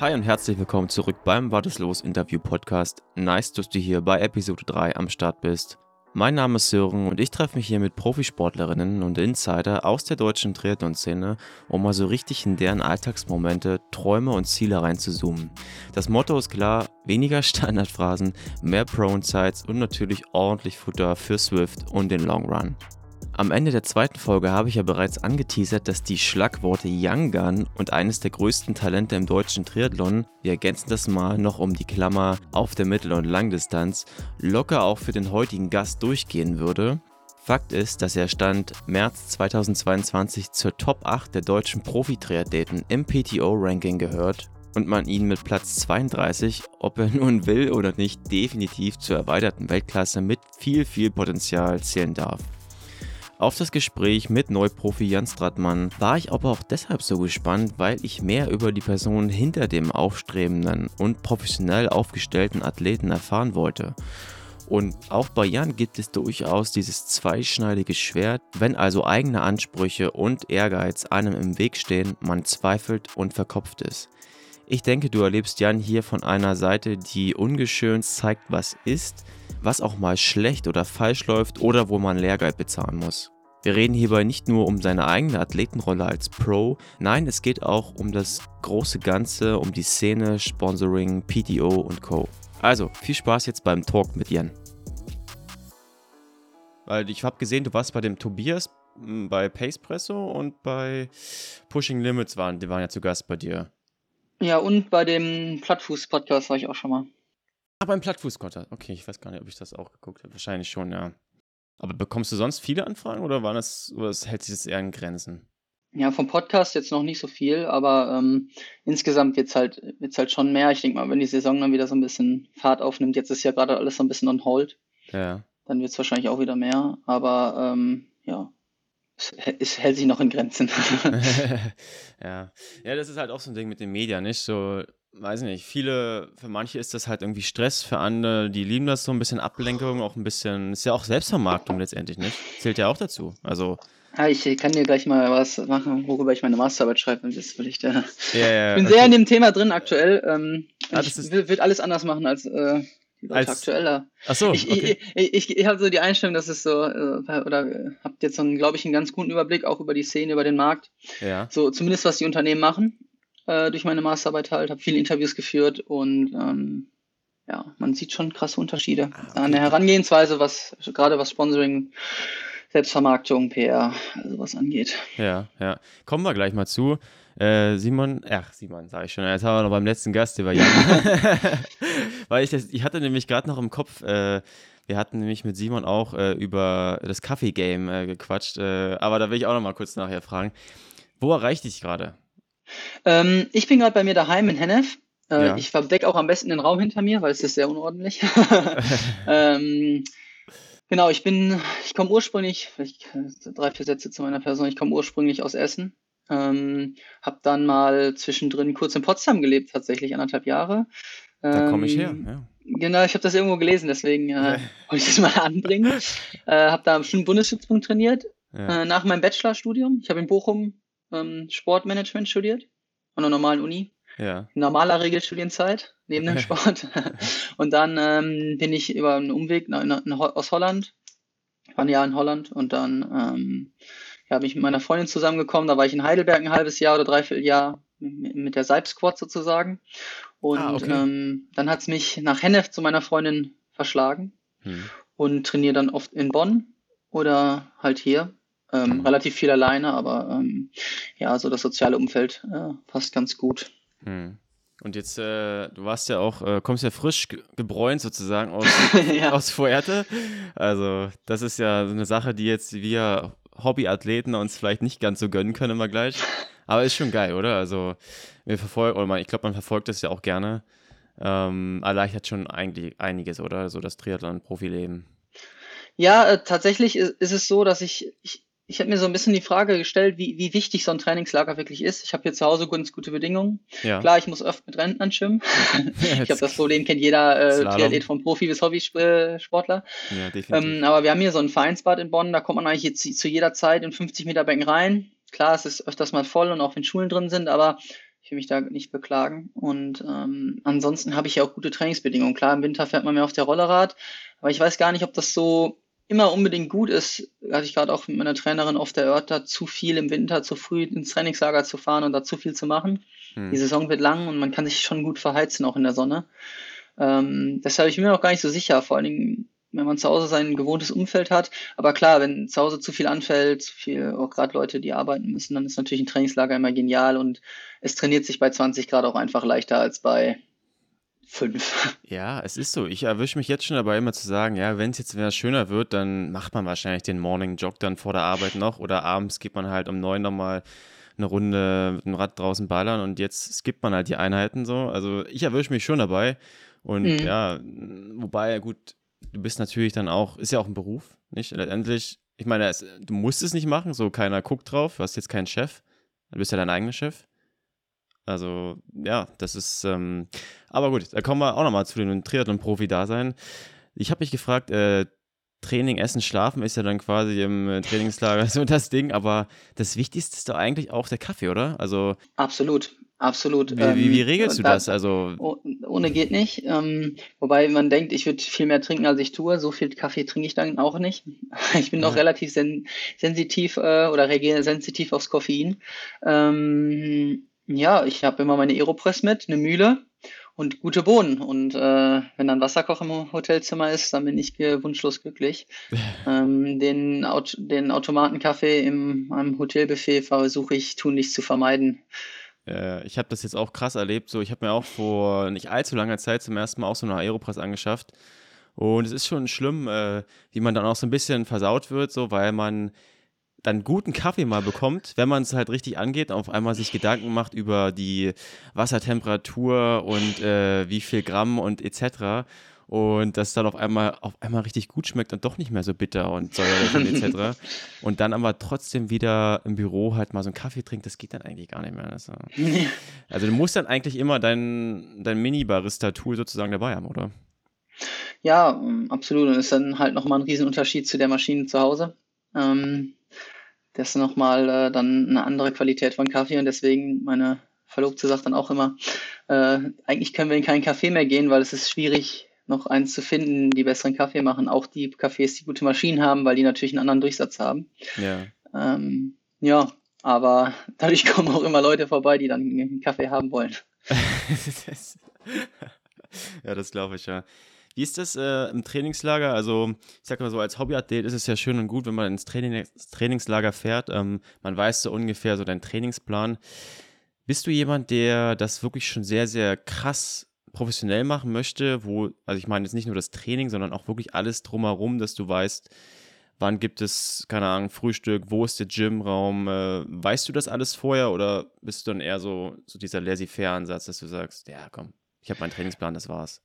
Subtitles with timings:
[0.00, 3.04] Hi und herzlich willkommen zurück beim Warteslos Interview Podcast.
[3.14, 5.78] Nice, dass du hier bei Episode 3 am Start bist.
[6.14, 10.16] Mein Name ist Sören und ich treffe mich hier mit Profisportlerinnen und Insider aus der
[10.16, 11.36] deutschen Triathlon-Szene,
[11.68, 15.52] um mal so richtig in deren Alltagsmomente, Träume und Ziele reinzuzoomen.
[15.92, 22.08] Das Motto ist klar, weniger Standardphrasen, mehr Pro-Insights und natürlich ordentlich Futter für Swift und
[22.08, 22.74] den Long Run.
[23.36, 27.66] Am Ende der zweiten Folge habe ich ja bereits angeteasert, dass die Schlagworte Young Gun
[27.74, 31.84] und eines der größten Talente im deutschen Triathlon, wir ergänzen das mal noch um die
[31.84, 34.04] Klammer auf der Mittel- und Langdistanz,
[34.38, 37.00] locker auch für den heutigen Gast durchgehen würde.
[37.42, 43.98] Fakt ist, dass er Stand März 2022 zur Top 8 der deutschen Profi-Triathleten im PTO-Ranking
[43.98, 49.16] gehört und man ihn mit Platz 32, ob er nun will oder nicht, definitiv zur
[49.16, 52.40] erweiterten Weltklasse mit viel, viel Potenzial zählen darf.
[53.38, 57.96] Auf das Gespräch mit Neuprofi Jan Stratmann war ich aber auch deshalb so gespannt, weil
[58.02, 63.96] ich mehr über die Person hinter dem aufstrebenden und professionell aufgestellten Athleten erfahren wollte.
[64.68, 70.48] Und auch bei Jan gibt es durchaus dieses zweischneidige Schwert, wenn also eigene Ansprüche und
[70.48, 74.08] Ehrgeiz einem im Weg stehen, man zweifelt und verkopft ist.
[74.66, 79.26] Ich denke, du erlebst Jan hier von einer Seite, die ungeschönt zeigt, was ist,
[79.62, 83.30] was auch mal schlecht oder falsch läuft oder wo man Lehrgeld bezahlen muss.
[83.62, 87.94] Wir reden hierbei nicht nur um seine eigene Athletenrolle als Pro, nein, es geht auch
[87.94, 92.26] um das große Ganze, um die Szene, Sponsoring, PTO und Co.
[92.62, 94.50] Also, viel Spaß jetzt beim Talk mit Jan.
[96.86, 101.10] Weil ich habe gesehen, du warst bei dem Tobias hm, bei Pacepresso und bei
[101.68, 103.70] Pushing Limits waren, die waren ja zu Gast bei dir.
[104.44, 107.06] Ja, und bei dem Plattfuß-Podcast war ich auch schon mal.
[107.78, 108.70] Ah, beim Plattfuß-Podcast.
[108.70, 110.34] Okay, ich weiß gar nicht, ob ich das auch geguckt habe.
[110.34, 111.12] Wahrscheinlich schon, ja.
[111.78, 114.90] Aber bekommst du sonst viele Anfragen oder war das, oder hält sich das eher in
[114.90, 115.48] Grenzen?
[115.92, 118.50] Ja, vom Podcast jetzt noch nicht so viel, aber ähm,
[118.84, 120.70] insgesamt wird's halt, wird's halt schon mehr.
[120.72, 123.44] Ich denke mal, wenn die Saison dann wieder so ein bisschen Fahrt aufnimmt, jetzt ist
[123.44, 124.78] ja gerade alles so ein bisschen on hold,
[125.12, 125.42] Ja.
[125.64, 126.98] dann wird's wahrscheinlich auch wieder mehr.
[127.06, 128.52] Aber ähm, ja,
[129.58, 130.68] es, hält sich noch in Grenzen.
[132.22, 132.52] ja.
[132.84, 134.40] Ja, das ist halt auch so ein Ding mit den Medien, nicht?
[134.40, 134.82] So,
[135.12, 139.04] weiß nicht, viele, für manche ist das halt irgendwie Stress, für andere, die lieben das
[139.04, 142.36] so ein bisschen Ablenkung, auch ein bisschen, ist ja auch Selbstvermarktung letztendlich, nicht?
[142.58, 143.34] Zählt ja auch dazu.
[143.42, 143.78] Also,
[144.16, 147.28] ja, ich kann dir gleich mal was machen, worüber ich meine Masterarbeit schreibe.
[147.30, 148.04] Das will ich da.
[148.32, 148.94] ja, ja, Ich bin okay.
[148.94, 150.22] sehr in dem Thema drin aktuell.
[150.24, 152.84] Ähm, Ah, ich ist- will, will alles anders machen als äh,
[153.30, 154.06] Als- aktueller.
[154.26, 154.98] Ach so, Ich, okay.
[155.14, 158.42] ich, ich, ich habe so die Einstellung, dass es so, äh, oder habt jetzt so
[158.42, 160.90] einen, glaube ich, einen ganz guten Überblick auch über die Szene, über den Markt.
[161.20, 161.48] Ja.
[161.50, 162.98] So zumindest was die Unternehmen machen,
[163.46, 164.70] äh, durch meine Masterarbeit halt.
[164.70, 166.88] Habe viele Interviews geführt und ähm,
[167.46, 169.38] ja, man sieht schon krasse Unterschiede Ah, okay.
[169.40, 171.92] an der Herangehensweise, was gerade was Sponsoring,
[172.70, 174.96] Selbstvermarktung, PR, also was angeht.
[175.16, 175.78] Ja, ja.
[176.06, 176.98] Kommen wir gleich mal zu.
[177.38, 179.24] Äh, Simon, ach, Simon, sage ich schon.
[179.24, 180.66] Jetzt haben wir noch beim letzten Gast über Jan.
[182.28, 184.42] Weil ich das, ich hatte nämlich gerade noch im Kopf, äh,
[184.86, 189.30] wir hatten nämlich mit Simon auch äh, über das Kaffee-Game äh, gequatscht, äh, aber da
[189.30, 190.52] will ich auch noch mal kurz nachher fragen.
[191.20, 192.18] Wo erreicht dich gerade?
[193.04, 194.98] Ähm, ich bin gerade bei mir daheim in Hennef.
[195.30, 195.56] Äh, Ja.
[195.56, 198.20] Ich verdecke auch am besten den Raum hinter mir, weil es ist sehr unordentlich.
[199.26, 200.04] ähm,
[200.88, 204.76] genau, ich bin, ich komme ursprünglich, vielleicht äh, drei, vier Sätze zu meiner Person, ich
[204.76, 205.94] komme ursprünglich aus Essen.
[206.30, 210.86] Ähm, habe dann mal zwischendrin kurz in Potsdam gelebt, tatsächlich anderthalb Jahre.
[211.52, 212.10] Da komme ich her.
[212.10, 212.42] Ähm, Ja.
[212.66, 215.92] Genau, ich habe das irgendwo gelesen, deswegen äh, wollte ich das mal anbringen.
[216.46, 218.82] äh, habe da bestimmt Bundesstützpunkt trainiert, Ja.
[218.82, 220.00] äh, nach meinem Bachelorstudium.
[220.02, 220.80] Ich habe in Bochum
[221.12, 222.66] ähm, Sportmanagement studiert,
[223.14, 224.48] an einer normalen Uni ja.
[224.54, 226.88] in normaler Regelstudienzeit neben dem Sport.
[227.58, 230.94] und dann ähm, bin ich über einen Umweg nach, nach, nach, aus Holland,
[231.76, 233.72] war ein Jahr in Holland und dann ähm,
[234.30, 235.68] ja, bin ich mit meiner Freundin zusammengekommen.
[235.68, 238.86] Da war ich in Heidelberg ein halbes Jahr oder dreiviertel Jahr mit, mit der Seib
[238.86, 239.80] Squad sozusagen.
[240.44, 240.92] Und Ah, okay.
[240.92, 244.84] ähm, dann hat's mich nach Hennef zu meiner Freundin verschlagen Hm.
[245.16, 246.74] und trainiere dann oft in Bonn
[247.08, 248.34] oder halt hier.
[248.70, 249.00] Ähm, Mhm.
[249.06, 250.70] Relativ viel alleine, aber ähm,
[251.16, 253.70] ja, so das soziale Umfeld äh, passt ganz gut.
[254.04, 254.36] Hm.
[254.82, 258.66] Und jetzt, äh, du warst ja auch, äh, kommst ja frisch ge gebräunt sozusagen aus,
[259.18, 259.32] ja.
[259.32, 260.04] aus Fuerte.
[260.54, 265.20] Also, das ist ja so eine Sache, die jetzt wir Hobbyathleten uns vielleicht nicht ganz
[265.20, 266.16] so gönnen können immer gleich.
[266.66, 267.56] Aber ist schon geil, oder?
[267.56, 267.94] Also,
[268.44, 270.62] wir verfolgen, oder man, ich glaube, man verfolgt das ja auch gerne.
[271.20, 273.70] Ähm, erleichtert schon eigentlich einiges, oder?
[273.70, 275.06] So das Triathlon-Profileben.
[275.96, 279.12] Ja, äh, tatsächlich ist, ist es so, dass ich, ich, ich habe mir so ein
[279.12, 282.02] bisschen die Frage gestellt, wie, wie wichtig so ein Trainingslager wirklich ist.
[282.02, 283.60] Ich habe hier zu Hause ganz gute Bedingungen.
[283.82, 284.00] Ja.
[284.00, 285.42] Klar, ich muss oft mit Rentnern schwimmen.
[286.00, 287.62] ich glaube, das Problem kennt jeder äh.
[287.62, 289.84] Triathlet vom Profi bis Hobbysportler.
[290.10, 290.50] ja, definitiv.
[290.50, 293.02] Ähm, aber wir haben hier so ein Vereinsbad in Bonn, da kommt man eigentlich jetzt
[293.02, 295.10] zu, zu jeder Zeit in 50 Meter Becken rein.
[295.34, 297.78] Klar, es ist öfters mal voll und auch wenn Schulen drin sind, aber
[298.22, 299.50] Ich will mich da nicht beklagen.
[299.52, 302.34] Und ähm, ansonsten habe ich ja auch gute Trainingsbedingungen.
[302.34, 303.96] Klar, im Winter fährt man mehr auf der Rollerrad,
[304.40, 307.92] aber ich weiß gar nicht, ob das so immer unbedingt gut ist, hatte ich gerade
[307.92, 311.78] auch mit meiner Trainerin oft erörtert, zu viel im Winter zu früh ins Trainingslager zu
[311.78, 313.04] fahren und da zu viel zu machen.
[313.34, 313.50] Hm.
[313.50, 316.26] Die Saison wird lang und man kann sich schon gut verheizen, auch in der Sonne.
[316.96, 319.98] Ähm, deshalb ich bin mir noch gar nicht so sicher, vor allen Dingen, wenn man
[319.98, 321.50] zu Hause sein gewohntes Umfeld hat.
[321.76, 325.30] Aber klar, wenn zu Hause zu viel anfällt, zu viel, auch gerade Leute, die arbeiten
[325.30, 327.40] müssen, dann ist natürlich ein Trainingslager immer genial und
[327.80, 330.38] es trainiert sich bei 20 Grad auch einfach leichter als bei
[331.26, 331.98] fünf.
[332.06, 332.86] Ja, es ist so.
[332.86, 335.68] Ich erwische mich jetzt schon dabei, immer zu sagen, ja, wenn es jetzt wieder schöner
[335.68, 339.40] wird, dann macht man wahrscheinlich den Morning Jog dann vor der Arbeit noch oder abends
[339.40, 340.62] geht man halt um neun nochmal
[341.16, 344.88] eine Runde mit dem Rad draußen ballern und jetzt skippt man halt die Einheiten so.
[344.88, 346.36] Also ich erwische mich schon dabei.
[346.82, 347.18] Und mhm.
[347.18, 347.60] ja,
[348.16, 348.94] wobei, gut,
[349.32, 351.50] du bist natürlich dann auch, ist ja auch ein Beruf, nicht?
[351.52, 355.16] Letztendlich, ich meine, es, du musst es nicht machen, so keiner guckt drauf, du hast
[355.16, 355.82] jetzt keinen Chef,
[356.30, 357.26] du bist ja dein eigener Chef.
[358.26, 360.28] Also, ja, das ist, ähm,
[360.70, 363.34] aber gut, da kommen wir auch nochmal zu dem Triathlon-Profi-Dasein.
[363.94, 365.06] Ich habe mich gefragt, äh,
[365.60, 369.96] Training, Essen, Schlafen ist ja dann quasi im äh, Trainingslager so das Ding, aber das
[369.96, 371.78] Wichtigste ist doch eigentlich auch der Kaffee, oder?
[371.80, 373.72] Also absolut, absolut.
[373.72, 374.88] Wie, wie, wie ähm, regelst du da, das?
[374.88, 375.34] Also
[375.86, 376.64] ohne geht nicht.
[376.64, 379.58] Ähm, wobei man denkt, ich würde viel mehr trinken, als ich tue.
[379.58, 381.24] So viel Kaffee trinke ich dann auch nicht.
[381.78, 382.08] Ich bin ja.
[382.08, 382.86] noch relativ sen
[383.18, 385.76] sensitiv äh, oder reagiere sensitiv aufs Koffein.
[386.24, 390.04] Ähm, ja, ich habe immer meine Aeropress mit, eine Mühle
[390.56, 391.40] und gute Bohnen.
[391.40, 395.66] Und äh, wenn dann Wasserkoch im Hotelzimmer ist, dann bin ich wunschlos glücklich.
[396.26, 402.02] ähm, den, Aut den Automatenkaffee im einem Hotelbuffet versuche ich tunlichst zu vermeiden.
[402.66, 404.30] Äh, ich habe das jetzt auch krass erlebt.
[404.30, 407.06] So, ich habe mir auch vor nicht allzu langer Zeit zum ersten Mal auch so
[407.06, 408.12] eine Aeropress angeschafft.
[408.74, 412.10] Und es ist schon schlimm, äh, wie man dann auch so ein bisschen versaut wird,
[412.12, 412.90] so weil man
[413.64, 417.32] dann guten Kaffee mal bekommt, wenn man es halt richtig angeht, auf einmal sich Gedanken
[417.32, 418.34] macht über die
[418.74, 422.46] Wassertemperatur und äh, wie viel Gramm und etc.
[422.86, 425.94] Und das dann auf einmal auf einmal richtig gut schmeckt und doch nicht mehr so
[425.94, 427.58] bitter und säuerlich und etc.
[428.02, 431.32] Und dann aber trotzdem wieder im Büro halt mal so einen Kaffee trinkt, das geht
[431.32, 432.12] dann eigentlich gar nicht mehr.
[432.12, 432.34] Also,
[433.30, 437.30] also du musst dann eigentlich immer dein, dein Mini-Barista-Tool sozusagen dabei haben, oder?
[438.42, 438.78] Ja,
[439.08, 439.48] absolut.
[439.48, 442.14] Und das ist dann halt nochmal ein Riesenunterschied zu der Maschine zu Hause.
[442.54, 443.14] Ähm,
[443.94, 448.46] das ist nochmal äh, dann eine andere Qualität von Kaffee und deswegen meine Verlobte sagt
[448.46, 448.96] dann auch immer,
[449.48, 453.14] äh, eigentlich können wir in keinen Kaffee mehr gehen, weil es ist schwierig, noch eins
[453.14, 454.68] zu finden, die besseren Kaffee machen.
[454.68, 457.90] Auch die Cafés, die gute Maschinen haben, weil die natürlich einen anderen Durchsatz haben.
[458.16, 458.46] Ja.
[458.74, 459.92] Ähm, ja,
[460.22, 463.76] aber dadurch kommen auch immer Leute vorbei, die dann einen Kaffee haben wollen.
[466.64, 467.44] ja, das glaube ich, ja.
[467.94, 469.54] Wie ist das äh, im Trainingslager?
[469.54, 472.32] Also, ich sag mal so, als Hobbyathlet ist es ja schön und gut, wenn man
[472.32, 474.08] ins, Training, Trainingslager fährt.
[474.10, 476.58] Ähm, man weiß so ungefähr so deinen Trainingsplan.
[477.46, 482.58] Bist du jemand, der das wirklich schon sehr, sehr krass professionell machen möchte, wo, also
[482.58, 485.88] ich meine jetzt nicht nur das Training, sondern auch wirklich alles drumherum, dass du weißt,
[486.58, 490.94] wann gibt es, keine Ahnung, Frühstück, wo ist der Gymraum, äh, weißt du das alles
[490.94, 495.12] vorher oder bist du dann eher so, so dieser laissez-faire-Ansatz, dass du sagst, ja komm,
[495.40, 496.63] ich habe meinen Trainingsplan, das war's?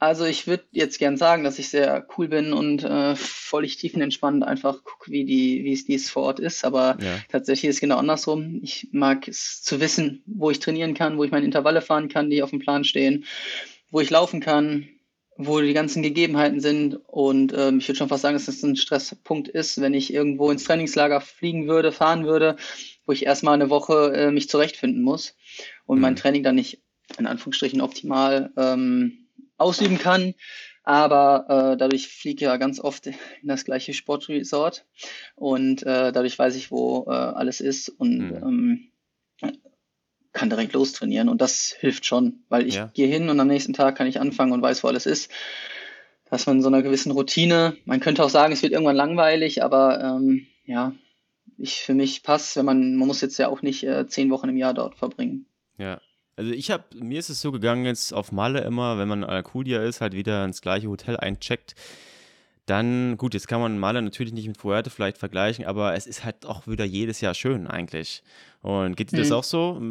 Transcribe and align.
Also 0.00 0.24
ich 0.24 0.46
würde 0.46 0.64
jetzt 0.72 0.98
gern 0.98 1.18
sagen, 1.18 1.44
dass 1.44 1.58
ich 1.58 1.68
sehr 1.68 2.06
cool 2.16 2.28
bin 2.28 2.54
und 2.54 2.82
äh, 2.84 3.14
völlig 3.16 3.76
tiefenentspannt 3.76 4.42
einfach 4.42 4.82
gucke, 4.82 5.10
wie 5.10 5.26
die, 5.26 5.62
wie 5.62 5.74
es 5.74 5.84
dies 5.84 6.08
vor 6.08 6.22
Ort 6.22 6.40
ist. 6.40 6.64
Aber 6.64 6.96
ja. 7.02 7.18
tatsächlich 7.28 7.68
ist 7.68 7.76
es 7.76 7.80
genau 7.80 7.98
andersrum. 7.98 8.60
Ich 8.62 8.88
mag 8.92 9.28
es 9.28 9.62
zu 9.62 9.78
wissen, 9.78 10.22
wo 10.24 10.50
ich 10.50 10.58
trainieren 10.58 10.94
kann, 10.94 11.18
wo 11.18 11.24
ich 11.24 11.30
meine 11.30 11.44
Intervalle 11.44 11.82
fahren 11.82 12.08
kann, 12.08 12.30
die 12.30 12.42
auf 12.42 12.48
dem 12.48 12.60
Plan 12.60 12.82
stehen, 12.84 13.26
wo 13.90 14.00
ich 14.00 14.08
laufen 14.08 14.40
kann, 14.40 14.88
wo 15.36 15.60
die 15.60 15.74
ganzen 15.74 16.02
Gegebenheiten 16.02 16.60
sind. 16.60 16.94
Und 17.06 17.52
ähm, 17.54 17.76
ich 17.76 17.86
würde 17.86 17.98
schon 17.98 18.08
fast 18.08 18.22
sagen, 18.22 18.36
dass 18.36 18.46
das 18.46 18.62
ein 18.62 18.76
Stresspunkt 18.76 19.48
ist, 19.48 19.82
wenn 19.82 19.92
ich 19.92 20.14
irgendwo 20.14 20.50
ins 20.50 20.64
Trainingslager 20.64 21.20
fliegen 21.20 21.68
würde, 21.68 21.92
fahren 21.92 22.24
würde, 22.24 22.56
wo 23.04 23.12
ich 23.12 23.26
erstmal 23.26 23.52
eine 23.52 23.68
Woche 23.68 24.14
äh, 24.14 24.30
mich 24.30 24.48
zurechtfinden 24.48 25.02
muss 25.02 25.36
und 25.84 25.96
mhm. 25.96 26.02
mein 26.02 26.16
Training 26.16 26.42
dann 26.42 26.54
nicht 26.54 26.80
in 27.18 27.26
Anführungsstrichen 27.26 27.82
optimal 27.82 28.50
ähm, 28.56 29.19
ausüben 29.60 29.98
kann. 29.98 30.34
Aber 30.82 31.44
äh, 31.48 31.76
dadurch 31.76 32.08
fliege 32.08 32.36
ich 32.36 32.40
ja 32.48 32.56
ganz 32.56 32.80
oft 32.80 33.06
in 33.06 33.14
das 33.42 33.64
gleiche 33.64 33.92
Sportresort 33.92 34.86
und 35.36 35.82
äh, 35.82 36.10
dadurch 36.10 36.38
weiß 36.38 36.56
ich, 36.56 36.70
wo 36.70 37.04
äh, 37.06 37.10
alles 37.10 37.60
ist 37.60 37.90
und 37.90 38.18
mhm. 38.18 38.90
ähm, 39.42 39.52
kann 40.32 40.48
direkt 40.48 40.72
lostrainieren. 40.72 41.28
Und 41.28 41.40
das 41.40 41.76
hilft 41.78 42.06
schon, 42.06 42.44
weil 42.48 42.66
ich 42.66 42.76
ja. 42.76 42.90
gehe 42.94 43.08
hin 43.08 43.28
und 43.28 43.38
am 43.40 43.48
nächsten 43.48 43.72
Tag 43.72 43.96
kann 43.96 44.06
ich 44.06 44.20
anfangen 44.20 44.52
und 44.52 44.62
weiß, 44.62 44.82
wo 44.82 44.88
alles 44.88 45.06
ist. 45.06 45.30
Dass 46.30 46.46
man 46.46 46.56
in 46.56 46.62
so 46.62 46.68
einer 46.68 46.82
gewissen 46.82 47.10
Routine, 47.10 47.76
man 47.84 48.00
könnte 48.00 48.24
auch 48.24 48.30
sagen, 48.30 48.52
es 48.52 48.62
wird 48.62 48.72
irgendwann 48.72 48.96
langweilig, 48.96 49.64
aber 49.64 50.00
ähm, 50.00 50.46
ja, 50.64 50.94
ich 51.58 51.80
für 51.80 51.94
mich 51.94 52.22
passt, 52.22 52.56
wenn 52.56 52.64
man, 52.64 52.94
man 52.94 53.08
muss 53.08 53.20
jetzt 53.20 53.38
ja 53.38 53.48
auch 53.48 53.62
nicht 53.62 53.82
äh, 53.82 54.06
zehn 54.06 54.30
Wochen 54.30 54.48
im 54.48 54.56
Jahr 54.56 54.72
dort 54.72 54.96
verbringen. 54.96 55.46
Ja, 55.76 56.00
also 56.40 56.52
ich 56.52 56.70
habe, 56.70 56.84
mir 56.94 57.18
ist 57.18 57.28
es 57.28 57.42
so 57.42 57.52
gegangen 57.52 57.84
jetzt 57.84 58.14
auf 58.14 58.32
Malle 58.32 58.62
immer, 58.62 58.96
wenn 58.96 59.08
man 59.08 59.24
Alcudia 59.24 59.82
ist, 59.82 60.00
halt 60.00 60.14
wieder 60.14 60.42
ins 60.42 60.62
gleiche 60.62 60.88
Hotel 60.88 61.18
eincheckt. 61.18 61.74
Dann, 62.64 63.18
gut, 63.18 63.34
jetzt 63.34 63.46
kann 63.46 63.60
man 63.60 63.78
Malle 63.78 64.00
natürlich 64.00 64.32
nicht 64.32 64.48
mit 64.48 64.56
Fuerte 64.56 64.88
vielleicht 64.88 65.18
vergleichen, 65.18 65.66
aber 65.66 65.94
es 65.94 66.06
ist 66.06 66.24
halt 66.24 66.46
auch 66.46 66.66
wieder 66.66 66.86
jedes 66.86 67.20
Jahr 67.20 67.34
schön 67.34 67.66
eigentlich. 67.66 68.22
Und 68.62 68.96
geht 68.96 69.12
dir 69.12 69.18
das 69.18 69.28
mhm. 69.28 69.34
auch 69.34 69.44
so? 69.44 69.82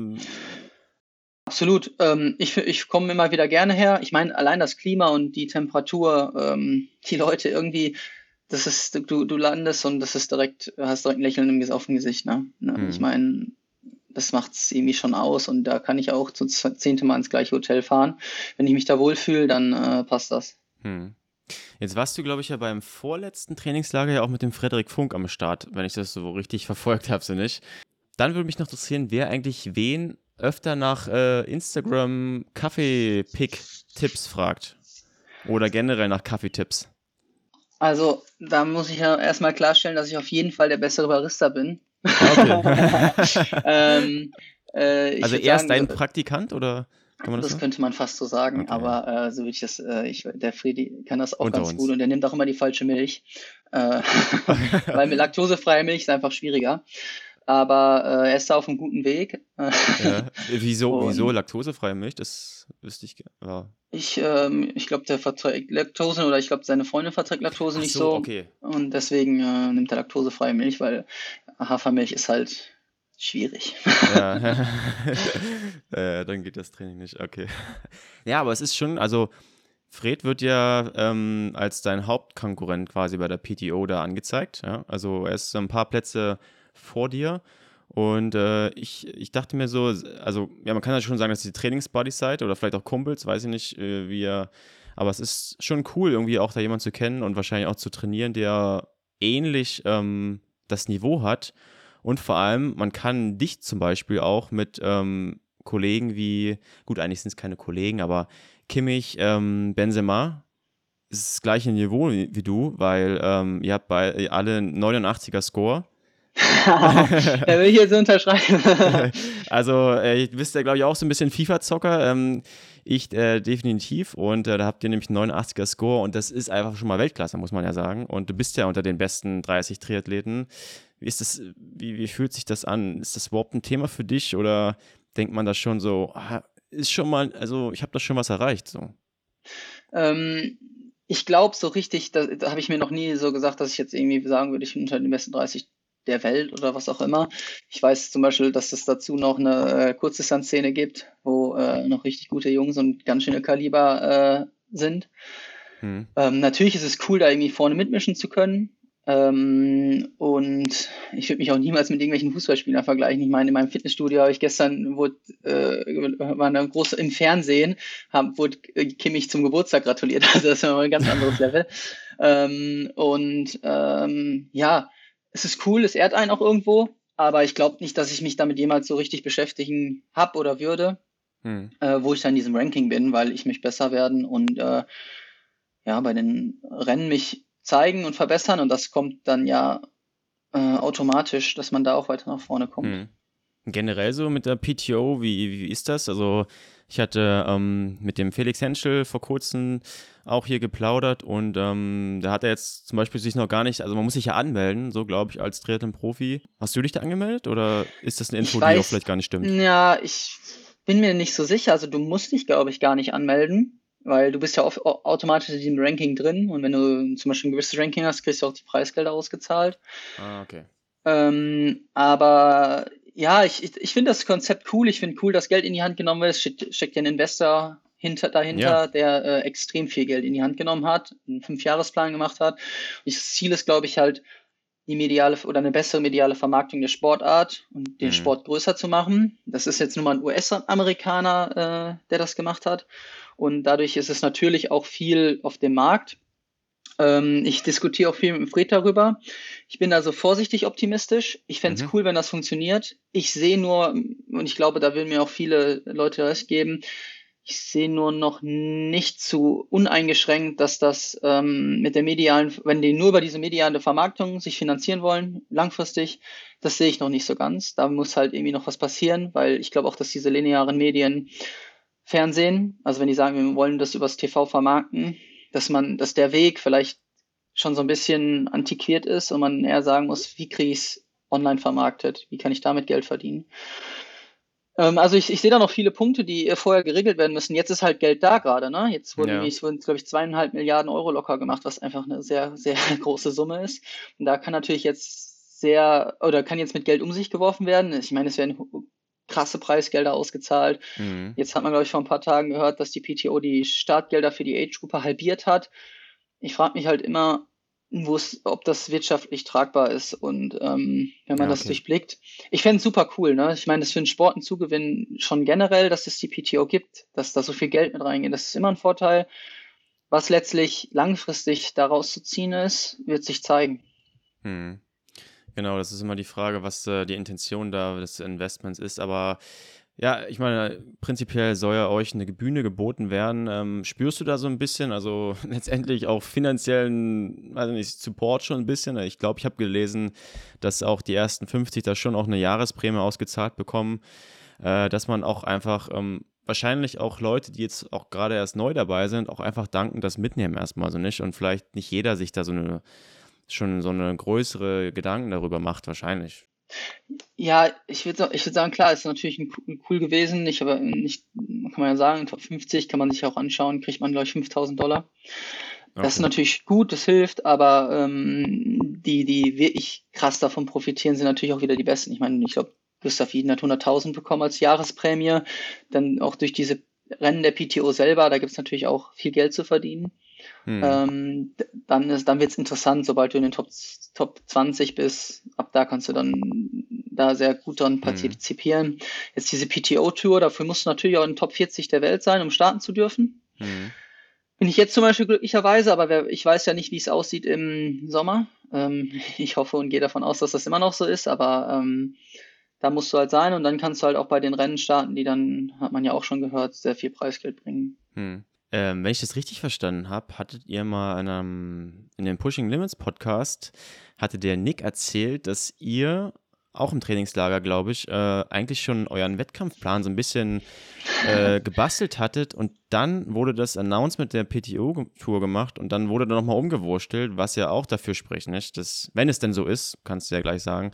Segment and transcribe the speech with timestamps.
[1.45, 1.93] Absolut.
[1.99, 3.99] Ähm, ich ich komme immer wieder gerne her.
[4.01, 7.95] Ich meine, allein das Klima und die Temperatur, ähm, die Leute irgendwie,
[8.47, 11.93] das ist, du, du landest und das ist direkt, hast direkt ein Lächeln auf dem
[11.93, 12.47] Gesicht, ne?
[12.59, 12.89] Mhm.
[12.89, 13.45] Ich meine,
[14.09, 17.29] das macht es irgendwie schon aus und da kann ich auch zum zehnte Mal ins
[17.29, 18.19] gleiche Hotel fahren.
[18.57, 20.57] Wenn ich mich da wohlfühle, dann äh, passt das.
[20.83, 21.15] Hm.
[21.79, 25.15] Jetzt warst du, glaube ich, ja beim vorletzten Trainingslager ja auch mit dem Frederik Funk
[25.15, 27.63] am Start, wenn ich das so richtig verfolgt habe, so nicht.
[28.17, 34.77] Dann würde mich noch interessieren, wer eigentlich wen öfter nach äh, Instagram Kaffee-Pick-Tipps fragt.
[35.47, 36.89] Oder generell nach Kaffeetipps.
[37.79, 41.47] Also, da muss ich ja erstmal klarstellen, dass ich auf jeden Fall der bessere Barista
[41.47, 41.79] bin.
[42.03, 43.45] Okay.
[43.65, 44.31] ähm,
[44.73, 46.87] äh, also er ist dein Praktikant oder?
[47.19, 47.59] Kann man das, das so?
[47.59, 48.69] könnte man fast so sagen, okay.
[48.69, 51.71] aber äh, so würde ich das, äh, ich, der Friedi kann das auch Unter ganz
[51.71, 51.77] uns.
[51.77, 53.23] gut und der nimmt auch immer die falsche Milch,
[53.73, 53.77] äh,
[54.87, 56.85] weil mit laktosefreie Milch ist einfach schwieriger.
[57.49, 59.41] Aber äh, er ist da auf einem guten Weg.
[59.57, 60.27] ja.
[60.51, 62.13] Wieso, wieso laktosefreie Milch?
[62.13, 63.15] Das wüsste ich.
[63.43, 63.67] Ja.
[63.89, 67.81] Ich, ähm, ich glaube, der verträgt Laktose oder ich glaube, seine Freundin verträgt Laktose Ach
[67.81, 68.13] nicht so.
[68.13, 68.49] Okay.
[68.59, 71.07] Und deswegen äh, nimmt er laktosefreie Milch, weil
[71.57, 72.69] Hafermilch ist halt
[73.17, 73.73] schwierig.
[74.13, 74.37] Ja,
[75.89, 77.19] äh, dann geht das Training nicht.
[77.19, 77.47] Okay.
[78.25, 79.31] Ja, aber es ist schon, also
[79.89, 84.61] Fred wird ja ähm, als dein Hauptkonkurrent quasi bei der PTO da angezeigt.
[84.63, 84.85] Ja?
[84.87, 86.37] Also er ist ein paar Plätze
[86.79, 87.41] vor dir.
[87.87, 89.93] Und äh, ich, ich dachte mir so,
[90.23, 93.25] also ja, man kann ja schon sagen, dass ihr Trainingsbuddies seid oder vielleicht auch Kumpels,
[93.25, 94.49] weiß ich nicht, äh, wie ihr,
[94.95, 97.89] aber es ist schon cool, irgendwie auch da jemanden zu kennen und wahrscheinlich auch zu
[97.89, 98.87] trainieren, der
[99.19, 101.53] ähnlich ähm, das Niveau hat.
[102.01, 107.21] Und vor allem, man kann dich zum Beispiel auch mit ähm, Kollegen wie, gut, eigentlich
[107.21, 108.27] sind es keine Kollegen, aber
[108.67, 110.43] Kimmich, ähm, Benzema,
[111.09, 115.85] ist das gleiche Niveau wie, wie du, weil ähm, ihr habt bei alle 89er Score.
[116.65, 119.11] Da will ich jetzt unterschreiben.
[119.49, 122.11] also, äh, ihr wisst ja, glaube ich, auch so ein bisschen FIFA-Zocker.
[122.11, 122.43] Ähm,
[122.83, 124.13] ich äh, definitiv.
[124.13, 127.37] Und äh, da habt ihr nämlich 89er Score und das ist einfach schon mal Weltklasse,
[127.37, 128.05] muss man ja sagen.
[128.05, 130.47] Und du bist ja unter den besten 30 Triathleten.
[130.99, 132.99] Wie ist das, wie, wie fühlt sich das an?
[132.99, 134.77] Ist das überhaupt ein Thema für dich oder
[135.17, 138.29] denkt man da schon so, ah, ist schon mal, also ich habe da schon was
[138.29, 138.67] erreicht?
[138.67, 138.93] So?
[139.93, 140.57] Ähm,
[141.07, 143.77] ich glaube, so richtig, da, da habe ich mir noch nie so gesagt, dass ich
[143.77, 145.67] jetzt irgendwie sagen würde, ich bin unter den besten 30
[146.09, 147.29] der Welt oder was auch immer.
[147.69, 152.03] Ich weiß zum Beispiel, dass es dazu noch eine äh, Kurzdistanzszene gibt, wo äh, noch
[152.03, 155.09] richtig gute Jungs und ganz schöne Kaliber äh, sind.
[155.79, 156.07] Hm.
[156.15, 158.75] Ähm, natürlich ist es cool, da irgendwie vorne mitmischen zu können.
[159.09, 163.23] Ähm, und ich würde mich auch niemals mit irgendwelchen Fußballspielern vergleichen.
[163.23, 165.83] Ich meine, in meinem Fitnessstudio habe ich gestern, wurde, äh,
[166.19, 167.75] war eine große, im Fernsehen,
[168.13, 170.23] hab, wurde Kimmich zum Geburtstag gratuliert.
[170.35, 171.65] Also das ist ein ganz anderes Level.
[172.19, 174.91] Ähm, und ähm, ja,
[175.31, 178.35] es ist cool, es ehrt einen auch irgendwo, aber ich glaube nicht, dass ich mich
[178.35, 180.97] damit jemals so richtig beschäftigen hab oder würde,
[181.43, 181.71] hm.
[181.79, 184.83] äh, wo ich dann in diesem Ranking bin, weil ich mich besser werden und äh,
[185.85, 189.81] ja, bei den Rennen mich zeigen und verbessern und das kommt dann ja
[190.53, 192.87] äh, automatisch, dass man da auch weiter nach vorne kommt.
[192.87, 193.09] Hm.
[193.65, 196.09] Generell so mit der PTO, wie, wie ist das?
[196.09, 196.45] Also
[196.87, 199.81] ich hatte ähm, mit dem Felix Henschel vor kurzem
[200.25, 203.81] auch hier geplaudert und ähm, da hat er jetzt zum Beispiel sich noch gar nicht,
[203.81, 206.41] also man muss sich ja anmelden, so glaube ich, als Triathlon-Profi.
[206.59, 209.15] Hast du dich da angemeldet oder ist das eine Info, weiß, die auch vielleicht gar
[209.15, 209.47] nicht stimmt?
[209.47, 210.37] Ja, ich
[210.85, 211.71] bin mir nicht so sicher.
[211.71, 215.49] Also du musst dich, glaube ich, gar nicht anmelden, weil du bist ja auf, automatisch
[215.49, 218.47] in diesem Ranking drin und wenn du zum Beispiel ein gewisses Ranking hast, kriegst du
[218.47, 219.79] auch die Preisgelder ausgezahlt.
[220.17, 220.65] Ah, okay.
[221.05, 222.85] Ähm, aber
[223.19, 224.87] ja, ich, ich, ich finde das Konzept cool.
[224.87, 226.31] Ich finde cool, dass Geld in die Hand genommen wird.
[226.31, 228.87] Es steckt, steckt ja ein Investor hinter, dahinter, ja.
[228.87, 232.53] der äh, extrem viel Geld in die Hand genommen hat, einen Fünfjahresplan gemacht hat.
[232.53, 234.23] Und das Ziel ist, glaube ich, halt,
[234.87, 238.13] die mediale oder eine bessere mediale Vermarktung der Sportart und den mhm.
[238.13, 239.37] Sport größer zu machen.
[239.45, 242.87] Das ist jetzt nur mal ein US-Amerikaner, äh, der das gemacht hat.
[243.35, 246.17] Und dadurch ist es natürlich auch viel auf dem Markt.
[246.99, 249.19] Ähm, ich diskutiere auch viel mit dem Fred darüber.
[249.71, 251.39] Ich bin also vorsichtig optimistisch.
[251.45, 251.89] Ich fände es mhm.
[251.93, 252.97] cool, wenn das funktioniert.
[253.11, 256.81] Ich sehe nur, und ich glaube, da würden mir auch viele Leute recht geben,
[257.43, 262.93] ich sehe nur noch nicht zu uneingeschränkt, dass das ähm, mit der medialen, wenn die
[262.93, 266.19] nur über diese mediale Vermarktung sich finanzieren wollen, langfristig,
[266.61, 267.73] das sehe ich noch nicht so ganz.
[267.75, 271.29] Da muss halt irgendwie noch was passieren, weil ich glaube auch, dass diese linearen Medien
[272.03, 275.17] Fernsehen, also wenn die sagen, wir wollen das übers TV vermarkten,
[275.51, 276.99] dass man, dass der Weg vielleicht
[277.59, 281.05] schon so ein bisschen antiquiert ist und man eher sagen muss, wie kriege ich es
[281.29, 283.45] online vermarktet, wie kann ich damit Geld verdienen.
[284.77, 287.55] Ähm, also ich, ich sehe da noch viele Punkte, die vorher geregelt werden müssen.
[287.55, 288.87] Jetzt ist halt Geld da gerade, ne?
[288.91, 289.61] Jetzt wurden, ja.
[289.61, 293.61] wurden glaube ich, zweieinhalb Milliarden Euro locker gemacht, was einfach eine sehr, sehr große Summe
[293.61, 293.83] ist.
[294.17, 297.91] Und da kann natürlich jetzt sehr, oder kann jetzt mit Geld um sich geworfen werden.
[297.91, 298.57] Ich meine, es werden
[299.27, 300.79] krasse Preisgelder ausgezahlt.
[300.95, 301.33] Mhm.
[301.35, 304.31] Jetzt hat man, glaube ich, vor ein paar Tagen gehört, dass die PTO die Startgelder
[304.31, 305.69] für die Age-Gruppe halbiert hat.
[306.39, 307.48] Ich frage mich halt immer,
[307.91, 311.49] wo es, ob das wirtschaftlich tragbar ist und ähm, wenn man ja, okay.
[311.49, 312.19] das durchblickt.
[312.51, 313.53] Ich fände es super cool, ne?
[313.53, 317.05] Ich meine, das für den Sport ein Zugewinn schon generell, dass es die PTO gibt,
[317.13, 319.27] dass da so viel Geld mit reingeht, das ist immer ein Vorteil.
[320.09, 323.83] Was letztlich langfristig daraus zu ziehen ist, wird sich zeigen.
[324.43, 324.79] Hm.
[325.55, 328.99] Genau, das ist immer die Frage, was äh, die Intention da des Investments ist.
[328.99, 329.39] Aber
[330.01, 333.47] Ja, ich meine, prinzipiell soll ja euch eine Bühne geboten werden.
[333.51, 338.61] Ähm, spürst du da so ein bisschen, also letztendlich auch finanziellen, also nicht, Support schon
[338.61, 338.97] ein bisschen?
[338.97, 340.11] Ich glaube, ich habe gelesen,
[340.61, 343.99] dass auch die ersten 50 da schon auch eine Jahresprämie ausgezahlt bekommen,
[344.63, 348.73] äh, dass man auch einfach ähm, wahrscheinlich auch Leute, die jetzt auch gerade erst neu
[348.73, 352.31] dabei sind, auch einfach danken, das mitnehmen erstmal so nicht und vielleicht nicht jeder sich
[352.31, 352.81] da so eine
[353.51, 356.48] schon so eine größere Gedanken darüber macht, wahrscheinlich.
[357.35, 360.45] Ja, ich würde ich würd sagen, klar, ist natürlich ein, ein cool gewesen.
[360.47, 364.01] Ich aber nicht, kann man ja sagen, Top 50 kann man sich auch anschauen, kriegt
[364.01, 365.09] man, glaube ich, 5000 Dollar.
[365.91, 366.03] Okay.
[366.03, 371.25] Das ist natürlich gut, das hilft, aber ähm, die, die wirklich krass davon profitieren, sind
[371.25, 372.11] natürlich auch wieder die Besten.
[372.11, 375.39] Ich meine, ich glaube, Gustav Iden hat 100.000 bekommen als Jahresprämie.
[375.89, 379.53] Dann auch durch diese Rennen der PTO selber, da gibt es natürlich auch viel Geld
[379.53, 380.11] zu verdienen.
[380.65, 380.81] Hm.
[380.83, 381.55] Ähm,
[381.87, 383.67] dann ist, dann wird es interessant, sobald du in den Top,
[384.13, 385.43] Top 20 bist.
[385.57, 388.01] Ab da kannst du dann da sehr gut dran hm.
[388.01, 388.87] partizipieren.
[388.87, 388.99] Hm.
[389.35, 392.41] Jetzt diese PTO-Tour, dafür musst du natürlich auch in den Top 40 der Welt sein,
[392.41, 393.41] um starten zu dürfen.
[393.57, 393.91] Hm.
[394.59, 397.45] Bin ich jetzt zum Beispiel glücklicherweise, aber wer, ich weiß ja nicht, wie es aussieht
[397.45, 398.47] im Sommer.
[398.71, 402.15] Ähm, ich hoffe und gehe davon aus, dass das immer noch so ist, aber ähm,
[402.79, 405.15] da musst du halt sein und dann kannst du halt auch bei den Rennen starten,
[405.15, 407.97] die dann, hat man ja auch schon gehört, sehr viel Preisgeld bringen.
[408.15, 408.43] Hm.
[408.71, 412.69] Ähm, wenn ich das richtig verstanden habe, hattet ihr mal in, einem, in dem Pushing
[412.69, 413.71] Limits Podcast,
[414.17, 416.33] hatte der Nick erzählt, dass ihr
[416.71, 420.61] auch im Trainingslager, glaube ich, äh, eigentlich schon euren Wettkampfplan so ein bisschen
[421.27, 426.35] äh, gebastelt hattet und dann wurde das Announcement der PTO-Tour gemacht und dann wurde da
[426.35, 428.77] nochmal umgewurstelt, was ja auch dafür spricht, nicht?
[428.77, 430.91] Dass, wenn es denn so ist, kannst du ja gleich sagen,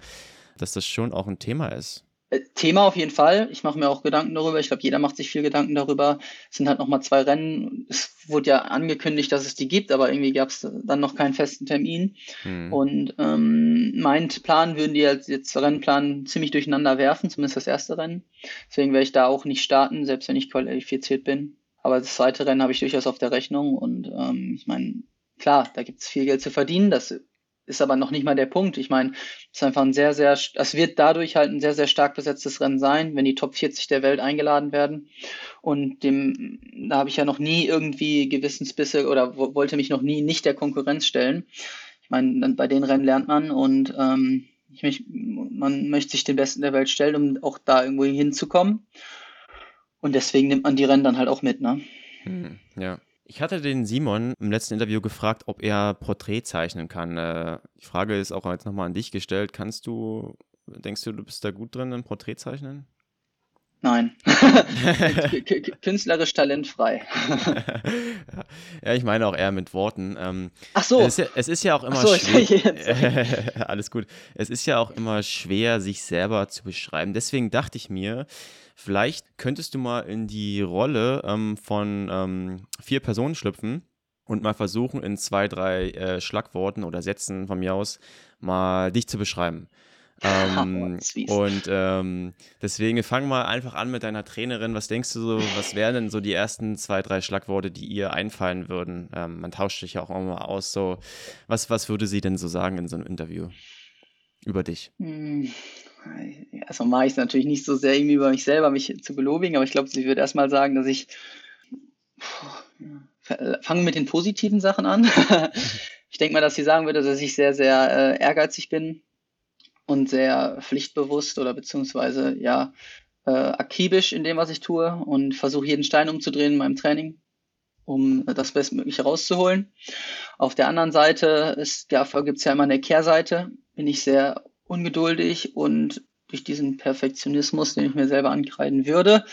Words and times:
dass 0.57 0.71
das 0.71 0.85
schon 0.85 1.11
auch 1.11 1.27
ein 1.27 1.39
Thema 1.39 1.67
ist. 1.67 2.05
Äh, 2.35 2.41
Thema 2.55 2.85
auf 2.87 2.95
jeden 2.95 3.11
Fall. 3.11 3.49
Ich 3.51 3.63
mache 3.63 3.77
mir 3.77 3.89
auch 3.89 4.03
Gedanken 4.03 4.35
darüber. 4.35 4.59
Ich 4.59 4.67
glaube, 4.67 4.83
jeder 4.83 4.99
macht 4.99 5.17
sich 5.17 5.29
viel 5.29 5.41
Gedanken 5.41 5.75
darüber. 5.75 6.19
Es 6.49 6.57
sind 6.57 6.67
halt 6.67 6.79
nochmal 6.79 7.01
zwei 7.01 7.21
Rennen. 7.21 7.85
Es 7.89 8.15
wurde 8.27 8.49
ja 8.49 8.59
angekündigt, 8.59 9.31
dass 9.31 9.45
es 9.45 9.55
die 9.55 9.67
gibt, 9.67 9.91
aber 9.91 10.11
irgendwie 10.11 10.33
gab 10.33 10.49
es 10.49 10.67
dann 10.83 10.99
noch 10.99 11.15
keinen 11.15 11.33
festen 11.33 11.65
Termin. 11.65 12.15
Hm. 12.43 12.73
Und 12.73 13.15
ähm, 13.17 13.93
mein 13.99 14.27
Plan 14.27 14.77
würden 14.77 14.93
die 14.93 15.01
jetzt, 15.01 15.29
jetzt 15.29 15.55
Rennplan 15.55 16.25
ziemlich 16.25 16.51
durcheinander 16.51 16.97
werfen, 16.97 17.29
zumindest 17.29 17.57
das 17.57 17.67
erste 17.67 17.97
Rennen. 17.97 18.23
Deswegen 18.69 18.93
werde 18.93 19.03
ich 19.03 19.11
da 19.11 19.27
auch 19.27 19.45
nicht 19.45 19.63
starten, 19.63 20.05
selbst 20.05 20.27
wenn 20.27 20.35
ich 20.35 20.51
qualifiziert 20.51 21.23
bin. 21.23 21.57
Aber 21.81 21.99
das 21.99 22.15
zweite 22.15 22.45
Rennen 22.45 22.61
habe 22.61 22.71
ich 22.71 22.79
durchaus 22.79 23.07
auf 23.07 23.19
der 23.19 23.31
Rechnung 23.31 23.77
und 23.77 24.07
ähm, 24.07 24.53
ich 24.55 24.65
meine, 24.65 25.03
klar, 25.37 25.69
da 25.75 25.83
gibt 25.83 26.01
es 26.01 26.07
viel 26.07 26.25
Geld 26.25 26.41
zu 26.41 26.49
verdienen. 26.49 26.89
Das 26.89 27.13
ist 27.65 27.81
aber 27.81 27.95
noch 27.95 28.11
nicht 28.11 28.23
mal 28.23 28.35
der 28.35 28.45
Punkt. 28.45 28.77
Ich 28.77 28.89
meine, 28.89 29.11
es 29.51 29.59
ist 29.59 29.63
einfach 29.63 29.81
ein 29.81 29.93
sehr, 29.93 30.13
sehr, 30.13 30.33
es 30.33 30.73
wird 30.75 30.99
dadurch 30.99 31.35
halt 31.35 31.51
ein 31.51 31.59
sehr, 31.59 31.73
sehr 31.73 31.87
stark 31.87 32.15
besetztes 32.15 32.61
Rennen 32.61 32.79
sein, 32.79 33.15
wenn 33.15 33.25
die 33.25 33.35
Top 33.35 33.55
40 33.55 33.87
der 33.87 34.01
Welt 34.01 34.19
eingeladen 34.19 34.71
werden. 34.71 35.09
Und 35.61 36.03
dem, 36.03 36.59
da 36.89 36.97
habe 36.97 37.09
ich 37.09 37.17
ja 37.17 37.25
noch 37.25 37.39
nie 37.39 37.65
irgendwie 37.65 38.29
Gewissensbisse 38.29 39.07
oder 39.07 39.35
wollte 39.37 39.77
mich 39.77 39.89
noch 39.89 40.01
nie 40.01 40.21
nicht 40.21 40.45
der 40.45 40.53
Konkurrenz 40.53 41.05
stellen. 41.05 41.45
Ich 42.03 42.09
meine, 42.09 42.49
bei 42.53 42.67
den 42.67 42.83
Rennen 42.83 43.03
lernt 43.03 43.27
man 43.27 43.49
und 43.49 43.93
ähm, 43.97 44.45
ich 44.71 44.83
mich, 44.83 45.05
man 45.07 45.89
möchte 45.89 46.11
sich 46.11 46.23
den 46.23 46.35
Besten 46.35 46.61
der 46.61 46.73
Welt 46.73 46.89
stellen, 46.89 47.15
um 47.15 47.43
auch 47.43 47.57
da 47.57 47.83
irgendwo 47.83 48.03
hinzukommen. 48.03 48.85
Und 50.01 50.13
deswegen 50.13 50.49
nimmt 50.49 50.63
man 50.63 50.75
die 50.75 50.83
Rennen 50.83 51.03
dann 51.03 51.17
halt 51.17 51.29
auch 51.29 51.41
mit, 51.41 51.61
ne? 51.61 51.81
Hm, 52.23 52.59
ja. 52.77 52.99
Ich 53.27 53.41
hatte 53.41 53.59
den 53.59 53.85
Simon 53.85 54.35
im 54.39 54.51
letzten 54.51 54.75
Interview 54.75 55.01
gefragt, 55.01 55.43
ob 55.47 55.63
er 55.63 55.95
Porträt 55.95 56.43
zeichnen 56.43 56.87
kann. 56.87 57.17
Äh, 57.17 57.57
die 57.81 57.85
Frage 57.85 58.19
ist 58.19 58.31
auch 58.31 58.45
jetzt 58.51 58.65
nochmal 58.65 58.85
an 58.85 58.93
dich 58.93 59.11
gestellt. 59.11 59.51
Kannst 59.51 59.87
du, 59.87 60.37
denkst 60.67 61.03
du, 61.03 61.11
du 61.11 61.23
bist 61.23 61.43
da 61.43 61.49
gut 61.49 61.75
drin 61.75 61.91
im 61.91 62.03
Porträtzeichnen? 62.03 62.85
Nein. 63.85 64.15
Künstlerisch 65.83 66.33
talentfrei. 66.33 67.03
ja, 68.83 68.93
ich 68.95 69.03
meine 69.03 69.27
auch 69.27 69.37
eher 69.37 69.51
mit 69.51 69.75
Worten. 69.75 70.17
Ähm, 70.19 70.49
Ach 70.73 70.83
so. 70.83 71.01
Es 71.01 71.07
ist 71.09 71.17
ja, 71.19 71.25
es 71.35 71.47
ist 71.47 71.63
ja 71.63 71.75
auch 71.75 71.83
immer 71.83 71.97
so, 71.97 72.15
schwer. 72.17 73.69
Alles 73.69 73.91
gut. 73.91 74.07
Es 74.33 74.49
ist 74.49 74.65
ja 74.65 74.79
auch 74.79 74.89
immer 74.89 75.21
schwer, 75.21 75.81
sich 75.81 76.01
selber 76.01 76.47
zu 76.47 76.63
beschreiben. 76.63 77.13
Deswegen 77.13 77.51
dachte 77.51 77.77
ich 77.77 77.91
mir, 77.91 78.25
Vielleicht 78.77 79.37
könntest 79.37 79.73
du 79.73 79.77
mal 79.77 80.01
in 80.01 80.27
die 80.27 80.61
Rolle 80.61 81.21
ähm, 81.23 81.55
von 81.55 82.09
ähm, 82.11 82.67
vier 82.81 82.99
Personen 82.99 83.33
schlüpfen 83.33 83.83
und 84.25 84.43
mal 84.43 84.53
versuchen, 84.53 85.01
in 85.01 85.15
zwei, 85.15 85.47
drei 85.47 85.91
äh, 85.91 86.19
Schlagworten 86.19 86.83
oder 86.83 87.01
Sätzen 87.01 87.47
von 87.47 87.57
mir 87.57 87.73
aus 87.73 87.99
mal 88.41 88.91
dich 88.91 89.07
zu 89.07 89.17
beschreiben. 89.17 89.69
Ähm, 90.23 90.99
oh, 91.27 91.43
und 91.43 91.63
ähm, 91.67 92.33
deswegen 92.61 93.03
fang 93.03 93.27
mal 93.27 93.45
einfach 93.45 93.73
an 93.73 93.91
mit 93.91 94.03
deiner 94.03 94.23
Trainerin. 94.23 94.73
Was 94.73 94.87
denkst 94.87 95.11
du 95.13 95.19
so, 95.19 95.37
was 95.57 95.75
wären 95.75 95.93
denn 95.93 96.09
so 96.09 96.21
die 96.21 96.31
ersten 96.33 96.77
zwei, 96.77 97.01
drei 97.01 97.21
Schlagworte, 97.21 97.69
die 97.69 97.85
ihr 97.85 98.13
einfallen 98.13 98.69
würden? 98.69 99.09
Ähm, 99.13 99.41
man 99.41 99.51
tauscht 99.51 99.81
sich 99.81 99.95
ja 99.95 100.01
auch 100.01 100.09
immer 100.09 100.21
mal 100.21 100.37
aus. 100.37 100.71
So, 100.71 100.99
was, 101.47 101.69
was 101.69 101.89
würde 101.89 102.07
sie 102.07 102.21
denn 102.21 102.37
so 102.37 102.47
sagen 102.47 102.77
in 102.77 102.87
so 102.87 102.95
einem 102.95 103.05
Interview 103.05 103.49
über 104.45 104.63
dich? 104.63 104.93
Hm, 104.99 105.51
also 106.65 106.85
mache 106.85 107.05
ich 107.05 107.11
es 107.11 107.17
natürlich 107.17 107.45
nicht 107.45 107.65
so 107.65 107.75
sehr 107.75 107.95
irgendwie 107.95 108.15
über 108.15 108.29
mich 108.29 108.45
selber, 108.45 108.69
mich 108.71 109.03
zu 109.03 109.15
belobigen, 109.15 109.57
aber 109.57 109.65
ich 109.65 109.71
glaube, 109.71 109.89
sie 109.89 110.05
würde 110.05 110.21
erstmal 110.21 110.49
sagen, 110.49 110.75
dass 110.75 110.87
ich 110.87 111.07
fange 113.61 113.83
mit 113.83 113.95
den 113.95 114.05
positiven 114.05 114.61
Sachen 114.61 114.85
an. 114.85 115.03
ich 116.09 116.17
denke 116.19 116.33
mal, 116.33 116.41
dass 116.41 116.55
sie 116.55 116.63
sagen 116.63 116.85
würde, 116.85 117.01
dass 117.01 117.19
ich 117.19 117.35
sehr, 117.35 117.53
sehr 117.53 118.15
äh, 118.15 118.23
ehrgeizig 118.23 118.69
bin 118.69 119.01
und 119.85 120.09
sehr 120.09 120.57
pflichtbewusst 120.61 121.37
oder 121.39 121.53
beziehungsweise 121.53 122.35
ja 122.39 122.73
äh, 123.25 123.31
akribisch 123.31 124.13
in 124.13 124.23
dem, 124.23 124.37
was 124.37 124.49
ich 124.49 124.59
tue 124.59 124.93
und 125.05 125.33
versuche 125.33 125.67
jeden 125.67 125.83
Stein 125.83 126.09
umzudrehen 126.09 126.53
in 126.53 126.57
meinem 126.57 126.75
Training, 126.75 127.19
um 127.85 128.25
das 128.25 128.51
Bestmögliche 128.51 129.03
rauszuholen. 129.03 129.71
Auf 130.37 130.55
der 130.55 130.67
anderen 130.67 130.91
Seite 130.91 131.55
ist, 131.57 131.91
ja, 131.91 132.03
gibt 132.21 132.37
es 132.37 132.43
ja 132.43 132.51
immer 132.51 132.63
eine 132.63 132.81
Kehrseite. 132.81 133.51
Bin 133.75 133.87
ich 133.87 134.03
sehr 134.03 134.43
ungeduldig 134.65 135.55
und 135.55 136.03
durch 136.27 136.43
diesen 136.43 136.77
Perfektionismus, 136.77 137.75
den 137.75 137.85
ich 137.85 137.95
mir 137.95 138.07
selber 138.07 138.31
ankreiden 138.31 138.85
würde, 138.85 139.25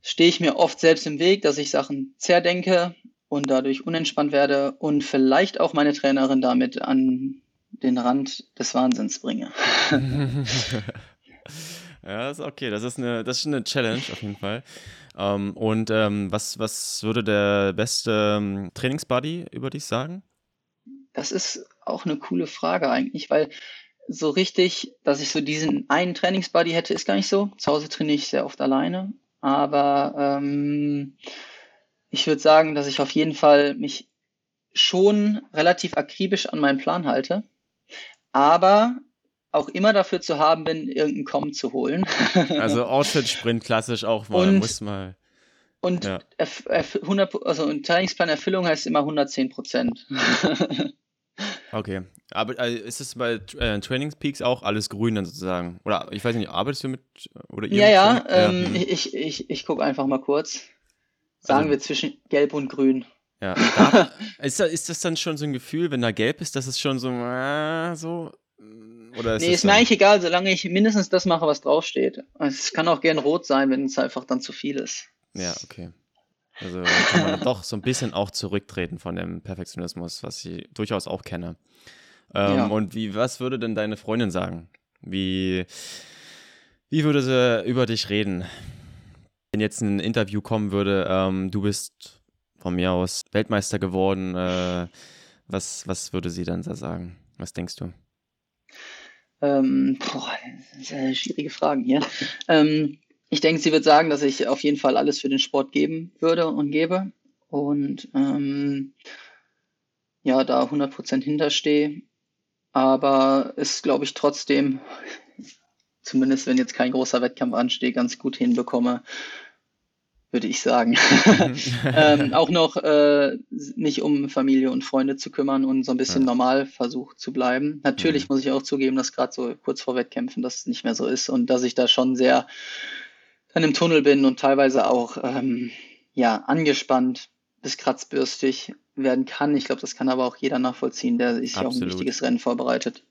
stehe 0.00 0.28
ich 0.28 0.40
mir 0.40 0.56
oft 0.56 0.78
selbst 0.78 1.06
im 1.06 1.18
Weg, 1.18 1.42
dass 1.42 1.58
ich 1.58 1.70
Sachen 1.70 2.14
zerdenke 2.18 2.94
und 3.28 3.50
dadurch 3.50 3.86
unentspannt 3.86 4.32
werde 4.32 4.72
und 4.72 5.04
vielleicht 5.04 5.60
auch 5.60 5.72
meine 5.72 5.92
Trainerin 5.92 6.40
damit 6.40 6.80
an 6.80 7.42
den 7.82 7.98
Rand 7.98 8.44
des 8.58 8.74
Wahnsinns 8.74 9.20
bringe. 9.20 9.50
ja, 12.02 12.30
ist 12.30 12.40
okay. 12.40 12.70
Das 12.70 12.82
ist 12.82 12.98
eine, 12.98 13.24
das 13.24 13.40
ist 13.40 13.46
eine 13.46 13.64
Challenge 13.64 14.02
auf 14.12 14.22
jeden 14.22 14.36
Fall. 14.36 14.62
Ähm, 15.16 15.56
und 15.56 15.90
ähm, 15.90 16.30
was, 16.30 16.58
was 16.58 17.02
würde 17.02 17.24
der 17.24 17.72
beste 17.72 18.36
ähm, 18.38 18.70
Trainingsbuddy 18.74 19.46
über 19.50 19.70
dich 19.70 19.84
sagen? 19.84 20.22
Das 21.12 21.32
ist 21.32 21.66
auch 21.84 22.04
eine 22.04 22.18
coole 22.18 22.46
Frage 22.46 22.90
eigentlich, 22.90 23.30
weil 23.30 23.48
so 24.08 24.30
richtig, 24.30 24.94
dass 25.04 25.20
ich 25.20 25.30
so 25.30 25.40
diesen 25.40 25.84
einen 25.88 26.14
Trainingsbuddy 26.14 26.70
hätte, 26.70 26.94
ist 26.94 27.06
gar 27.06 27.16
nicht 27.16 27.28
so. 27.28 27.50
Zu 27.58 27.72
Hause 27.72 27.88
trainiere 27.88 28.16
ich 28.16 28.28
sehr 28.28 28.46
oft 28.46 28.60
alleine. 28.60 29.12
Aber 29.40 30.14
ähm, 30.16 31.16
ich 32.10 32.26
würde 32.26 32.40
sagen, 32.40 32.74
dass 32.74 32.86
ich 32.86 33.00
auf 33.00 33.10
jeden 33.10 33.34
Fall 33.34 33.74
mich 33.74 34.08
schon 34.72 35.42
relativ 35.52 35.96
akribisch 35.96 36.46
an 36.46 36.58
meinen 36.58 36.78
Plan 36.78 37.06
halte. 37.06 37.42
Aber 38.32 38.96
auch 39.50 39.68
immer 39.68 39.92
dafür 39.92 40.20
zu 40.20 40.38
haben 40.38 40.64
bin, 40.64 40.88
irgendeinen 40.88 41.24
Com 41.24 41.52
zu 41.52 41.72
holen. 41.72 42.04
also 42.50 42.84
Outfit-Sprint 42.84 43.64
klassisch 43.64 44.04
auch 44.04 44.28
mal, 44.28 44.48
und, 44.48 44.58
muss 44.58 44.80
mal. 44.80 45.16
Und 45.80 46.04
ja. 46.04 46.20
100, 46.38 47.46
also 47.46 47.66
ein 47.66 47.82
Trainingsplan 47.82 48.28
Erfüllung 48.28 48.66
heißt 48.66 48.86
immer 48.86 49.00
110 49.00 49.48
Prozent. 49.48 50.06
Okay. 51.72 52.02
Aber 52.30 52.58
also 52.58 52.76
ist 52.76 53.00
es 53.00 53.14
bei 53.14 53.40
äh, 53.58 53.80
Trainingspeaks 53.80 54.42
auch 54.42 54.62
alles 54.62 54.88
grün 54.88 55.14
dann 55.14 55.24
sozusagen? 55.24 55.80
Oder 55.84 56.08
ich 56.10 56.24
weiß 56.24 56.36
nicht, 56.36 56.48
arbeitest 56.48 56.84
du 56.84 56.88
mit 56.88 57.00
oder 57.48 57.66
ihr 57.68 57.78
Ja, 57.78 57.88
ja, 57.88 58.24
ähm, 58.28 58.74
ja. 58.74 58.82
ich, 58.82 59.14
ich, 59.14 59.50
ich 59.50 59.66
gucke 59.66 59.82
einfach 59.82 60.06
mal 60.06 60.20
kurz. 60.20 60.62
Sagen 61.40 61.60
also, 61.60 61.70
wir 61.70 61.78
zwischen 61.78 62.20
gelb 62.28 62.52
und 62.54 62.68
grün. 62.68 63.04
Ja. 63.40 63.54
Da, 64.38 64.44
ist, 64.44 64.60
das, 64.60 64.70
ist 64.70 64.88
das 64.88 65.00
dann 65.00 65.16
schon 65.16 65.36
so 65.36 65.44
ein 65.44 65.52
Gefühl, 65.52 65.90
wenn 65.90 66.00
da 66.00 66.12
gelb 66.12 66.40
ist, 66.40 66.54
dass 66.54 66.66
es 66.66 66.78
schon 66.78 66.98
so, 66.98 67.10
äh, 67.10 67.94
so 67.96 68.32
oder 69.18 69.36
ist 69.36 69.42
nee, 69.42 69.52
ist 69.52 69.64
mir 69.64 69.72
eigentlich 69.72 69.92
egal, 69.92 70.20
solange 70.20 70.50
ich 70.52 70.64
mindestens 70.64 71.08
das 71.08 71.24
mache, 71.24 71.46
was 71.46 71.60
draufsteht. 71.60 72.24
Es 72.38 72.72
kann 72.72 72.88
auch 72.88 73.00
gern 73.00 73.18
rot 73.18 73.46
sein, 73.46 73.70
wenn 73.70 73.84
es 73.84 73.98
einfach 73.98 74.24
dann 74.24 74.40
zu 74.40 74.52
viel 74.52 74.76
ist. 74.76 75.08
Ja, 75.34 75.54
okay. 75.64 75.90
Also 76.60 76.82
kann 77.10 77.22
man 77.22 77.40
doch 77.40 77.62
so 77.62 77.76
ein 77.76 77.82
bisschen 77.82 78.12
auch 78.12 78.30
zurücktreten 78.30 78.98
von 78.98 79.16
dem 79.16 79.42
Perfektionismus, 79.42 80.22
was 80.22 80.44
ich 80.44 80.68
durchaus 80.74 81.06
auch 81.06 81.22
kenne. 81.22 81.56
Ähm, 82.34 82.56
ja. 82.56 82.66
Und 82.66 82.94
wie, 82.94 83.14
was 83.14 83.40
würde 83.40 83.58
denn 83.58 83.74
deine 83.74 83.96
Freundin 83.96 84.30
sagen? 84.30 84.68
Wie, 85.00 85.66
wie 86.90 87.04
würde 87.04 87.22
sie 87.22 87.68
über 87.68 87.86
dich 87.86 88.10
reden? 88.10 88.44
Wenn 89.52 89.60
jetzt 89.60 89.80
ein 89.80 90.00
Interview 90.00 90.40
kommen 90.40 90.72
würde, 90.72 91.06
ähm, 91.08 91.50
du 91.50 91.62
bist 91.62 92.17
von 92.58 92.74
mir 92.74 92.92
aus 92.92 93.24
Weltmeister 93.32 93.78
geworden, 93.78 94.34
äh, 94.34 94.88
was, 95.46 95.86
was 95.86 96.12
würde 96.12 96.30
sie 96.30 96.44
dann 96.44 96.62
da 96.62 96.74
sagen? 96.74 97.16
Was 97.38 97.52
denkst 97.52 97.76
du? 97.76 97.92
Ähm, 99.40 99.98
boah, 99.98 100.30
sehr 100.80 101.14
schwierige 101.14 101.50
Fragen 101.50 101.84
hier. 101.84 102.00
Ähm, 102.48 102.98
ich 103.30 103.40
denke, 103.40 103.60
sie 103.60 103.72
wird 103.72 103.84
sagen, 103.84 104.10
dass 104.10 104.22
ich 104.22 104.48
auf 104.48 104.62
jeden 104.62 104.78
Fall 104.78 104.96
alles 104.96 105.20
für 105.20 105.28
den 105.28 105.38
Sport 105.38 105.72
geben 105.72 106.12
würde 106.18 106.48
und 106.48 106.70
gebe. 106.70 107.12
Und 107.48 108.08
ähm, 108.14 108.94
ja, 110.22 110.44
da 110.44 110.64
100% 110.64 111.22
hinterstehe. 111.22 112.02
Aber 112.72 113.54
es, 113.56 113.82
glaube 113.82 114.04
ich, 114.04 114.14
trotzdem, 114.14 114.80
zumindest 116.02 116.46
wenn 116.46 116.56
jetzt 116.56 116.74
kein 116.74 116.92
großer 116.92 117.22
Wettkampf 117.22 117.54
ansteht, 117.54 117.94
ganz 117.94 118.18
gut 118.18 118.36
hinbekomme, 118.36 119.02
würde 120.30 120.46
ich 120.46 120.60
sagen. 120.60 120.96
ähm, 121.84 122.34
auch 122.34 122.50
noch 122.50 122.76
äh, 122.76 123.38
mich 123.76 124.02
um 124.02 124.28
Familie 124.28 124.70
und 124.70 124.84
Freunde 124.84 125.16
zu 125.16 125.30
kümmern 125.30 125.64
und 125.64 125.84
so 125.84 125.92
ein 125.92 125.96
bisschen 125.96 126.22
ja. 126.22 126.26
normal 126.26 126.66
versucht 126.66 127.18
zu 127.18 127.32
bleiben. 127.32 127.80
Natürlich 127.82 128.24
mhm. 128.24 128.34
muss 128.34 128.44
ich 128.44 128.50
auch 128.50 128.62
zugeben, 128.62 128.96
dass 128.96 129.12
gerade 129.12 129.32
so 129.32 129.54
kurz 129.56 129.80
vor 129.80 129.94
Wettkämpfen 129.94 130.42
das 130.42 130.66
nicht 130.66 130.84
mehr 130.84 130.94
so 130.94 131.06
ist 131.06 131.28
und 131.28 131.46
dass 131.46 131.62
ich 131.62 131.74
da 131.74 131.88
schon 131.88 132.16
sehr 132.16 132.46
dann 133.54 133.64
im 133.64 133.74
Tunnel 133.74 134.02
bin 134.02 134.24
und 134.24 134.38
teilweise 134.38 134.88
auch 134.90 135.16
ähm, 135.22 135.70
ja 136.12 136.44
angespannt 136.46 137.30
bis 137.62 137.78
kratzbürstig 137.78 138.74
werden 138.94 139.24
kann. 139.24 139.56
Ich 139.56 139.64
glaube, 139.64 139.80
das 139.80 139.94
kann 139.94 140.08
aber 140.08 140.26
auch 140.26 140.36
jeder 140.36 140.58
nachvollziehen, 140.58 141.18
der 141.18 141.36
sich 141.36 141.56
Absolut. 141.56 141.74
auf 141.74 141.82
ein 141.82 141.88
wichtiges 141.88 142.22
Rennen 142.22 142.38
vorbereitet. 142.38 143.02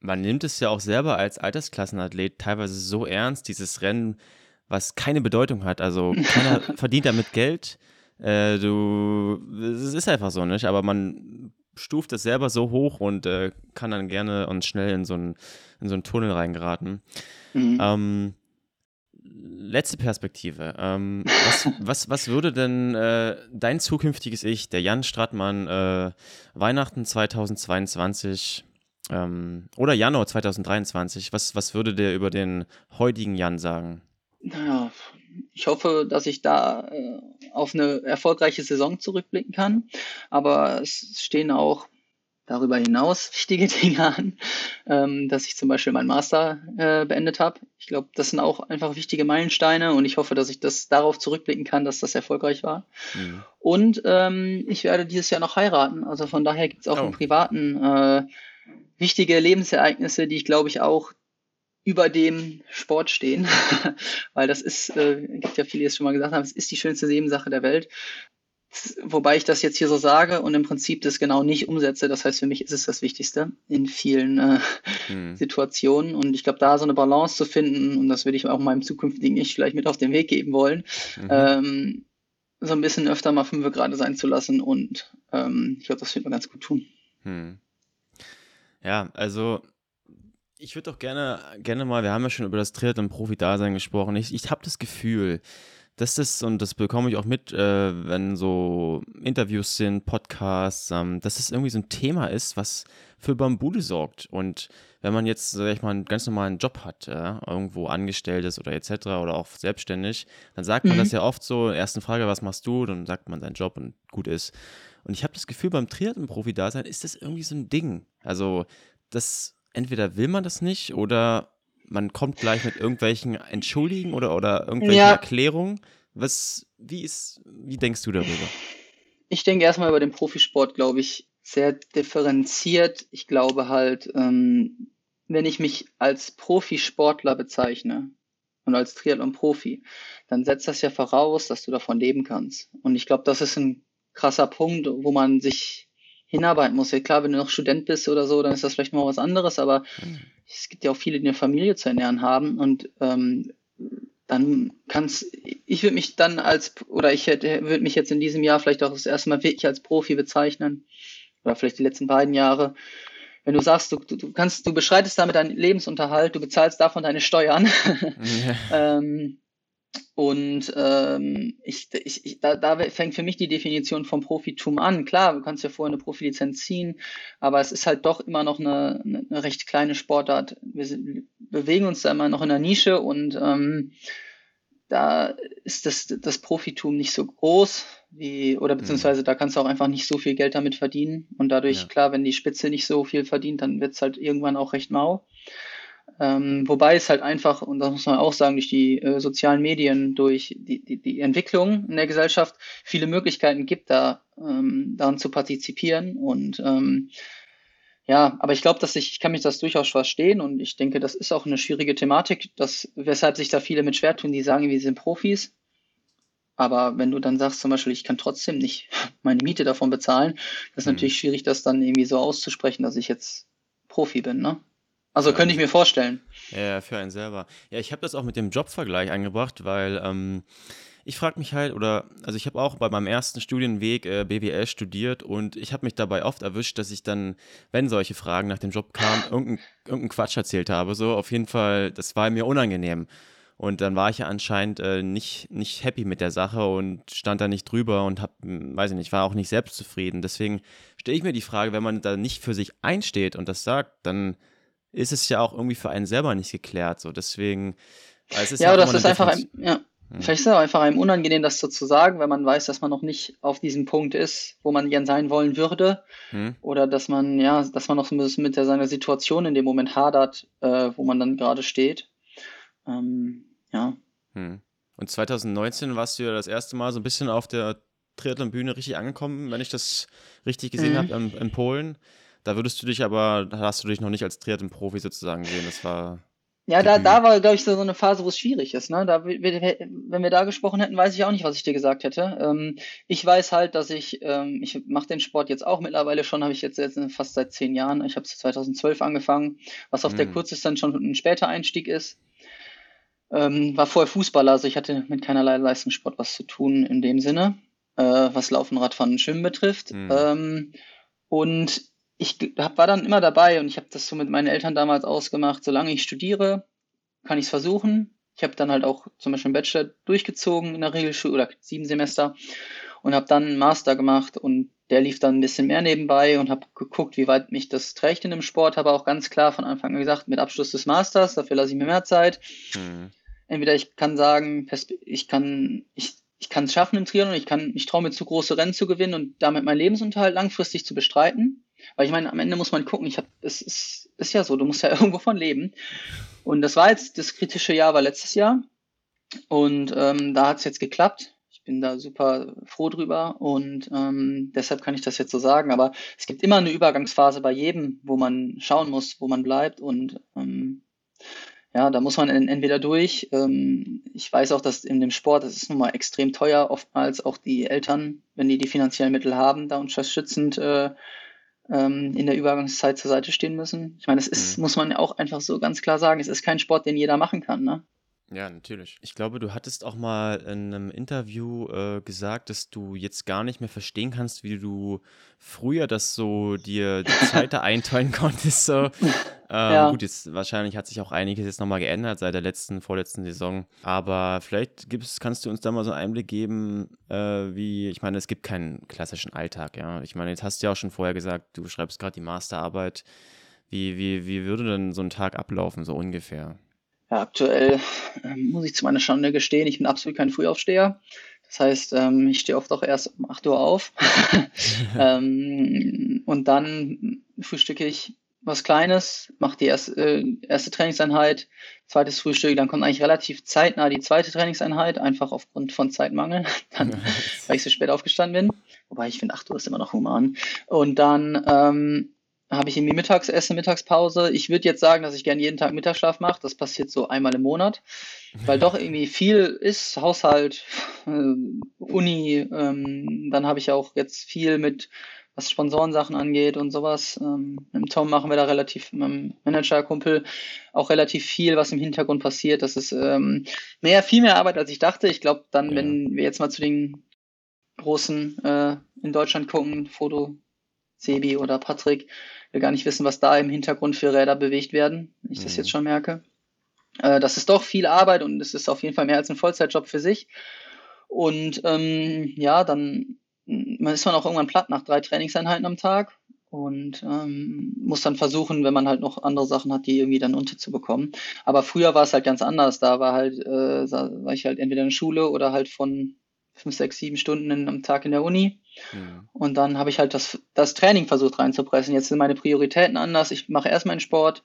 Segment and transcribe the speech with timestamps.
[0.00, 4.18] Man nimmt es ja auch selber als Altersklassenathlet teilweise so ernst, dieses Rennen
[4.68, 5.80] was keine Bedeutung hat.
[5.80, 7.78] Also keiner verdient damit Geld.
[8.18, 10.64] Äh, du, es ist einfach so, nicht?
[10.64, 15.04] Aber man stuft es selber so hoch und äh, kann dann gerne und schnell in
[15.04, 15.34] so einen,
[15.80, 17.02] in so einen Tunnel reingeraten.
[17.52, 17.78] Mhm.
[17.80, 18.34] Ähm,
[19.58, 20.74] letzte Perspektive.
[20.78, 26.12] Ähm, was, was, was würde denn äh, dein zukünftiges Ich, der Jan Strattmann, äh,
[26.54, 28.64] Weihnachten 2022
[29.10, 32.64] ähm, oder Januar 2023, was, was würde der über den
[32.98, 34.02] heutigen Jan sagen?
[34.44, 34.92] Naja,
[35.52, 37.20] ich hoffe, dass ich da äh,
[37.52, 39.84] auf eine erfolgreiche Saison zurückblicken kann.
[40.30, 41.88] Aber es stehen auch
[42.46, 44.38] darüber hinaus wichtige Dinge an,
[44.86, 47.60] ähm, dass ich zum Beispiel meinen Master äh, beendet habe.
[47.78, 51.18] Ich glaube, das sind auch einfach wichtige Meilensteine und ich hoffe, dass ich das darauf
[51.18, 52.86] zurückblicken kann, dass das erfolgreich war.
[53.14, 53.42] Mhm.
[53.58, 56.04] Und ähm, ich werde dieses Jahr noch heiraten.
[56.04, 57.06] Also von daher gibt es auch oh.
[57.06, 58.22] im Privaten äh,
[58.98, 61.12] wichtige Lebensereignisse, die ich glaube ich auch
[61.84, 63.46] über dem Sport stehen,
[64.34, 66.70] weil das ist, äh, gibt ja viele, die es schon mal gesagt haben, es ist
[66.70, 67.88] die schönste Nebensache der Welt.
[69.02, 72.08] Wobei ich das jetzt hier so sage und im Prinzip das genau nicht umsetze.
[72.08, 74.58] Das heißt, für mich ist es das Wichtigste in vielen äh,
[75.06, 75.36] hm.
[75.36, 76.16] Situationen.
[76.16, 78.82] Und ich glaube, da so eine Balance zu finden, und das würde ich auch meinem
[78.82, 80.82] zukünftigen Ich vielleicht mit auf den Weg geben wollen,
[81.16, 81.28] mhm.
[81.30, 82.04] ähm,
[82.60, 84.60] so ein bisschen öfter mal fünf gerade sein zu lassen.
[84.60, 86.86] Und ähm, ich glaube, das wird man ganz gut tun.
[87.22, 87.58] Hm.
[88.82, 89.62] Ja, also
[90.64, 94.16] ich würde doch gerne, gerne mal, wir haben ja schon über das Triathlon-Profi-Dasein gesprochen.
[94.16, 95.40] Ich, ich habe das Gefühl,
[95.96, 101.20] dass das, und das bekomme ich auch mit, äh, wenn so Interviews sind, Podcasts, ähm,
[101.20, 102.84] dass das irgendwie so ein Thema ist, was
[103.18, 104.26] für Bambude sorgt.
[104.30, 104.68] Und
[105.02, 108.58] wenn man jetzt, sag ich mal, einen ganz normalen Job hat, ja, irgendwo angestellt ist
[108.58, 108.90] oder etc.
[109.06, 111.00] oder auch selbstständig, dann sagt man mhm.
[111.00, 112.86] das ja oft so, ersten Frage, was machst du?
[112.86, 114.52] Dann sagt man seinen Job und gut ist.
[115.04, 118.06] Und ich habe das Gefühl, beim Triathlon-Profi-Dasein ist das irgendwie so ein Ding.
[118.22, 118.64] Also,
[119.10, 121.50] das entweder will man das nicht oder
[121.86, 125.10] man kommt gleich mit irgendwelchen Entschuldigen oder, oder irgendwelchen ja.
[125.10, 125.80] Erklärungen.
[126.14, 128.48] Was, wie ist, wie denkst du darüber?
[129.28, 133.06] Ich denke erstmal über den Profisport, glaube ich, sehr differenziert.
[133.10, 134.92] Ich glaube halt, ähm,
[135.28, 138.10] wenn ich mich als Profisportler bezeichne
[138.64, 139.82] und als Triathlon-Profi,
[140.28, 142.70] dann setzt das ja voraus, dass du davon leben kannst.
[142.82, 143.84] Und ich glaube, das ist ein
[144.14, 145.88] krasser Punkt, wo man sich
[146.34, 146.90] hinarbeiten muss.
[146.90, 149.18] Ja klar, wenn du noch Student bist oder so, dann ist das vielleicht mal was
[149.18, 150.20] anderes, aber mhm.
[150.48, 153.52] es gibt ja auch viele, die eine Familie zu ernähren haben und ähm,
[154.26, 155.26] dann kannst
[155.66, 158.82] ich würde mich dann als oder ich hätte würde mich jetzt in diesem Jahr vielleicht
[158.82, 160.86] auch das erste Mal wirklich als Profi bezeichnen
[161.44, 162.74] oder vielleicht die letzten beiden Jahre.
[163.44, 167.20] Wenn du sagst, du, du kannst, du beschreitest damit deinen Lebensunterhalt, du bezahlst davon deine
[167.20, 167.68] Steuern,
[168.46, 168.56] ja.
[168.98, 169.38] ähm,
[170.14, 175.04] und ähm, ich, ich, ich, da, da fängt für mich die Definition vom Profitum an.
[175.04, 177.00] Klar, du kannst ja vorher eine Profilizenz ziehen,
[177.40, 180.56] aber es ist halt doch immer noch eine, eine recht kleine Sportart.
[180.62, 183.92] Wir sind, bewegen uns da immer noch in der Nische und ähm,
[184.88, 189.24] da ist das, das Profitum nicht so groß wie, oder beziehungsweise mhm.
[189.24, 191.26] da kannst du auch einfach nicht so viel Geld damit verdienen.
[191.38, 191.86] Und dadurch, ja.
[191.86, 195.26] klar, wenn die Spitze nicht so viel verdient, dann wird's halt irgendwann auch recht mau.
[196.20, 199.60] Ähm, wobei es halt einfach, und das muss man auch sagen, durch die äh, sozialen
[199.60, 205.18] Medien, durch die, die, die Entwicklung in der Gesellschaft viele Möglichkeiten gibt, da ähm, daran
[205.18, 206.16] zu partizipieren.
[206.16, 207.10] Und ähm,
[208.06, 211.00] ja, aber ich glaube, dass ich, ich kann mich das durchaus verstehen und ich denke,
[211.00, 214.42] das ist auch eine schwierige Thematik, dass, weshalb sich da viele mit schwer tun, die
[214.42, 215.54] sagen, wir sind Profis.
[216.56, 218.88] Aber wenn du dann sagst, zum Beispiel, ich kann trotzdem nicht
[219.22, 220.34] meine Miete davon bezahlen,
[220.74, 220.92] das ist mhm.
[220.92, 223.48] natürlich schwierig, das dann irgendwie so auszusprechen, dass ich jetzt
[223.88, 224.60] Profi bin, ne?
[225.14, 226.20] Also könnte ich mir vorstellen.
[226.50, 227.46] Ja, für einen selber.
[227.70, 230.42] Ja, ich habe das auch mit dem Jobvergleich eingebracht, weil ähm,
[231.04, 234.66] ich frage mich halt, oder, also ich habe auch bei meinem ersten Studienweg äh, BWL
[234.66, 237.36] studiert und ich habe mich dabei oft erwischt, dass ich dann,
[237.70, 240.94] wenn solche Fragen nach dem Job kamen, irgendeinen irgendein Quatsch erzählt habe.
[240.96, 243.06] So, auf jeden Fall, das war mir unangenehm.
[243.56, 247.40] Und dann war ich ja anscheinend äh, nicht, nicht happy mit der Sache und stand
[247.40, 250.22] da nicht drüber und hab, hm, weiß ich nicht, war auch nicht selbstzufrieden.
[250.22, 250.60] Deswegen
[250.96, 253.92] stelle ich mir die Frage, wenn man da nicht für sich einsteht und das sagt,
[254.02, 254.36] dann
[254.94, 257.00] ist es ja auch irgendwie für einen selber nicht geklärt.
[257.00, 257.76] So, deswegen.
[258.30, 259.80] ja, ja das ist einfach ein, ja,
[260.10, 260.22] hm.
[260.22, 262.80] Vielleicht ist es auch einfach einem unangenehm, das so zu sagen, wenn man weiß, dass
[262.80, 266.04] man noch nicht auf diesem Punkt ist, wo man gern sein wollen würde.
[266.30, 266.56] Hm.
[266.60, 269.54] Oder dass man, ja, dass man noch so ein bisschen mit der, seiner Situation in
[269.54, 272.08] dem Moment hadert, äh, wo man dann gerade steht.
[272.86, 273.96] Ähm, ja.
[274.34, 274.60] Hm.
[274.96, 277.82] Und 2019 warst du ja das erste Mal so ein bisschen auf der
[278.16, 280.06] Triathlon-Bühne richtig angekommen, wenn ich das
[280.46, 280.98] richtig gesehen mhm.
[280.98, 281.98] habe, in, in, Polen.
[282.44, 285.64] Da würdest du dich aber, da hast du dich noch nicht als Triathlon-Profi sozusagen gesehen.
[285.64, 286.20] Das war
[286.66, 288.88] ja, da, da war, glaube ich, so eine Phase, wo es schwierig ist.
[288.88, 289.04] Ne?
[289.04, 292.38] Da, wenn wir da gesprochen hätten, weiß ich auch nicht, was ich dir gesagt hätte.
[292.40, 292.76] Ähm,
[293.06, 296.54] ich weiß halt, dass ich, ähm, ich mache den Sport jetzt auch mittlerweile schon, habe
[296.54, 298.02] ich jetzt, jetzt fast seit zehn Jahren.
[298.02, 299.58] Ich habe 2012 angefangen,
[299.90, 300.16] was auf mhm.
[300.16, 302.18] der Kurzdistanz schon ein später Einstieg ist.
[303.30, 307.20] Ähm, war vorher Fußballer, also ich hatte mit keinerlei Leistungssport was zu tun in dem
[307.20, 307.58] Sinne,
[307.96, 309.92] äh, was Laufen, Radfahren und Schwimmen betrifft.
[309.92, 310.08] Mhm.
[310.10, 310.72] Ähm,
[311.28, 314.74] und ich hab, war dann immer dabei und ich habe das so mit meinen Eltern
[314.74, 316.64] damals ausgemacht, solange ich studiere,
[317.24, 318.14] kann ich es versuchen.
[318.36, 321.84] Ich habe dann halt auch zum Beispiel einen Bachelor durchgezogen in der Regelschule oder sieben
[321.84, 322.34] Semester
[323.02, 326.50] und habe dann einen Master gemacht und der lief dann ein bisschen mehr nebenbei und
[326.50, 328.76] habe geguckt, wie weit mich das trägt in dem Sport.
[328.76, 331.76] Habe auch ganz klar von Anfang an gesagt, mit Abschluss des Masters, dafür lasse ich
[331.76, 332.40] mir mehr Zeit.
[332.74, 333.10] Mhm.
[333.46, 334.68] Entweder ich kann sagen,
[335.02, 338.24] ich kann, ich, ich kann es schaffen im Triathlon, ich kann, ich traue mir zu
[338.24, 341.63] große Rennen zu gewinnen und damit meinen Lebensunterhalt langfristig zu bestreiten.
[341.96, 344.56] Weil ich meine, am Ende muss man gucken, ich habe, es ist, ist ja so,
[344.56, 345.72] du musst ja irgendwo von leben.
[346.44, 348.62] Und das war jetzt, das kritische Jahr war letztes Jahr.
[349.48, 351.34] Und ähm, da hat es jetzt geklappt.
[351.50, 355.72] Ich bin da super froh drüber und ähm, deshalb kann ich das jetzt so sagen.
[355.72, 359.80] Aber es gibt immer eine Übergangsphase bei jedem, wo man schauen muss, wo man bleibt.
[359.80, 360.82] Und ähm,
[361.74, 363.28] ja, da muss man entweder durch.
[363.32, 367.24] Ähm, ich weiß auch, dass in dem Sport, das ist nun mal extrem teuer, oftmals
[367.24, 370.90] auch die Eltern, wenn die die finanziellen Mittel haben, da unterstützend äh,
[371.70, 373.96] ähm, in der Übergangszeit zur Seite stehen müssen.
[373.98, 374.62] Ich meine, es ist, mhm.
[374.62, 377.16] muss man ja auch einfach so ganz klar sagen, es ist kein Sport, den jeder
[377.16, 377.82] machen kann, ne?
[378.32, 378.96] Ja, natürlich.
[379.02, 383.44] Ich glaube, du hattest auch mal in einem Interview äh, gesagt, dass du jetzt gar
[383.44, 385.00] nicht mehr verstehen kannst, wie du
[385.38, 388.66] früher das so dir die Zeit da einteilen konntest.
[388.66, 388.90] So.
[389.50, 389.90] Ähm, ja.
[389.90, 393.66] Gut, jetzt wahrscheinlich hat sich auch einiges jetzt nochmal geändert seit der letzten, vorletzten Saison.
[393.82, 398.00] Aber vielleicht gibt's, kannst du uns da mal so einen Einblick geben, äh, wie, ich
[398.00, 400.00] meine, es gibt keinen klassischen Alltag, ja.
[400.02, 403.04] Ich meine, jetzt hast du ja auch schon vorher gesagt, du schreibst gerade die Masterarbeit.
[403.68, 406.56] Wie, wie, wie würde denn so ein Tag ablaufen, so ungefähr?
[407.10, 407.80] Ja, aktuell
[408.22, 411.00] äh, muss ich zu meiner Schande gestehen, ich bin absolut kein Frühaufsteher.
[411.46, 413.92] Das heißt, ähm, ich stehe oft auch erst um 8 Uhr auf.
[414.98, 418.14] ähm, und dann frühstücke ich
[418.44, 421.48] was Kleines, mache die erste, äh, erste Trainingseinheit,
[421.86, 426.92] zweites Frühstück, dann kommt eigentlich relativ zeitnah die zweite Trainingseinheit, einfach aufgrund von Zeitmangel, dann,
[427.46, 428.60] weil ich so spät aufgestanden bin.
[428.88, 430.36] Wobei ich finde, 8 Uhr ist immer noch human.
[430.66, 432.14] Und dann ähm,
[432.50, 434.30] habe ich irgendwie Mittagsessen, Mittagspause.
[434.30, 436.40] Ich würde jetzt sagen, dass ich gerne jeden Tag Mittagsschlaf mache.
[436.42, 437.82] Das passiert so einmal im Monat,
[438.46, 439.96] weil doch irgendwie viel ist.
[439.96, 440.64] Haushalt,
[441.06, 441.34] äh,
[441.78, 444.90] Uni, ähm, dann habe ich auch jetzt viel mit,
[445.34, 447.18] was Sponsorensachen angeht und sowas.
[447.20, 450.24] Ähm, mit Tom machen wir da relativ, mit meinem Manager-Kumpel,
[450.72, 452.62] auch relativ viel, was im Hintergrund passiert.
[452.62, 453.44] Das ist ähm,
[453.80, 455.08] mehr, viel mehr Arbeit, als ich dachte.
[455.08, 455.76] Ich glaube, dann, ja.
[455.76, 457.04] wenn wir jetzt mal zu den
[457.78, 460.36] großen äh, in Deutschland gucken, Foto,
[461.04, 462.08] Sebi oder Patrick,
[462.52, 465.44] will gar nicht wissen, was da im Hintergrund für Räder bewegt werden, wenn ich mhm.
[465.44, 466.22] das jetzt schon merke.
[466.98, 469.36] Äh, das ist doch viel Arbeit und es ist auf jeden Fall mehr als ein
[469.36, 470.28] Vollzeitjob für sich.
[471.08, 476.16] Und ähm, ja, dann ist man auch irgendwann platt nach drei Trainingseinheiten am Tag
[476.50, 480.34] und ähm, muss dann versuchen, wenn man halt noch andere Sachen hat, die irgendwie dann
[480.34, 481.12] unterzubekommen.
[481.44, 482.78] Aber früher war es halt ganz anders.
[482.78, 486.14] Da war halt, äh, war ich halt entweder in der Schule oder halt von
[486.52, 488.60] fünf, sechs, sieben Stunden in, am Tag in der Uni.
[488.92, 489.28] Mhm.
[489.32, 491.94] Und dann habe ich halt das, das Training versucht reinzupressen.
[491.94, 493.30] Jetzt sind meine Prioritäten anders.
[493.30, 494.42] Ich mache erst meinen Sport,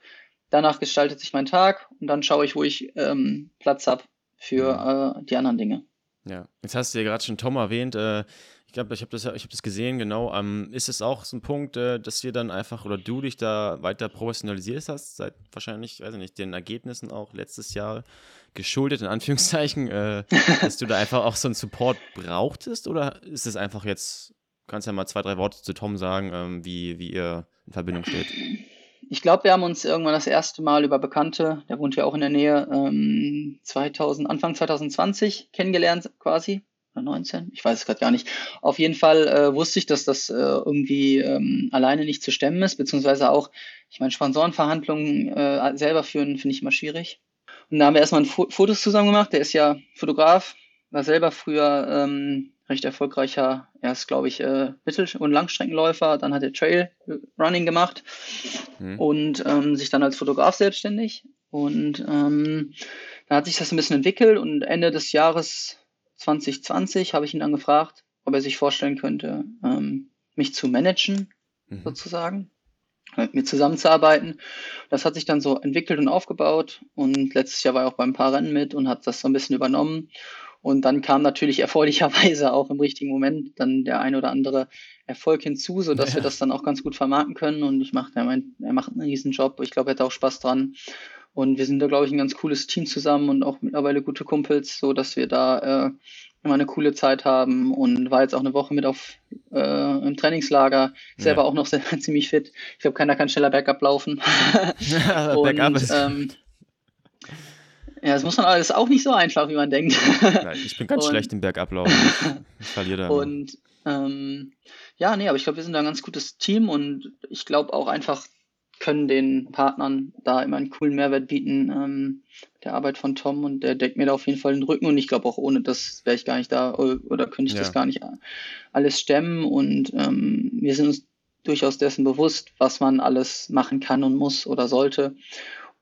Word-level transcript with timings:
danach 0.50 0.80
gestaltet 0.80 1.20
sich 1.20 1.34
mein 1.34 1.46
Tag 1.46 1.88
und 2.00 2.08
dann 2.08 2.24
schaue 2.24 2.46
ich, 2.46 2.56
wo 2.56 2.64
ich 2.64 2.92
ähm, 2.96 3.52
Platz 3.60 3.88
habe 3.88 4.04
für 4.36 4.74
mhm. 4.74 5.22
äh, 5.22 5.26
die 5.26 5.38
anderen 5.38 5.58
Dinge. 5.58 5.84
Ja, 6.26 6.48
jetzt 6.62 6.76
hast 6.76 6.94
du 6.94 7.00
ja 7.00 7.04
gerade 7.04 7.24
schon 7.24 7.38
Tom 7.38 7.56
erwähnt. 7.56 7.96
Äh, 7.96 8.24
ich 8.68 8.74
glaube, 8.74 8.94
ich 8.94 9.02
habe 9.02 9.10
das, 9.10 9.26
hab 9.26 9.50
das 9.50 9.64
gesehen, 9.64 9.98
genau. 9.98 10.32
Ähm, 10.34 10.70
ist 10.72 10.90
es 10.90 11.02
auch 11.02 11.26
so 11.26 11.38
ein 11.38 11.42
Punkt, 11.42 11.76
äh, 11.76 12.00
dass 12.00 12.24
wir 12.24 12.32
dann 12.32 12.52
einfach 12.52 12.86
oder 12.86 13.00
du 13.00 13.22
dich 13.22 13.36
da 13.36 13.82
weiter 13.82 14.10
professionalisiert 14.10 14.88
hast, 14.90 15.18
seit 15.18 15.34
wahrscheinlich, 15.52 16.02
weiß 16.02 16.14
ich 16.14 16.20
nicht, 16.20 16.38
den 16.38 16.54
Ergebnissen 16.54 17.12
auch 17.12 17.34
letztes 17.34 17.74
Jahr 17.74 18.04
geschuldet, 18.54 19.02
in 19.02 19.08
Anführungszeichen, 19.08 19.88
äh, 19.90 20.24
dass 20.62 20.78
du 20.78 20.86
da 20.86 20.98
einfach 20.98 21.24
auch 21.26 21.36
so 21.36 21.48
einen 21.48 21.56
Support 21.56 21.98
brauchtest? 22.16 22.88
Oder 22.88 23.22
ist 23.24 23.46
es 23.46 23.56
einfach 23.56 23.86
jetzt, 23.86 24.34
kannst 24.68 24.88
ja 24.88 24.94
mal 24.94 25.06
zwei, 25.06 25.22
drei 25.22 25.38
Worte 25.38 25.62
zu 25.62 25.74
Tom 25.74 25.98
sagen, 25.98 26.32
ähm, 26.34 26.66
wie, 26.66 27.00
wie 27.00 27.12
ihr 27.12 27.48
in 27.66 27.74
Verbindung 27.74 28.04
steht? 28.06 28.28
Ich 29.12 29.22
glaube, 29.24 29.46
wir 29.46 29.54
haben 29.54 29.64
uns 29.64 29.86
irgendwann 29.86 30.14
das 30.14 30.28
erste 30.28 30.62
Mal 30.62 30.84
über 30.84 31.00
Bekannte, 31.00 31.64
der 31.68 31.80
wohnt 31.80 31.96
ja 31.96 32.06
auch 32.06 32.14
in 32.14 32.20
der 32.20 32.30
Nähe, 32.30 32.68
ähm, 32.72 33.60
2000, 33.64 34.30
Anfang 34.30 34.54
2020 34.54 35.50
kennengelernt 35.52 36.12
quasi. 36.20 36.62
Oder 36.94 37.04
19? 37.04 37.50
Ich 37.54 37.64
weiß 37.64 37.80
es 37.80 37.86
gerade 37.86 38.00
gar 38.00 38.12
nicht. 38.12 38.28
Auf 38.62 38.78
jeden 38.78 38.94
Fall 38.94 39.28
äh, 39.28 39.54
wusste 39.54 39.80
ich, 39.80 39.86
dass 39.86 40.06
das 40.06 40.30
äh, 40.30 40.34
irgendwie 40.34 41.20
ähm, 41.20 41.70
alleine 41.72 42.06
nicht 42.06 42.24
zu 42.24 42.32
stemmen 42.32 42.62
ist, 42.62 42.76
beziehungsweise 42.76 43.32
auch, 43.32 43.50
ich 43.90 44.00
meine, 44.00 44.12
Sponsorenverhandlungen 44.12 45.30
äh, 45.30 45.78
selber 45.78 46.04
führen, 46.04 46.38
finde 46.38 46.56
ich 46.56 46.62
immer 46.62 46.72
schwierig. 46.72 47.20
Und 47.72 47.80
da 47.80 47.86
haben 47.86 47.94
wir 47.94 48.02
erstmal 48.02 48.26
Fotos 48.26 48.82
zusammen 48.82 49.08
gemacht. 49.08 49.34
Der 49.34 49.42
ist 49.42 49.54
ja 49.54 49.78
Fotograf, 49.96 50.56
war 50.92 51.04
selber 51.04 51.32
früher 51.32 51.88
ähm, 51.90 52.54
recht 52.68 52.86
erfolgreicher, 52.86 53.68
erst 53.82 54.08
glaube 54.08 54.28
ich 54.28 54.40
äh, 54.40 54.74
Mittel- 54.86 55.08
und 55.18 55.32
Langstreckenläufer, 55.32 56.18
dann 56.18 56.34
hat 56.34 56.44
er 56.44 56.54
Trail 56.54 56.92
Running 57.38 57.66
gemacht 57.66 58.04
mhm. 58.78 59.00
und 59.00 59.44
ähm, 59.46 59.76
sich 59.76 59.90
dann 59.90 60.04
als 60.04 60.18
Fotograf 60.18 60.56
selbstständig. 60.56 61.26
Und 61.50 62.06
ähm, 62.08 62.74
da 63.28 63.38
hat 63.38 63.46
sich 63.46 63.58
das 63.58 63.72
ein 63.72 63.76
bisschen 63.76 63.98
entwickelt 63.98 64.38
und 64.38 64.62
Ende 64.62 64.92
des 64.92 65.12
Jahres 65.12 65.78
2020 66.18 67.14
habe 67.14 67.26
ich 67.26 67.34
ihn 67.34 67.40
dann 67.40 67.52
gefragt, 67.52 68.04
ob 68.26 68.36
er 68.36 68.42
sich 68.42 68.58
vorstellen 68.58 69.00
könnte, 69.00 69.46
ähm, 69.64 70.12
mich 70.36 70.54
zu 70.54 70.68
managen, 70.68 71.34
mhm. 71.68 71.82
sozusagen, 71.84 72.52
mit 73.18 73.34
mir 73.34 73.44
zusammenzuarbeiten. 73.44 74.40
Das 74.90 75.06
hat 75.06 75.16
sich 75.16 75.26
dann 75.26 75.42
so 75.42 75.60
entwickelt 75.60 76.00
und 76.00 76.08
aufgebaut 76.08 76.82
und 76.96 77.34
letztes 77.34 77.64
Jahr 77.64 77.74
war 77.74 77.84
er 77.84 77.88
auch 77.88 77.94
beim 77.94 78.14
paar 78.14 78.34
Rennen 78.34 78.54
mit 78.54 78.74
und 78.74 78.88
hat 78.88 79.08
das 79.08 79.22
so 79.22 79.28
ein 79.28 79.34
bisschen 79.34 79.56
übernommen. 79.56 80.10
Und 80.62 80.82
dann 80.84 81.02
kam 81.02 81.22
natürlich 81.22 81.60
erfreulicherweise 81.60 82.54
auch 82.54 82.70
im 82.70 82.80
richtigen 82.80 83.12
Moment 83.12 83.60
dann 83.60 83.84
der 83.84 84.02
ein 84.02 84.16
oder 84.16 84.30
andere 84.30 84.68
Erfolg 85.06 85.44
hinzu, 85.44 85.82
sodass 85.82 86.10
ja. 86.10 86.16
wir 86.16 86.22
das 86.22 86.38
dann 86.38 86.52
auch 86.52 86.64
ganz 86.64 86.84
gut 86.84 86.96
vermarkten 86.96 87.34
können. 87.34 87.64
Und 87.64 87.82
ich 87.82 87.94
mache, 87.94 88.12
er, 88.16 88.26
er 88.26 88.74
macht 88.74 88.92
einen 88.92 89.02
riesen 89.02 89.32
Job. 89.32 89.60
Ich 89.62 89.72
glaube, 89.72 89.90
er 89.90 89.94
hat 89.94 90.02
auch 90.02 90.12
Spaß 90.12 90.40
dran. 90.40 90.76
Und 91.34 91.58
wir 91.58 91.66
sind 91.66 91.80
da, 91.80 91.88
glaube 91.88 92.06
ich, 92.06 92.12
ein 92.12 92.18
ganz 92.18 92.36
cooles 92.36 92.68
Team 92.68 92.86
zusammen 92.86 93.30
und 93.30 93.44
auch 93.44 93.62
mittlerweile 93.62 94.02
gute 94.02 94.26
Kumpels, 94.26 94.78
so 94.78 94.94
dass 94.94 95.16
wir 95.16 95.28
da 95.28 95.86
äh, 95.88 95.92
immer 96.44 96.54
eine 96.54 96.66
coole 96.66 96.94
Zeit 96.94 97.26
haben 97.26 97.74
und 97.74 98.12
war 98.12 98.22
jetzt 98.22 98.34
auch 98.34 98.40
eine 98.40 98.54
Woche 98.54 98.74
mit 98.74 98.86
auf 98.86 99.16
äh, 99.52 100.08
im 100.08 100.16
Trainingslager, 100.16 100.94
selber 101.18 101.42
ja. 101.42 101.48
auch 101.48 101.54
noch 101.54 101.66
sehr, 101.68 101.82
ziemlich 102.00 102.30
fit. 102.30 102.52
Ich 102.74 102.80
glaube, 102.80 102.96
keiner 102.96 103.16
kann 103.16 103.30
schneller 103.30 103.50
Bergab 103.50 103.82
laufen. 103.82 104.22
ja, 104.80 105.34
und, 105.34 105.44
Bergab 105.44 105.76
ist. 105.76 105.92
Ähm, 105.92 106.32
ja, 108.02 108.14
das 108.14 108.24
muss 108.24 108.38
man 108.38 108.46
alles 108.46 108.72
auch 108.72 108.88
nicht 108.88 109.04
so 109.04 109.12
einfach, 109.12 109.50
wie 109.50 109.56
man 109.56 109.70
denkt. 109.70 109.98
Nein, 110.22 110.58
ich 110.64 110.78
bin 110.78 110.88
ganz 110.88 111.04
und, 111.06 111.10
schlecht 111.10 111.34
im 111.34 111.42
Bergablaufen. 111.42 111.94
Ich, 111.94 112.62
ich 112.62 112.68
verliere 112.68 112.98
da. 113.04 113.10
Und 113.10 113.58
ähm, 113.86 114.54
ja, 114.98 115.18
nee, 115.18 115.28
aber 115.28 115.36
ich 115.36 115.44
glaube, 115.44 115.58
wir 115.58 115.64
sind 115.64 115.74
da 115.74 115.80
ein 115.80 115.86
ganz 115.86 116.02
gutes 116.02 116.38
Team 116.38 116.70
und 116.70 117.12
ich 117.30 117.46
glaube 117.46 117.74
auch 117.74 117.88
einfach 117.88 118.26
können 118.80 119.08
den 119.08 119.52
Partnern 119.52 120.14
da 120.24 120.42
immer 120.42 120.58
einen 120.58 120.70
coolen 120.70 120.96
Mehrwert 120.96 121.28
bieten. 121.28 121.70
Ähm, 121.70 122.24
der 122.64 122.74
Arbeit 122.74 122.98
von 122.98 123.16
Tom 123.16 123.44
und 123.44 123.62
der 123.62 123.76
deckt 123.76 123.98
mir 123.98 124.06
da 124.06 124.14
auf 124.14 124.28
jeden 124.28 124.40
Fall 124.40 124.54
den 124.54 124.64
Rücken 124.64 124.86
und 124.86 124.98
ich 124.98 125.08
glaube 125.08 125.28
auch 125.28 125.38
ohne 125.38 125.62
das 125.62 126.02
wäre 126.06 126.16
ich 126.16 126.26
gar 126.26 126.38
nicht 126.38 126.52
da 126.52 126.74
oder 126.74 127.28
könnte 127.28 127.50
ich 127.50 127.54
ja. 127.54 127.60
das 127.60 127.72
gar 127.72 127.86
nicht 127.86 128.02
alles 128.74 129.00
stemmen 129.00 129.46
und 129.46 129.94
ähm, 129.94 130.52
wir 130.54 130.76
sind 130.76 130.88
uns 130.88 131.06
durchaus 131.44 131.78
dessen 131.78 132.04
bewusst, 132.04 132.52
was 132.58 132.80
man 132.80 133.00
alles 133.00 133.50
machen 133.50 133.80
kann 133.80 134.04
und 134.04 134.16
muss 134.16 134.46
oder 134.46 134.68
sollte 134.68 135.16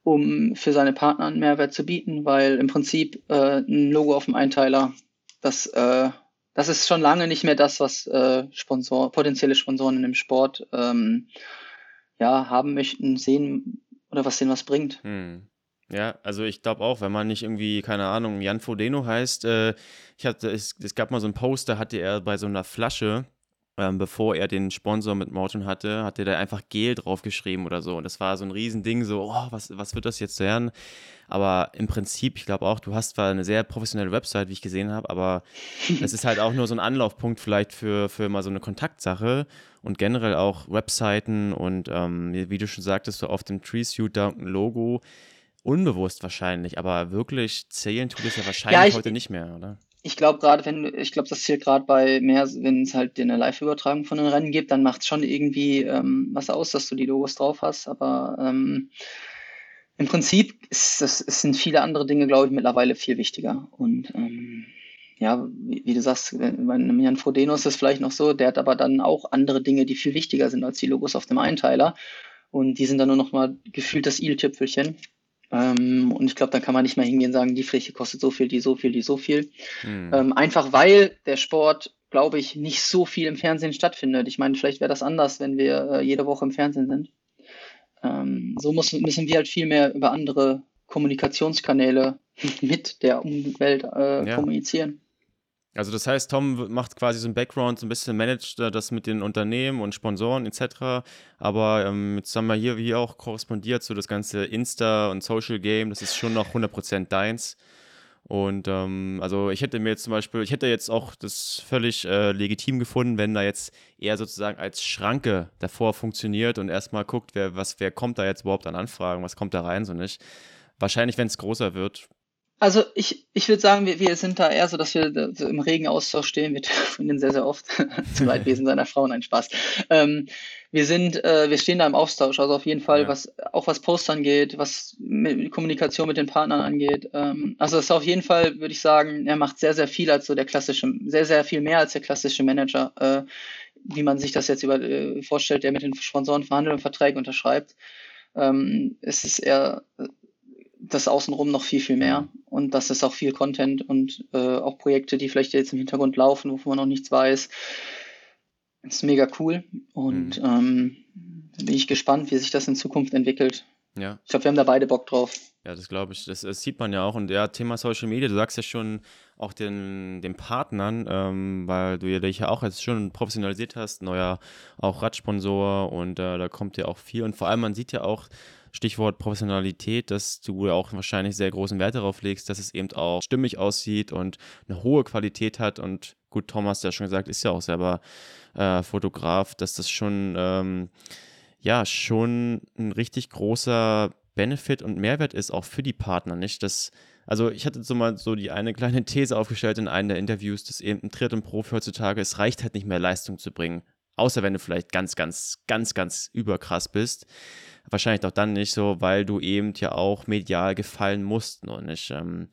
um 0.08 0.56
für 0.56 0.72
seine 0.72 0.94
Partner 0.94 1.26
einen 1.26 1.40
Mehrwert 1.40 1.74
zu 1.74 1.84
bieten, 1.84 2.24
weil 2.24 2.60
im 2.60 2.68
Prinzip 2.68 3.22
äh, 3.28 3.58
ein 3.58 3.92
Logo 3.92 4.16
auf 4.16 4.24
dem 4.24 4.36
Einteiler, 4.36 4.94
das, 5.42 5.66
äh, 5.68 6.10
das 6.54 6.70
ist 6.70 6.88
schon 6.88 7.02
lange 7.02 7.28
nicht 7.28 7.44
mehr 7.44 7.56
das, 7.56 7.82
was 7.82 8.08
äh, 8.08 8.46
Sponsor, 8.52 9.12
potenzielle 9.12 9.54
Sponsoren 9.54 10.02
im 10.06 10.14
Sport 10.14 10.66
ähm, 10.72 11.28
ja, 12.20 12.50
haben 12.50 12.74
möchten, 12.74 13.18
sehen 13.18 13.82
oder 14.12 14.26
was 14.26 14.38
denen 14.38 14.52
was 14.52 14.64
bringt. 14.64 15.02
Hm. 15.04 15.48
Ja, 15.90 16.20
also 16.24 16.44
ich 16.44 16.62
glaube 16.62 16.82
auch, 16.82 17.00
wenn 17.00 17.14
man 17.14 17.28
nicht 17.28 17.44
irgendwie, 17.44 17.82
keine 17.82 18.08
Ahnung, 18.08 18.42
Jan 18.42 18.60
Frodeno 18.60 19.06
heißt, 19.06 19.46
äh, 19.46 19.74
ich 20.18 20.26
hatte, 20.26 20.50
es, 20.50 20.76
es 20.82 20.96
gab 20.96 21.12
mal 21.12 21.22
so 21.22 21.28
einen 21.28 21.34
Poster, 21.34 21.78
hatte 21.78 21.98
er 21.98 22.20
bei 22.20 22.36
so 22.38 22.46
einer 22.46 22.66
Flasche, 22.66 23.26
ähm, 23.78 23.98
bevor 24.00 24.36
er 24.36 24.48
den 24.48 24.72
Sponsor 24.72 25.14
mit 25.14 25.32
Morton 25.32 25.66
hatte, 25.66 26.04
hat 26.04 26.18
er 26.18 26.26
da 26.26 26.38
einfach 26.38 26.62
Gel 26.70 26.96
draufgeschrieben 26.96 27.66
oder 27.66 27.82
so. 27.82 27.96
Und 27.98 28.04
das 28.04 28.20
war 28.20 28.36
so 28.36 28.44
ein 28.44 28.52
Riesending, 28.52 29.04
so, 29.04 29.32
oh, 29.32 29.48
was, 29.52 29.78
was 29.78 29.94
wird 29.94 30.06
das 30.06 30.20
jetzt 30.20 30.40
werden? 30.40 30.72
Aber 31.28 31.72
im 31.74 31.88
Prinzip, 31.88 32.38
ich 32.38 32.46
glaube 32.46 32.66
auch, 32.66 32.80
du 32.80 32.96
hast 32.96 33.16
zwar 33.16 33.30
eine 33.30 33.44
sehr 33.44 33.64
professionelle 33.64 34.12
Website, 34.12 34.48
wie 34.48 34.54
ich 34.54 34.62
gesehen 34.62 34.92
habe, 34.92 35.10
aber 35.10 35.44
es 36.02 36.14
ist 36.14 36.26
halt 36.26 36.40
auch 36.40 36.54
nur 36.54 36.68
so 36.68 36.74
ein 36.74 36.80
Anlaufpunkt 36.80 37.40
vielleicht 37.40 37.74
für, 37.74 38.10
für 38.10 38.30
mal 38.30 38.44
so 38.44 38.50
eine 38.50 38.60
Kontaktsache 38.60 39.46
und 39.84 39.98
generell 39.98 40.36
auch 40.36 40.70
Webseiten 40.70 41.54
und 41.54 41.90
ähm, 41.92 42.34
wie 42.34 42.58
du 42.58 42.68
schon 42.68 42.84
sagtest, 42.84 43.20
so 43.20 43.28
auf 43.28 43.44
dem 43.44 43.62
Tree 43.62 43.84
Suit 43.84 44.18
da 44.18 44.30
ein 44.30 44.40
Logo. 44.40 45.02
Unbewusst 45.64 46.24
wahrscheinlich, 46.24 46.78
aber 46.80 47.12
wirklich 47.12 47.68
zählen 47.70 48.08
tut 48.08 48.24
es 48.26 48.38
ja 48.38 48.46
wahrscheinlich 48.46 48.94
ja, 48.94 48.98
heute 48.98 49.12
nicht 49.12 49.30
mehr, 49.30 49.54
oder? 49.54 49.78
Ich 50.08 50.16
glaube 50.16 50.40
gerade, 50.40 50.66
wenn 50.66 50.86
ich 50.98 51.12
glaube, 51.12 51.28
das 51.28 51.46
hier 51.46 51.58
gerade 51.58 51.86
bei 51.86 52.22
mehr, 52.22 52.48
wenn 52.60 52.84
es 52.84 52.94
halt 52.94 53.20
eine 53.20 53.36
Live-Übertragung 53.36 54.06
von 54.06 54.18
den 54.18 54.28
Rennen 54.28 54.52
gibt, 54.52 54.72
dann 54.72 54.82
macht 54.82 55.02
es 55.02 55.08
schon 55.08 55.22
irgendwie 55.22 55.84
ähm, 55.84 56.30
was 56.32 56.50
aus, 56.50 56.72
dass 56.72 56.88
du 56.88 56.96
die 56.96 57.06
Logos 57.06 57.36
drauf 57.36 57.62
hast. 57.62 57.90
Aber 57.90 58.38
ähm, 58.40 58.90
im 59.98 60.08
Prinzip 60.08 60.66
ist 60.70 61.02
das, 61.02 61.20
es 61.20 61.42
sind 61.42 61.58
viele 61.58 61.82
andere 61.82 62.06
Dinge, 62.06 62.26
glaube 62.26 62.48
ich, 62.48 62.54
mittlerweile 62.54 62.96
viel 62.96 63.18
wichtiger. 63.18 63.68
Und 63.72 64.14
ähm, 64.16 64.66
ja, 65.20 65.46
wie, 65.52 65.84
wie, 65.86 65.94
du 65.94 66.02
sagst, 66.02 66.38
bei 66.40 66.46
einem 66.46 67.00
Jan 67.02 67.18
Frodeno 67.18 67.54
ist 67.54 67.66
das 67.66 67.76
vielleicht 67.76 68.00
noch 68.00 68.12
so, 68.12 68.32
der 68.32 68.48
hat 68.48 68.58
aber 68.58 68.78
dann 68.78 69.02
auch 69.02 69.34
andere 69.34 69.62
Dinge, 69.62 69.86
die 69.86 69.96
viel 69.96 70.14
wichtiger 70.14 70.50
sind 70.50 70.64
als 70.64 70.78
die 70.78 70.88
Logos 70.88 71.18
auf 71.18 71.26
dem 71.26 71.38
Einteiler. 71.38 71.96
Und 72.50 72.76
die 72.76 72.86
sind 72.86 72.98
dann 72.98 73.10
nur 73.10 73.18
noch 73.18 73.34
mal 73.34 73.58
gefühlt 73.74 74.06
das 74.06 74.22
Il-Tüpfelchen. 74.22 74.96
Ähm, 75.52 76.12
und 76.12 76.26
ich 76.26 76.36
glaube, 76.36 76.52
dann 76.52 76.62
kann 76.62 76.74
man 76.74 76.84
nicht 76.84 76.98
mehr 76.98 77.06
hingehen 77.06 77.30
und 77.30 77.34
sagen, 77.34 77.56
die 77.56 77.64
Fläche 77.64 77.94
kostet 77.94 78.20
so 78.20 78.32
viel, 78.32 78.48
die 78.48 78.60
so 78.60 78.76
viel, 78.76 78.92
die 78.92 79.02
so 79.02 79.18
viel. 79.18 79.50
Mhm. 79.84 80.12
Ähm, 80.14 80.34
einfach 80.34 80.74
weil 80.74 81.18
der 81.26 81.38
Sport, 81.38 81.94
glaube 82.10 82.40
ich, 82.40 82.56
nicht 82.56 82.82
so 82.82 83.06
viel 83.06 83.28
im 83.28 83.38
Fernsehen 83.38 83.74
stattfindet. 83.74 84.28
Ich 84.28 84.38
meine, 84.38 84.56
vielleicht 84.56 84.82
wäre 84.82 84.90
das 84.90 85.04
anders, 85.04 85.40
wenn 85.40 85.58
wir 85.58 85.90
äh, 85.92 86.02
jede 86.02 86.26
Woche 86.26 86.46
im 86.46 86.52
Fernsehen 86.52 86.88
sind. 86.88 87.12
Ähm, 88.04 88.56
so 88.60 88.74
muss, 88.74 88.92
müssen 88.94 89.28
wir 89.28 89.36
halt 89.36 89.48
viel 89.48 89.66
mehr 89.66 89.94
über 89.94 90.12
andere 90.12 90.64
Kommunikationskanäle 90.86 92.20
mit 92.62 93.04
der 93.04 93.24
Umwelt 93.24 93.84
äh, 93.84 94.28
ja. 94.28 94.36
kommunizieren. 94.36 95.02
Also 95.74 95.92
das 95.92 96.08
heißt, 96.08 96.32
Tom 96.32 96.74
macht 96.74 96.96
quasi 96.96 97.20
so 97.20 97.28
ein 97.28 97.36
Background, 97.36 97.80
so 97.80 97.86
ein 97.86 97.90
bisschen 97.90 98.18
managt 98.18 98.58
das 98.60 98.92
mit 98.92 99.06
den 99.06 99.22
Unternehmen 99.22 99.82
und 99.82 99.94
Sponsoren 99.94 100.46
etc. 100.48 101.06
Aber 101.38 101.86
ähm, 101.86 102.18
jetzt 102.18 102.36
haben 102.36 102.48
wir 102.48 102.56
hier 102.56 102.78
wie 102.78 102.96
auch 102.96 103.18
korrespondiert, 103.18 103.84
so 103.84 103.94
das 103.94 104.08
ganze 104.08 104.46
Insta 104.46 105.12
und 105.12 105.24
Social 105.24 105.60
Game, 105.60 105.90
das 105.90 106.02
ist 106.02 106.16
schon 106.16 106.34
noch 106.34 106.54
100% 106.54 107.08
deins. 107.10 107.58
Und 108.28 108.68
ähm, 108.68 109.20
also 109.22 109.52
ich 109.52 109.62
hätte 109.62 109.80
mir 109.80 109.90
jetzt 109.90 110.04
zum 110.04 110.12
Beispiel, 110.12 110.42
ich 110.42 110.52
hätte 110.52 110.68
jetzt 110.68 110.90
auch 110.90 111.16
das 111.16 111.64
völlig 111.66 112.04
äh, 112.04 112.34
legitim 112.34 112.78
gefunden, 112.78 113.18
wenn 113.18 113.34
da 113.34 113.42
jetzt 113.42 113.72
eher 113.98 114.18
sozusagen 114.18 114.60
als 114.60 114.84
Schranke 114.84 115.50
davor 115.60 115.94
funktioniert 115.94 116.58
und 116.58 116.68
erstmal 116.68 117.06
guckt, 117.06 117.32
wer, 117.36 117.56
was, 117.56 117.80
wer 117.80 117.90
kommt 117.90 118.18
da 118.18 118.26
jetzt 118.26 118.42
überhaupt 118.42 118.68
an 118.68 118.76
Anfragen, 118.76 119.24
was 119.24 119.38
kommt 119.38 119.54
da 119.54 119.62
rein, 119.62 119.86
so 119.86 119.94
nicht. 119.94 120.22
Wahrscheinlich, 120.78 121.18
wenn 121.18 121.28
es 121.28 121.38
größer 121.38 121.74
wird, 121.74 122.10
also 122.60 122.84
ich, 122.96 123.28
ich 123.34 123.48
würde 123.50 123.62
sagen, 123.62 123.86
wir, 123.86 124.00
wir 124.00 124.16
sind 124.16 124.40
da 124.40 124.50
eher 124.50 124.68
so, 124.68 124.78
dass 124.78 124.96
wir 124.96 125.32
so 125.34 125.48
im 125.48 125.60
regen 125.60 125.88
Austausch 125.88 126.28
stehen. 126.28 126.54
Wir 126.54 126.62
telefonieren 126.64 127.20
sehr, 127.20 127.32
sehr 127.32 127.46
oft 127.46 127.66
zum 128.16 128.26
Leidwesen 128.26 128.66
seiner 128.66 128.86
Frauen, 128.86 129.12
ein 129.12 129.22
Spaß. 129.22 129.50
Ähm, 129.90 130.28
wir 130.72 130.86
sind, 130.86 131.24
äh, 131.24 131.50
wir 131.50 131.58
stehen 131.58 131.80
da 131.80 131.88
im 131.88 131.96
Austausch, 131.96 132.40
also 132.40 132.56
auf 132.56 132.66
jeden 132.66 132.82
Fall, 132.82 133.04
ja. 133.04 133.08
was 133.08 133.32
auch 133.54 133.68
was 133.68 133.80
Post 133.80 134.10
angeht, 134.10 134.58
was 134.58 134.96
mit 135.00 135.52
Kommunikation 135.52 136.08
mit 136.08 136.18
den 136.18 136.26
Partnern 136.26 136.62
angeht. 136.62 137.10
Ähm, 137.14 137.56
also 137.60 137.78
das 137.78 137.86
ist 137.86 137.92
auf 137.92 138.04
jeden 138.04 138.24
Fall, 138.24 138.60
würde 138.60 138.74
ich 138.74 138.82
sagen, 138.82 139.28
er 139.28 139.36
macht 139.36 139.60
sehr, 139.60 139.74
sehr 139.74 139.88
viel 139.88 140.10
als 140.10 140.26
so 140.26 140.34
der 140.34 140.46
klassische, 140.46 140.92
sehr, 141.06 141.26
sehr 141.26 141.44
viel 141.44 141.62
mehr 141.62 141.80
als 141.80 141.94
der 141.94 142.02
klassische 142.02 142.44
Manager, 142.44 142.92
äh, 143.00 143.24
wie 143.84 144.04
man 144.04 144.18
sich 144.18 144.32
das 144.32 144.48
jetzt 144.48 144.64
über, 144.64 144.82
äh, 144.82 145.22
vorstellt, 145.22 145.64
der 145.64 145.72
mit 145.72 145.84
den 145.84 145.94
Sponsoren 145.94 146.44
verhandelt 146.44 146.74
und 146.74 146.82
Verträge 146.82 147.18
unterschreibt. 147.18 147.76
Ähm, 148.36 148.98
es 149.02 149.24
ist 149.24 149.40
eher 149.40 149.84
das 150.94 151.08
außenrum 151.08 151.52
noch 151.52 151.64
viel, 151.64 151.80
viel 151.80 151.98
mehr. 151.98 152.28
Und 152.46 152.74
das 152.74 152.90
ist 152.90 153.04
auch 153.04 153.14
viel 153.14 153.32
Content 153.32 153.88
und 153.88 154.26
äh, 154.34 154.38
auch 154.38 154.78
Projekte, 154.78 155.18
die 155.18 155.30
vielleicht 155.30 155.54
jetzt 155.54 155.74
im 155.74 155.80
Hintergrund 155.80 156.16
laufen, 156.16 156.52
wovon 156.52 156.72
man 156.72 156.78
noch 156.78 156.86
nichts 156.86 157.12
weiß. 157.12 157.50
Das 158.84 158.96
ist 158.96 159.04
mega 159.04 159.28
cool. 159.40 159.64
Und 159.94 160.42
mhm. 160.42 160.46
ähm, 160.46 160.98
bin 161.58 161.76
ich 161.76 161.88
gespannt, 161.88 162.32
wie 162.32 162.38
sich 162.38 162.52
das 162.52 162.68
in 162.68 162.76
Zukunft 162.76 163.14
entwickelt. 163.14 163.66
Ja. 163.98 164.20
Ich 164.24 164.30
glaube, 164.30 164.46
wir 164.46 164.50
haben 164.50 164.56
da 164.56 164.64
beide 164.64 164.88
Bock 164.88 165.08
drauf. 165.08 165.34
Ja, 165.66 165.76
das 165.76 165.90
glaube 165.90 166.14
ich. 166.14 166.26
Das, 166.26 166.42
das, 166.42 166.62
sieht 166.62 166.80
man 166.80 166.94
ja 166.94 167.04
auch. 167.04 167.16
Und 167.16 167.30
ja, 167.30 167.48
Thema 167.48 167.78
Social 167.78 168.08
Media, 168.08 168.30
du 168.30 168.36
sagst 168.36 168.56
ja 168.56 168.64
schon 168.64 169.02
auch 169.38 169.54
den, 169.54 170.22
den 170.22 170.36
Partnern, 170.36 171.06
ähm, 171.10 171.68
weil 171.68 172.00
du 172.00 172.08
ja 172.08 172.20
dich 172.20 172.40
ja 172.40 172.50
auch 172.50 172.64
jetzt 172.64 172.82
schon 172.82 173.12
professionalisiert 173.12 173.76
hast, 173.76 174.02
neuer 174.02 174.40
auch 174.78 175.02
Radsponsor 175.02 175.92
und 175.92 176.20
äh, 176.20 176.38
da 176.38 176.48
kommt 176.48 176.78
ja 176.78 176.86
auch 176.86 176.98
viel. 176.98 177.24
Und 177.24 177.36
vor 177.36 177.50
allem, 177.50 177.60
man 177.60 177.74
sieht 177.74 177.92
ja 177.92 178.04
auch, 178.04 178.30
Stichwort 178.78 179.18
Professionalität, 179.18 180.12
dass 180.12 180.40
du 180.40 180.68
ja 180.68 180.74
auch 180.74 180.94
wahrscheinlich 180.94 181.36
sehr 181.36 181.50
großen 181.50 181.80
Wert 181.80 181.96
darauf 181.96 182.22
legst, 182.22 182.48
dass 182.48 182.60
es 182.60 182.74
eben 182.74 182.92
auch 182.94 183.22
stimmig 183.24 183.58
aussieht 183.58 184.12
und 184.12 184.38
eine 184.70 184.84
hohe 184.84 185.04
Qualität 185.04 185.60
hat. 185.60 185.80
Und 185.80 186.16
gut, 186.30 186.48
Thomas, 186.48 186.82
der 186.82 186.92
schon 186.92 187.08
gesagt, 187.08 187.28
ist 187.28 187.44
ja 187.44 187.52
auch 187.52 187.62
selber 187.62 188.02
äh, 188.54 188.84
Fotograf, 188.84 189.56
dass 189.56 189.74
das 189.74 189.90
schon, 189.90 190.36
ähm, 190.38 190.90
ja, 191.60 191.86
schon 191.86 192.62
ein 192.78 192.92
richtig 192.92 193.32
großer 193.32 194.12
Benefit 194.36 194.84
und 194.84 195.00
Mehrwert 195.00 195.34
ist, 195.34 195.50
auch 195.50 195.66
für 195.66 195.82
die 195.82 195.94
Partner, 195.94 196.36
nicht? 196.36 196.62
Das, 196.62 196.92
also 197.26 197.50
ich 197.50 197.66
hatte 197.66 197.84
so 197.84 197.96
mal 197.96 198.16
so 198.18 198.36
die 198.36 198.52
eine 198.52 198.74
kleine 198.74 199.04
These 199.06 199.36
aufgestellt 199.36 199.80
in 199.80 199.88
einem 199.88 200.10
der 200.10 200.20
Interviews, 200.20 200.64
dass 200.64 200.82
eben 200.82 201.02
ein 201.02 201.10
Triathlon-Profi 201.10 201.72
heutzutage, 201.72 202.22
es 202.22 202.38
reicht 202.38 202.62
halt 202.62 202.76
nicht 202.76 202.86
mehr 202.86 203.00
Leistung 203.00 203.40
zu 203.40 203.52
bringen. 203.52 203.82
Außer 204.18 204.44
wenn 204.44 204.54
du 204.54 204.60
vielleicht 204.60 204.92
ganz, 204.92 205.16
ganz, 205.16 205.64
ganz, 205.68 205.94
ganz 205.94 206.30
überkrass 206.34 206.90
bist. 206.90 207.26
Wahrscheinlich 207.90 208.22
doch 208.22 208.32
dann 208.32 208.54
nicht 208.54 208.74
so, 208.74 208.98
weil 209.00 209.24
du 209.24 209.40
eben 209.40 209.74
ja 209.78 209.94
auch 209.94 210.28
medial 210.28 210.76
gefallen 210.76 211.24
musst, 211.24 211.66
noch 211.66 211.80
nicht. 211.82 212.12
Ähm, 212.12 212.50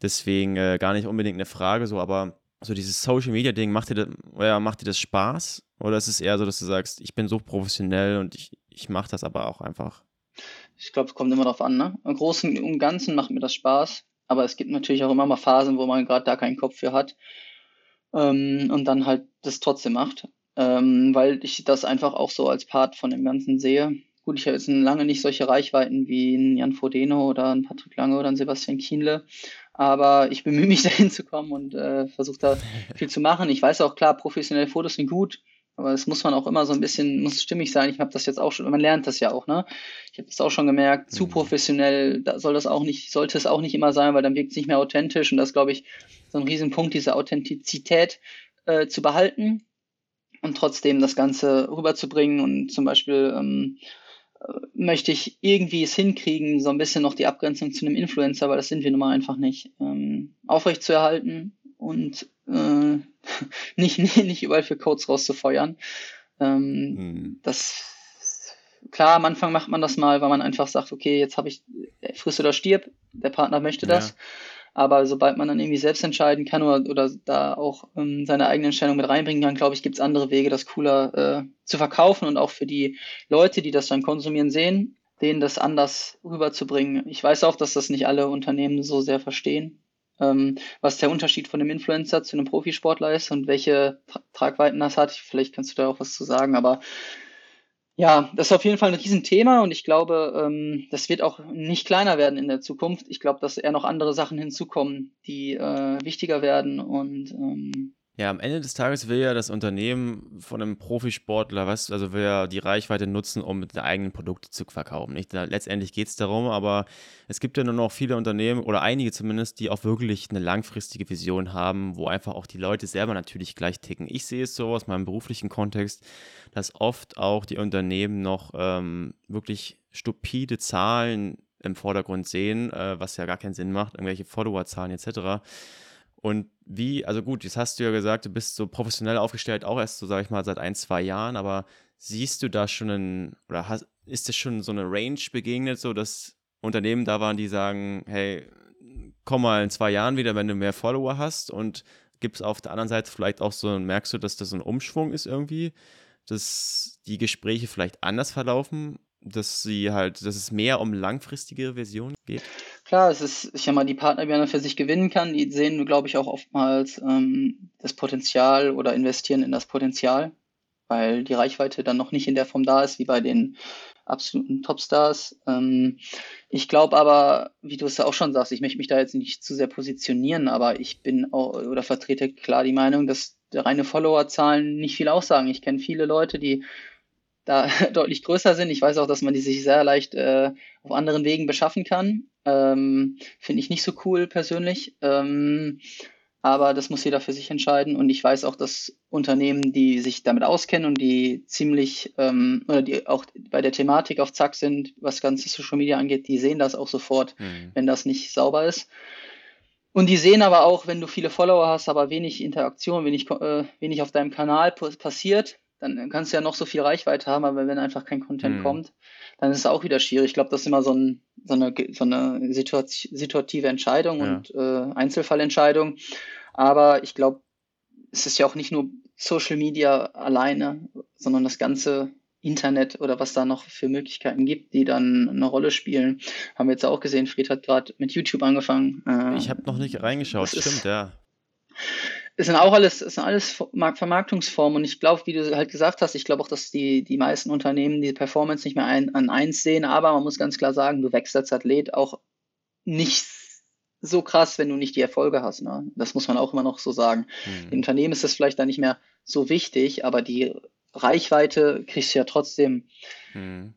deswegen 0.00 0.56
äh, 0.56 0.78
gar 0.80 0.94
nicht 0.94 1.06
unbedingt 1.06 1.36
eine 1.36 1.44
Frage 1.44 1.86
so, 1.86 2.00
aber 2.00 2.40
so 2.62 2.74
dieses 2.74 3.02
Social 3.02 3.32
Media 3.32 3.52
Ding, 3.52 3.72
macht 3.72 3.90
dir 3.90 3.94
das, 3.94 4.08
ja, 4.38 4.60
macht 4.60 4.80
dir 4.80 4.86
das 4.86 4.98
Spaß? 4.98 5.62
Oder 5.80 5.96
ist 5.96 6.08
es 6.08 6.20
eher 6.20 6.38
so, 6.38 6.44
dass 6.44 6.58
du 6.58 6.66
sagst, 6.66 7.00
ich 7.00 7.14
bin 7.14 7.26
so 7.26 7.38
professionell 7.38 8.18
und 8.18 8.34
ich, 8.34 8.56
ich 8.68 8.88
mache 8.88 9.10
das 9.10 9.24
aber 9.24 9.46
auch 9.46 9.60
einfach? 9.60 10.02
Ich 10.76 10.92
glaube, 10.92 11.08
es 11.08 11.14
kommt 11.14 11.32
immer 11.32 11.44
darauf 11.44 11.60
an. 11.60 11.76
Ne? 11.76 11.98
Im 12.04 12.14
Großen 12.14 12.62
und 12.62 12.78
Ganzen 12.78 13.14
macht 13.14 13.30
mir 13.30 13.40
das 13.40 13.54
Spaß, 13.54 14.04
aber 14.28 14.44
es 14.44 14.56
gibt 14.56 14.70
natürlich 14.70 15.04
auch 15.04 15.10
immer 15.10 15.26
mal 15.26 15.36
Phasen, 15.36 15.78
wo 15.78 15.86
man 15.86 16.06
gerade 16.06 16.24
da 16.24 16.36
keinen 16.36 16.56
Kopf 16.56 16.76
für 16.76 16.92
hat 16.92 17.16
ähm, 18.12 18.70
und 18.70 18.84
dann 18.84 19.06
halt 19.06 19.26
das 19.42 19.60
trotzdem 19.60 19.94
macht, 19.94 20.28
ähm, 20.56 21.14
weil 21.14 21.40
ich 21.42 21.64
das 21.64 21.84
einfach 21.84 22.14
auch 22.14 22.30
so 22.30 22.48
als 22.48 22.64
Part 22.64 22.96
von 22.96 23.10
dem 23.10 23.24
Ganzen 23.24 23.58
sehe. 23.58 23.96
Gut, 24.24 24.38
ich 24.38 24.46
habe 24.46 24.56
jetzt 24.56 24.68
lange 24.68 25.04
nicht 25.04 25.22
solche 25.22 25.48
Reichweiten 25.48 26.06
wie 26.06 26.34
ein 26.34 26.56
Jan 26.56 26.72
Frodeno 26.72 27.26
oder 27.28 27.54
ein 27.54 27.62
Patrick 27.62 27.96
Lange 27.96 28.18
oder 28.18 28.28
ein 28.28 28.36
Sebastian 28.36 28.78
Kienle, 28.78 29.24
aber 29.72 30.30
ich 30.30 30.44
bemühe 30.44 30.66
mich 30.66 30.82
dahin 30.84 31.10
zu 31.10 31.24
kommen 31.24 31.52
und 31.52 31.74
äh, 31.74 32.06
versuche 32.08 32.38
da 32.38 32.58
viel 32.94 33.08
zu 33.08 33.20
machen. 33.20 33.48
Ich 33.48 33.62
weiß 33.62 33.80
auch 33.80 33.94
klar, 33.94 34.16
professionelle 34.16 34.68
Fotos 34.68 34.94
sind 34.94 35.08
gut, 35.08 35.40
aber 35.76 35.94
es 35.94 36.06
muss 36.06 36.22
man 36.22 36.34
auch 36.34 36.46
immer 36.46 36.66
so 36.66 36.74
ein 36.74 36.80
bisschen, 36.80 37.22
muss 37.22 37.42
stimmig 37.42 37.72
sein. 37.72 37.88
Ich 37.88 37.98
habe 37.98 38.12
das 38.12 38.26
jetzt 38.26 38.38
auch 38.38 38.52
schon, 38.52 38.70
man 38.70 38.80
lernt 38.80 39.06
das 39.06 39.20
ja 39.20 39.32
auch, 39.32 39.46
ne? 39.46 39.64
Ich 40.12 40.18
habe 40.18 40.28
das 40.28 40.40
auch 40.40 40.50
schon 40.50 40.66
gemerkt, 40.66 41.10
zu 41.10 41.24
mhm. 41.24 41.30
professionell 41.30 42.20
da 42.22 42.38
soll 42.38 42.52
das 42.52 42.66
auch 42.66 42.82
nicht, 42.82 43.10
sollte 43.10 43.38
es 43.38 43.46
auch 43.46 43.62
nicht 43.62 43.74
immer 43.74 43.94
sein, 43.94 44.12
weil 44.12 44.22
dann 44.22 44.34
wirkt 44.34 44.50
es 44.50 44.56
nicht 44.56 44.68
mehr 44.68 44.78
authentisch 44.78 45.32
und 45.32 45.38
das 45.38 45.54
glaube 45.54 45.72
ich 45.72 45.84
so 46.28 46.38
ein 46.38 46.44
Riesenpunkt, 46.44 46.92
diese 46.92 47.16
Authentizität 47.16 48.20
äh, 48.66 48.86
zu 48.86 49.00
behalten 49.00 49.64
und 50.42 50.56
trotzdem 50.56 51.00
das 51.00 51.16
Ganze 51.16 51.68
rüberzubringen 51.70 52.40
und 52.40 52.70
zum 52.70 52.84
Beispiel 52.84 53.34
ähm, 53.36 53.78
äh, 54.40 54.52
möchte 54.74 55.12
ich 55.12 55.38
irgendwie 55.40 55.82
es 55.82 55.94
hinkriegen, 55.94 56.60
so 56.60 56.70
ein 56.70 56.78
bisschen 56.78 57.02
noch 57.02 57.14
die 57.14 57.26
Abgrenzung 57.26 57.72
zu 57.72 57.86
einem 57.86 57.96
Influencer, 57.96 58.48
weil 58.48 58.56
das 58.56 58.68
sind 58.68 58.82
wir 58.82 58.90
nun 58.90 59.00
mal 59.00 59.14
einfach 59.14 59.36
nicht, 59.36 59.72
ähm, 59.80 60.34
aufrecht 60.46 60.82
zu 60.82 60.92
erhalten 60.92 61.56
und 61.76 62.28
äh, 62.48 62.98
nicht, 63.76 63.98
nicht 63.98 64.42
überall 64.42 64.62
für 64.62 64.76
Codes 64.76 65.08
rauszufeuern. 65.08 65.76
Ähm, 66.38 66.96
hm. 66.98 67.40
Das 67.42 67.90
klar, 68.90 69.16
am 69.16 69.24
Anfang 69.24 69.52
macht 69.52 69.68
man 69.68 69.80
das 69.80 69.96
mal, 69.96 70.20
weil 70.20 70.28
man 70.28 70.42
einfach 70.42 70.68
sagt, 70.68 70.92
okay, 70.92 71.18
jetzt 71.18 71.36
habe 71.36 71.48
ich 71.48 71.62
friss 72.14 72.40
oder 72.40 72.52
stirb, 72.52 72.90
der 73.12 73.30
Partner 73.30 73.60
möchte 73.60 73.86
das. 73.86 74.10
Ja. 74.10 74.14
Aber 74.74 75.06
sobald 75.06 75.36
man 75.36 75.48
dann 75.48 75.58
irgendwie 75.58 75.78
selbst 75.78 76.04
entscheiden 76.04 76.44
kann 76.44 76.62
oder, 76.62 76.88
oder 76.88 77.10
da 77.24 77.54
auch 77.54 77.84
ähm, 77.96 78.26
seine 78.26 78.46
eigene 78.46 78.68
Entscheidung 78.68 78.96
mit 78.96 79.08
reinbringen 79.08 79.42
kann, 79.42 79.54
glaube 79.54 79.74
ich, 79.74 79.82
gibt 79.82 79.96
es 79.96 80.00
andere 80.00 80.30
Wege, 80.30 80.50
das 80.50 80.66
cooler 80.66 81.14
äh, 81.14 81.42
zu 81.64 81.78
verkaufen 81.78 82.26
und 82.26 82.36
auch 82.36 82.50
für 82.50 82.66
die 82.66 82.98
Leute, 83.28 83.62
die 83.62 83.70
das 83.70 83.88
dann 83.88 84.02
konsumieren, 84.02 84.50
sehen, 84.50 84.96
denen 85.20 85.40
das 85.40 85.58
anders 85.58 86.18
rüberzubringen. 86.24 87.08
Ich 87.08 87.22
weiß 87.22 87.44
auch, 87.44 87.56
dass 87.56 87.72
das 87.74 87.90
nicht 87.90 88.06
alle 88.06 88.28
Unternehmen 88.28 88.82
so 88.82 89.00
sehr 89.00 89.20
verstehen 89.20 89.80
ähm, 90.20 90.58
was 90.80 90.98
der 90.98 91.10
Unterschied 91.10 91.48
von 91.48 91.60
einem 91.60 91.70
Influencer 91.70 92.22
zu 92.22 92.36
einem 92.36 92.44
Profisportler 92.44 93.12
ist 93.12 93.30
und 93.30 93.46
welche 93.46 94.00
Tra 94.06 94.20
Tragweiten 94.32 94.78
das 94.78 94.96
hat. 94.96 95.10
Vielleicht 95.10 95.54
kannst 95.54 95.72
du 95.72 95.82
da 95.82 95.88
auch 95.88 95.98
was 95.98 96.14
zu 96.14 96.24
sagen, 96.24 96.54
aber 96.54 96.80
ja, 97.96 98.30
das 98.34 98.48
ist 98.48 98.52
auf 98.52 98.64
jeden 98.64 98.78
Fall 98.78 98.92
ein 98.92 98.98
Riesenthema 98.98 99.62
und 99.62 99.72
ich 99.72 99.84
glaube, 99.84 100.32
ähm, 100.34 100.86
das 100.90 101.08
wird 101.08 101.22
auch 101.22 101.38
nicht 101.52 101.86
kleiner 101.86 102.18
werden 102.18 102.38
in 102.38 102.48
der 102.48 102.60
Zukunft. 102.60 103.06
Ich 103.08 103.20
glaube, 103.20 103.40
dass 103.40 103.58
eher 103.58 103.72
noch 103.72 103.84
andere 103.84 104.14
Sachen 104.14 104.38
hinzukommen, 104.38 105.16
die 105.26 105.54
äh, 105.54 105.98
wichtiger 106.02 106.40
werden 106.40 106.80
und 106.80 107.30
ähm, 107.32 107.94
ja, 108.20 108.28
am 108.28 108.38
Ende 108.38 108.60
des 108.60 108.74
Tages 108.74 109.08
will 109.08 109.16
ja 109.16 109.32
das 109.32 109.48
Unternehmen 109.48 110.40
von 110.40 110.60
einem 110.60 110.76
Profisportler, 110.76 111.66
was, 111.66 111.90
also 111.90 112.12
will 112.12 112.22
ja 112.22 112.46
die 112.46 112.58
Reichweite 112.58 113.06
nutzen, 113.06 113.40
um 113.40 113.58
mit 113.58 113.74
eigenen 113.78 114.12
Produkte 114.12 114.50
zu 114.50 114.66
verkaufen. 114.66 115.14
Nicht? 115.14 115.32
Letztendlich 115.32 115.94
geht 115.94 116.08
es 116.08 116.16
darum, 116.16 116.48
aber 116.48 116.84
es 117.28 117.40
gibt 117.40 117.56
ja 117.56 117.64
nur 117.64 117.72
noch 117.72 117.90
viele 117.90 118.18
Unternehmen 118.18 118.60
oder 118.60 118.82
einige 118.82 119.10
zumindest, 119.10 119.58
die 119.58 119.70
auch 119.70 119.84
wirklich 119.84 120.28
eine 120.28 120.38
langfristige 120.38 121.08
Vision 121.08 121.54
haben, 121.54 121.96
wo 121.96 122.08
einfach 122.08 122.34
auch 122.34 122.44
die 122.44 122.58
Leute 122.58 122.86
selber 122.86 123.14
natürlich 123.14 123.56
gleich 123.56 123.80
ticken. 123.80 124.06
Ich 124.06 124.26
sehe 124.26 124.42
es 124.42 124.54
so 124.54 124.74
aus 124.74 124.86
meinem 124.86 125.06
beruflichen 125.06 125.48
Kontext, 125.48 126.04
dass 126.50 126.74
oft 126.78 127.16
auch 127.16 127.46
die 127.46 127.56
Unternehmen 127.56 128.20
noch 128.20 128.50
ähm, 128.52 129.14
wirklich 129.28 129.78
stupide 129.92 130.58
Zahlen 130.58 131.38
im 131.62 131.74
Vordergrund 131.74 132.28
sehen, 132.28 132.70
äh, 132.70 133.00
was 133.00 133.16
ja 133.16 133.24
gar 133.24 133.38
keinen 133.38 133.54
Sinn 133.54 133.72
macht, 133.72 133.94
irgendwelche 133.94 134.26
Followerzahlen 134.26 134.92
etc. 134.92 135.40
Und 136.22 136.50
wie, 136.66 137.04
also 137.06 137.22
gut, 137.22 137.44
jetzt 137.44 137.56
hast 137.56 137.78
du 137.78 137.84
ja 137.84 137.90
gesagt, 137.90 138.26
du 138.26 138.30
bist 138.30 138.56
so 138.56 138.66
professionell 138.66 139.16
aufgestellt, 139.16 139.64
auch 139.64 139.78
erst 139.78 139.98
so, 139.98 140.06
sag 140.06 140.22
ich 140.22 140.30
mal, 140.30 140.44
seit 140.44 140.58
ein, 140.58 140.74
zwei 140.74 141.00
Jahren, 141.00 141.36
aber 141.36 141.64
siehst 141.96 142.42
du 142.42 142.50
da 142.50 142.68
schon 142.68 142.90
einen, 142.90 143.36
oder 143.48 143.68
hast, 143.68 143.86
ist 144.06 144.28
das 144.28 144.36
schon 144.36 144.62
so 144.62 144.72
eine 144.72 144.84
Range 144.84 145.20
begegnet, 145.32 145.78
so 145.78 145.92
dass 145.92 146.36
Unternehmen 146.60 147.04
da 147.04 147.20
waren, 147.20 147.36
die 147.36 147.48
sagen, 147.48 148.04
hey, 148.06 148.46
komm 149.24 149.42
mal 149.42 149.62
in 149.64 149.70
zwei 149.70 149.90
Jahren 149.90 150.16
wieder, 150.16 150.34
wenn 150.34 150.48
du 150.48 150.54
mehr 150.54 150.72
Follower 150.72 151.16
hast? 151.16 151.50
Und 151.50 151.84
gibt 152.20 152.36
es 152.36 152.42
auf 152.42 152.60
der 152.60 152.72
anderen 152.72 152.88
Seite 152.88 153.10
vielleicht 153.10 153.40
auch 153.40 153.52
so, 153.52 153.78
merkst 153.78 154.12
du, 154.12 154.18
dass 154.18 154.36
das 154.36 154.50
so 154.50 154.56
ein 154.56 154.62
Umschwung 154.62 155.12
ist 155.12 155.26
irgendwie, 155.26 155.72
dass 156.26 157.00
die 157.06 157.18
Gespräche 157.18 157.66
vielleicht 157.66 158.02
anders 158.02 158.30
verlaufen, 158.30 158.98
dass 159.22 159.62
sie 159.62 159.90
halt, 159.90 160.24
dass 160.24 160.36
es 160.36 160.50
mehr 160.50 160.80
um 160.80 160.92
langfristige 160.92 161.74
Versionen 161.74 162.14
geht? 162.26 162.42
Klar, 162.84 163.10
es 163.10 163.20
ist, 163.20 163.50
ich 163.54 163.62
sag 163.62 163.74
mal, 163.74 163.84
die 163.84 163.94
Partner, 163.94 164.24
die 164.24 164.32
man 164.32 164.48
für 164.48 164.60
sich 164.60 164.76
gewinnen 164.76 165.10
kann, 165.10 165.32
die 165.32 165.50
sehen, 165.50 165.84
glaube 165.86 166.08
ich, 166.08 166.16
auch 166.16 166.26
oftmals 166.26 166.98
ähm, 166.98 167.70
das 167.78 167.92
Potenzial 167.92 168.70
oder 168.70 168.94
investieren 168.94 169.42
in 169.42 169.52
das 169.52 169.66
Potenzial, 169.66 170.32
weil 170.88 171.22
die 171.22 171.34
Reichweite 171.34 171.84
dann 171.84 171.96
noch 171.96 172.12
nicht 172.12 172.26
in 172.26 172.34
der 172.34 172.46
Form 172.46 172.64
da 172.64 172.82
ist, 172.82 172.98
wie 172.98 173.04
bei 173.04 173.20
den 173.20 173.56
absoluten 174.06 174.62
Topstars. 174.62 175.38
Ähm, 175.46 175.98
ich 176.48 176.68
glaube 176.68 176.96
aber, 176.96 177.52
wie 177.62 177.76
du 177.76 177.86
es 177.86 177.96
ja 177.96 178.06
auch 178.06 178.14
schon 178.14 178.32
sagst, 178.32 178.52
ich 178.52 178.60
möchte 178.60 178.78
mich 178.78 178.88
da 178.88 178.98
jetzt 178.98 179.14
nicht 179.14 179.44
zu 179.44 179.54
sehr 179.54 179.68
positionieren, 179.68 180.48
aber 180.48 180.80
ich 180.80 181.02
bin 181.02 181.32
auch 181.32 181.54
oder 181.54 181.82
vertrete 181.82 182.32
klar 182.32 182.64
die 182.64 182.72
Meinung, 182.72 183.06
dass 183.06 183.36
reine 183.54 183.84
Followerzahlen 183.84 184.76
nicht 184.76 184.96
viel 184.96 185.08
aussagen. 185.08 185.48
Ich 185.48 185.62
kenne 185.62 185.78
viele 185.78 186.06
Leute, 186.06 186.38
die 186.38 186.64
da 187.50 187.66
deutlich 187.92 188.22
größer 188.22 188.54
sind. 188.54 188.70
Ich 188.70 188.80
weiß 188.80 188.96
auch, 188.98 189.06
dass 189.06 189.22
man 189.22 189.34
die 189.34 189.40
sich 189.40 189.62
sehr 189.64 189.82
leicht 189.82 190.14
äh, 190.14 190.52
auf 190.82 190.92
anderen 190.92 191.24
Wegen 191.24 191.46
beschaffen 191.46 191.84
kann. 191.84 192.24
Ähm, 192.44 193.18
Finde 193.38 193.60
ich 193.60 193.70
nicht 193.70 193.82
so 193.82 193.92
cool 194.04 194.26
persönlich. 194.28 194.96
Ähm, 195.02 195.80
aber 196.42 196.72
das 196.72 196.88
muss 196.88 197.04
jeder 197.04 197.20
für 197.20 197.34
sich 197.34 197.50
entscheiden. 197.50 197.96
Und 197.96 198.08
ich 198.08 198.24
weiß 198.24 198.44
auch, 198.44 198.56
dass 198.56 198.96
Unternehmen, 199.10 199.72
die 199.72 199.98
sich 199.98 200.22
damit 200.22 200.42
auskennen 200.42 200.86
und 200.86 200.98
die 200.98 201.44
ziemlich 201.46 202.14
ähm, 202.16 202.64
oder 202.66 202.80
die 202.80 203.06
auch 203.06 203.26
bei 203.50 203.60
der 203.60 203.72
Thematik 203.72 204.20
auf 204.20 204.32
Zack 204.32 204.54
sind, 204.54 204.94
was 205.00 205.20
ganze 205.20 205.48
Social 205.48 205.76
Media 205.76 205.98
angeht, 205.98 206.28
die 206.28 206.38
sehen 206.38 206.58
das 206.58 206.74
auch 206.74 206.88
sofort, 206.88 207.34
mhm. 207.38 207.72
wenn 207.74 207.86
das 207.86 208.06
nicht 208.06 208.32
sauber 208.32 208.64
ist. 208.64 208.88
Und 209.92 210.08
die 210.08 210.16
sehen 210.16 210.40
aber 210.40 210.64
auch, 210.64 210.86
wenn 210.86 211.00
du 211.00 211.08
viele 211.08 211.30
Follower 211.30 211.66
hast, 211.66 211.88
aber 211.88 212.10
wenig 212.10 212.42
Interaktion, 212.42 213.04
wenig, 213.04 213.28
äh, 213.28 213.64
wenig 213.80 214.00
auf 214.02 214.12
deinem 214.12 214.30
Kanal 214.30 214.70
passiert, 214.72 215.58
dann 215.80 216.10
kannst 216.10 216.32
du 216.32 216.36
ja 216.36 216.40
noch 216.42 216.54
so 216.54 216.66
viel 216.66 216.82
Reichweite 216.82 217.30
haben, 217.30 217.44
aber 217.44 217.66
wenn 217.66 217.78
einfach 217.78 218.04
kein 218.04 218.20
Content 218.20 218.58
mhm. 218.58 218.62
kommt, 218.62 218.92
dann 219.38 219.50
ist 219.50 219.58
es 219.58 219.66
auch 219.66 219.82
wieder 219.82 219.98
schwierig. 219.98 220.26
Ich 220.26 220.34
glaube, 220.34 220.50
das 220.50 220.60
ist 220.60 220.66
immer 220.66 220.82
so, 220.82 220.92
ein, 220.92 221.22
so 221.44 221.54
eine, 221.54 221.74
so 221.92 222.04
eine 222.04 222.52
situative 222.52 223.66
Entscheidung 223.66 224.18
ja. 224.18 224.36
und 224.36 224.54
äh, 224.54 224.94
Einzelfallentscheidung. 224.94 225.96
Aber 226.52 227.02
ich 227.02 227.14
glaube, 227.14 227.40
es 228.12 228.26
ist 228.26 228.38
ja 228.38 228.46
auch 228.46 228.54
nicht 228.54 228.72
nur 228.72 228.90
Social 229.16 229.56
Media 229.56 230.06
alleine, 230.06 230.88
sondern 231.16 231.44
das 231.44 231.58
ganze 231.58 232.10
Internet 232.42 233.00
oder 233.00 233.20
was 233.20 233.32
da 233.32 233.44
noch 233.44 233.64
für 233.64 233.88
Möglichkeiten 233.88 234.46
gibt, 234.46 234.72
die 234.72 234.84
dann 234.84 235.28
eine 235.28 235.46
Rolle 235.46 235.70
spielen. 235.70 236.20
Haben 236.56 236.68
wir 236.68 236.72
jetzt 236.72 236.84
auch 236.84 237.00
gesehen, 237.00 237.26
Fried 237.26 237.50
hat 237.50 237.62
gerade 237.62 237.94
mit 237.98 238.12
YouTube 238.12 238.42
angefangen. 238.42 239.02
Äh, 239.06 239.36
ich 239.36 239.48
habe 239.50 239.62
noch 239.62 239.78
nicht 239.78 240.02
reingeschaut, 240.02 240.48
stimmt, 240.48 240.66
ist, 240.66 240.84
ja 240.84 241.12
es 242.40 242.46
sind 242.46 242.56
auch 242.56 242.72
alles, 242.72 243.02
es 243.02 243.16
sind 243.16 243.24
alles 243.24 243.50
Vermarktungsformen 243.50 244.76
und 244.76 244.84
ich 244.84 244.98
glaube, 244.98 245.22
wie 245.26 245.34
du 245.34 245.54
halt 245.54 245.70
gesagt 245.70 246.00
hast, 246.00 246.14
ich 246.14 246.24
glaube 246.24 246.42
auch, 246.42 246.48
dass 246.48 246.70
die, 246.70 247.04
die 247.04 247.18
meisten 247.18 247.50
Unternehmen 247.50 248.00
die 248.00 248.14
Performance 248.14 248.66
nicht 248.66 248.76
mehr 248.76 248.86
ein, 248.86 249.14
an 249.14 249.28
eins 249.28 249.62
sehen, 249.62 249.84
aber 249.84 250.14
man 250.14 250.22
muss 250.22 250.38
ganz 250.38 250.56
klar 250.56 250.72
sagen, 250.72 251.02
du 251.02 251.12
wächst 251.12 251.36
als 251.36 251.52
Athlet 251.52 251.92
auch 251.92 252.18
nicht 252.86 253.26
so 254.00 254.22
krass, 254.22 254.58
wenn 254.58 254.70
du 254.70 254.76
nicht 254.76 254.96
die 254.96 255.02
Erfolge 255.02 255.42
hast. 255.42 255.60
Ne? 255.60 255.86
Das 255.96 256.14
muss 256.14 256.28
man 256.28 256.38
auch 256.38 256.54
immer 256.54 256.62
noch 256.62 256.78
so 256.78 256.92
sagen. 256.92 257.26
Mhm. 257.44 257.72
Im 257.72 257.78
Unternehmen 257.80 258.12
ist 258.12 258.24
das 258.24 258.34
vielleicht 258.34 258.58
dann 258.58 258.68
nicht 258.68 258.78
mehr 258.78 258.98
so 259.22 259.50
wichtig, 259.50 260.06
aber 260.06 260.22
die 260.22 260.54
Reichweite 260.94 261.84
kriegst 261.86 262.14
du 262.14 262.20
ja 262.20 262.24
trotzdem 262.24 262.88
mhm. 263.34 263.74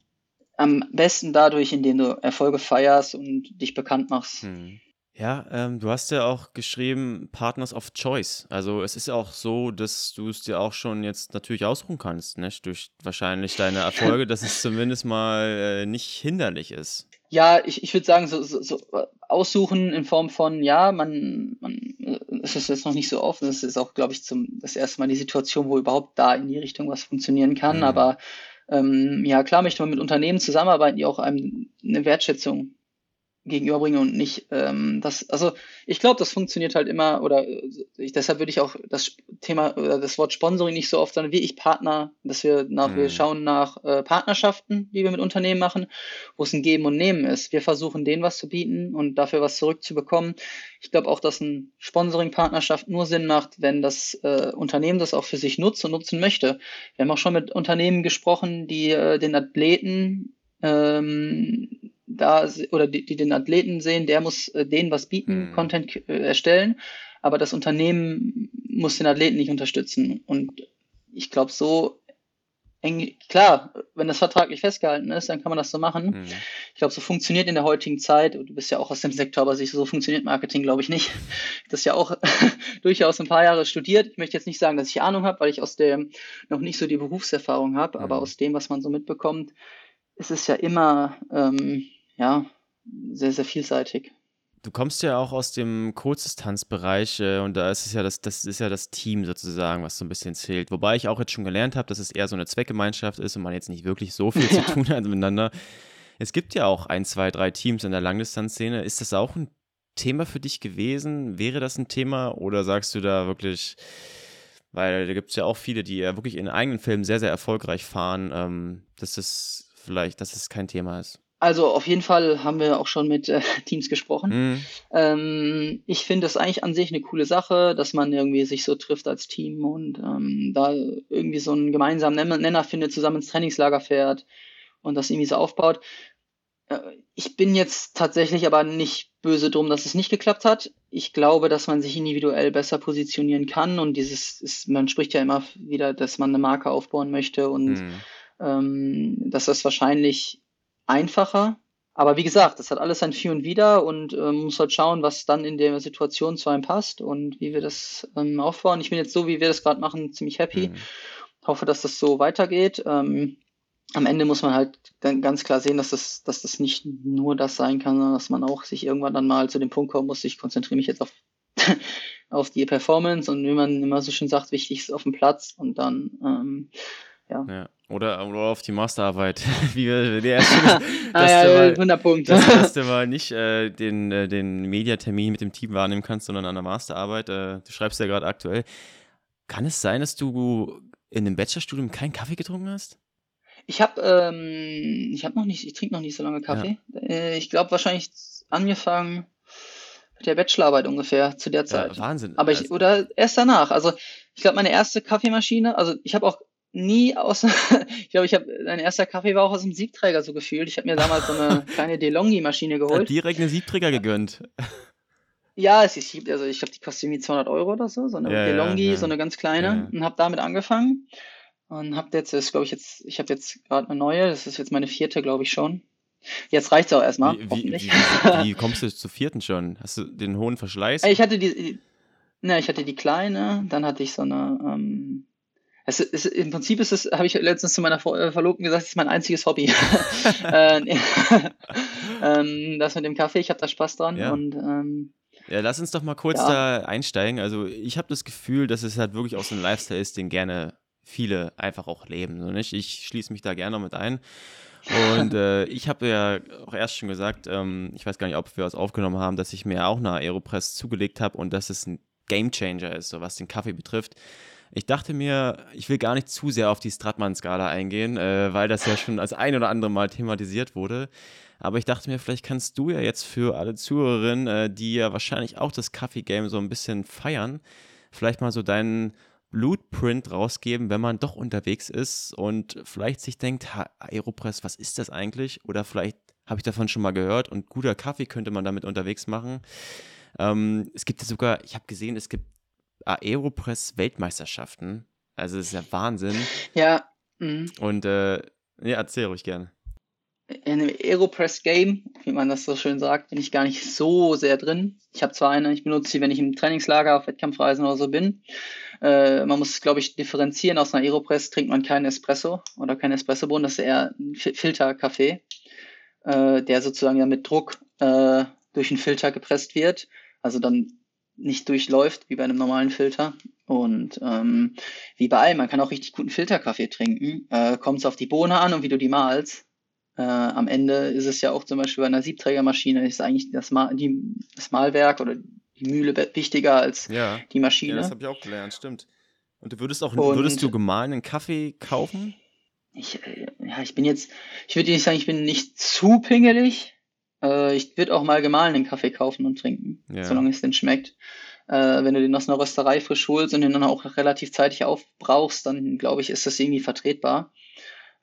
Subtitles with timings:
[0.56, 4.46] am besten dadurch, indem du Erfolge feierst und dich bekannt machst.
[4.46, 4.80] Mhm.
[5.16, 8.48] Ja, ähm, du hast ja auch geschrieben Partners of Choice.
[8.50, 12.40] Also es ist auch so, dass du es dir auch schon jetzt natürlich ausruhen kannst,
[12.40, 12.66] nicht?
[12.66, 17.08] Durch wahrscheinlich deine Erfolge, dass es zumindest mal äh, nicht hinderlich ist.
[17.30, 18.80] Ja, ich, ich würde sagen, so, so, so
[19.28, 21.80] aussuchen in Form von, ja, man, man
[22.44, 23.42] es ist jetzt noch nicht so oft.
[23.42, 26.48] Das ist auch, glaube ich, zum das erste Mal die Situation, wo überhaupt da in
[26.48, 27.78] die Richtung was funktionieren kann.
[27.78, 27.84] Mhm.
[27.84, 28.18] Aber
[28.68, 32.72] ähm, ja, klar möchte man mit Unternehmen zusammenarbeiten, die auch einem eine Wertschätzung
[33.46, 35.52] gegenüberbringe und nicht ähm, das, also
[35.86, 37.46] ich glaube, das funktioniert halt immer oder
[37.98, 41.34] ich, deshalb würde ich auch das Thema oder das Wort Sponsoring nicht so oft, sondern
[41.34, 42.96] wie ich Partner, dass wir nach, mhm.
[42.96, 45.88] wir schauen nach äh, Partnerschaften, die wir mit Unternehmen machen,
[46.38, 47.52] wo es ein Geben und Nehmen ist.
[47.52, 50.36] Wir versuchen denen was zu bieten und dafür was zurückzubekommen.
[50.80, 55.26] Ich glaube auch, dass ein Sponsoring-Partnerschaft nur Sinn macht, wenn das äh, Unternehmen das auch
[55.26, 56.60] für sich nutzt und nutzen möchte.
[56.96, 63.06] Wir haben auch schon mit Unternehmen gesprochen, die äh, den Athleten ähm, da oder die,
[63.06, 65.54] die den Athleten sehen, der muss äh, denen was bieten, mhm.
[65.54, 66.80] Content äh, erstellen,
[67.22, 70.24] aber das Unternehmen muss den Athleten nicht unterstützen.
[70.26, 70.68] Und
[71.14, 72.02] ich glaube, so
[72.84, 76.08] eng, klar, wenn das vertraglich festgehalten ist, dann kann man das so machen.
[76.08, 76.26] Mhm.
[76.26, 79.44] Ich glaube, so funktioniert in der heutigen Zeit, du bist ja auch aus dem Sektor,
[79.44, 81.10] aber so funktioniert Marketing, glaube ich, nicht.
[81.70, 82.18] Das ja auch
[82.82, 84.08] durchaus ein paar Jahre studiert.
[84.12, 86.00] Ich möchte jetzt nicht sagen, dass ich Ahnung habe, weil ich aus der
[86.50, 88.04] noch nicht so die Berufserfahrung habe, mhm.
[88.04, 89.54] aber aus dem, was man so mitbekommt,
[90.16, 92.46] ist es ja immer ähm, ja,
[93.14, 94.12] sehr, sehr vielseitig.
[94.62, 98.46] Du kommst ja auch aus dem Kurzdistanzbereich äh, und da ist es ja das, das
[98.46, 100.72] ist ja das Team sozusagen, was so ein bisschen zählt.
[100.72, 103.42] Wobei ich auch jetzt schon gelernt habe, dass es eher so eine Zweckgemeinschaft ist und
[103.42, 104.66] man jetzt nicht wirklich so viel ja.
[104.66, 105.52] zu tun hat miteinander.
[106.18, 108.84] Es gibt ja auch ein, zwei, drei Teams in der Langdistanzszene.
[108.84, 109.50] Ist das auch ein
[109.96, 111.38] Thema für dich gewesen?
[111.38, 113.76] Wäre das ein Thema oder sagst du da wirklich,
[114.72, 117.30] weil da gibt es ja auch viele, die ja wirklich in eigenen Filmen sehr, sehr
[117.30, 121.20] erfolgreich fahren, ähm, dass das vielleicht, dass es kein Thema ist?
[121.44, 124.30] Also auf jeden Fall haben wir auch schon mit äh, Teams gesprochen.
[124.30, 124.66] Mhm.
[124.94, 128.76] Ähm, ich finde es eigentlich an sich eine coole Sache, dass man irgendwie sich so
[128.76, 133.82] trifft als Team und ähm, da irgendwie so einen gemeinsamen Nenner findet, zusammen ins Trainingslager
[133.82, 134.26] fährt
[134.84, 135.82] und das irgendwie so aufbaut.
[136.70, 136.80] Äh,
[137.14, 140.72] ich bin jetzt tatsächlich aber nicht böse drum, dass es nicht geklappt hat.
[140.92, 145.22] Ich glaube, dass man sich individuell besser positionieren kann und dieses ist, man spricht ja
[145.22, 148.02] immer wieder, dass man eine Marke aufbauen möchte und mhm.
[148.40, 150.40] ähm, dass das wahrscheinlich
[150.88, 151.58] einfacher.
[151.96, 155.04] Aber wie gesagt, das hat alles ein Für und Wider und ähm, muss halt schauen,
[155.04, 158.82] was dann in der Situation zu einem passt und wie wir das ähm, aufbauen.
[158.82, 160.70] Ich bin jetzt so, wie wir das gerade machen, ziemlich happy.
[160.70, 160.76] Mhm.
[161.46, 162.82] Hoffe, dass das so weitergeht.
[162.86, 163.38] Ähm,
[163.94, 167.56] am Ende muss man halt ganz klar sehen, dass das, dass das nicht nur das
[167.56, 170.24] sein kann, sondern dass man auch sich irgendwann dann mal zu dem Punkt kommen muss,
[170.24, 171.12] ich konzentriere mich jetzt auf,
[172.32, 175.54] auf die Performance und wie man immer so schön sagt, wichtig ist auf dem Platz
[175.56, 176.70] und dann ähm,
[177.30, 177.46] ja.
[177.48, 177.70] ja.
[177.94, 179.44] Oder, oder auf die Masterarbeit.
[179.76, 180.82] Wie wir der erste,
[181.14, 182.32] ah, ja, mal, 100 Punkte.
[182.34, 186.46] Das erste Mal nicht äh, den, äh, den Mediatermin mit dem Team wahrnehmen kannst, sondern
[186.46, 187.30] an der Masterarbeit.
[187.30, 188.64] Äh, du schreibst ja gerade aktuell.
[189.48, 190.82] Kann es sein, dass du
[191.12, 192.98] in dem Bachelorstudium keinen Kaffee getrunken hast?
[193.68, 196.80] Ich habe ähm, ich habe noch nicht, ich trinke noch nicht so lange Kaffee.
[196.94, 197.02] Ja.
[197.02, 198.10] Äh, ich glaube wahrscheinlich
[198.50, 199.28] angefangen
[200.18, 201.96] mit der Bachelorarbeit ungefähr zu der Zeit.
[201.96, 202.38] Ja, Wahnsinn.
[202.38, 203.70] Aber ich, also oder erst danach.
[203.70, 203.94] Also
[204.34, 206.40] ich glaube meine erste Kaffeemaschine, also ich habe auch
[206.74, 207.44] nie aus,
[208.00, 210.68] ich glaube, ich habe, mein erster Kaffee war auch aus dem Siebträger so gefühlt.
[210.68, 213.02] Ich habe mir damals so eine kleine DeLonghi-Maschine geholt.
[213.02, 214.42] Hat direkt eine Siebträger gegönnt.
[215.56, 218.34] Ja, es ist, also ich glaube, die kostet irgendwie 200 Euro oder so, so eine
[218.34, 218.98] ja, DeLonghi, ja, ja.
[218.98, 221.08] so eine ganz kleine, und habe damit angefangen
[221.68, 224.58] und habe jetzt, das glaube ich jetzt, ich habe jetzt gerade eine neue, das ist
[224.58, 225.84] jetzt meine vierte, glaube ich schon.
[226.50, 227.38] Jetzt reicht's auch erstmal.
[227.38, 227.92] Wie, wie, wie,
[228.44, 229.78] wie, kommst du zur vierten schon?
[229.82, 231.04] Hast du den hohen Verschleiß?
[231.04, 231.80] Ich hatte die, die
[232.42, 235.26] ne, ich hatte die kleine, dann hatte ich so eine, ähm,
[235.86, 238.90] es ist, im Prinzip ist es, habe ich letztens zu meiner äh, Verlobten gesagt, das
[238.90, 239.66] ist mein einziges Hobby.
[240.44, 240.82] äh,
[242.22, 244.32] ähm, das mit dem Kaffee, ich habe da Spaß dran ja.
[244.32, 245.14] und ähm,
[245.48, 246.80] ja, lass uns doch mal kurz ja.
[246.80, 247.40] da einsteigen.
[247.40, 250.30] Also ich habe das Gefühl, dass es halt wirklich auch so ein Lifestyle ist, den
[250.30, 250.74] gerne
[251.04, 252.40] viele einfach auch leben.
[252.40, 252.72] So nicht?
[252.72, 254.20] Ich schließe mich da gerne mit ein.
[255.18, 258.56] Und äh, ich habe ja auch erst schon gesagt, ähm, ich weiß gar nicht, ob
[258.56, 261.86] wir was aufgenommen haben, dass ich mir auch eine Aeropress zugelegt habe und dass es
[261.88, 264.16] ein Gamechanger ist, so was den Kaffee betrifft.
[264.76, 268.68] Ich dachte mir, ich will gar nicht zu sehr auf die Stratmann-Skala eingehen, äh, weil
[268.68, 271.10] das ja schon als ein oder andere Mal thematisiert wurde.
[271.60, 275.14] Aber ich dachte mir, vielleicht kannst du ja jetzt für alle Zuhörerinnen, äh, die ja
[275.14, 277.62] wahrscheinlich auch das Kaffee-Game so ein bisschen feiern,
[278.12, 279.14] vielleicht mal so deinen
[279.52, 283.68] Blueprint rausgeben, wenn man doch unterwegs ist und vielleicht sich denkt,
[284.00, 285.64] Aeropress, was ist das eigentlich?
[285.66, 286.18] Oder vielleicht
[286.48, 289.62] habe ich davon schon mal gehört und guter Kaffee könnte man damit unterwegs machen.
[290.40, 292.46] Ähm, es gibt ja sogar, ich habe gesehen, es gibt
[293.06, 295.06] Aeropress-Weltmeisterschaften.
[295.36, 296.36] Also das ist ja Wahnsinn.
[296.74, 297.08] Ja.
[297.40, 297.72] Mh.
[297.80, 298.38] Und äh,
[298.82, 299.72] ja, erzähl ruhig gerne.
[300.48, 304.36] In einem Aeropress Game, wie man das so schön sagt, bin ich gar nicht so
[304.36, 305.00] sehr drin.
[305.14, 308.10] Ich habe zwar eine, ich benutze sie, wenn ich im Trainingslager auf Wettkampfreisen oder so
[308.10, 308.44] bin.
[309.02, 310.78] Äh, man muss, glaube ich, differenzieren.
[310.78, 313.64] Aus einer Aeropress trinkt man keinen Espresso oder keinen Espressobohnen.
[313.64, 315.42] Das ist eher ein Filterkaffee,
[316.26, 318.44] äh, der sozusagen ja mit Druck äh,
[318.74, 320.08] durch einen Filter gepresst wird.
[320.42, 320.92] Also dann
[321.36, 323.34] nicht durchläuft wie bei einem normalen Filter.
[323.66, 324.76] Und ähm,
[325.18, 327.48] wie bei allem, man kann auch richtig guten Filterkaffee trinken.
[327.50, 329.66] Äh, Kommt es auf die Bohne an und wie du die malst.
[330.16, 333.72] Äh, am Ende ist es ja auch zum Beispiel bei einer Siebträgermaschine, ist eigentlich das,
[333.72, 334.16] Mal, die,
[334.56, 337.40] das Malwerk oder die Mühle wichtiger als ja.
[337.52, 337.94] die Maschine.
[337.94, 339.08] Ja, das habe ich auch gelernt, stimmt.
[339.60, 342.36] Und du würdest auch, und, würdest du gemahlenen Kaffee kaufen?
[342.92, 344.30] Ich, äh, ja, ich bin jetzt,
[344.68, 346.93] ich würde nicht sagen, ich bin nicht zu pingelig.
[347.44, 350.24] Äh, ich würde auch mal gemahlenen Kaffee kaufen und trinken, ja.
[350.24, 351.16] solange es denn schmeckt.
[351.68, 354.84] Äh, wenn du den aus einer Rösterei frisch holst und den dann auch relativ zeitig
[354.86, 357.52] aufbrauchst, dann glaube ich, ist das irgendwie vertretbar.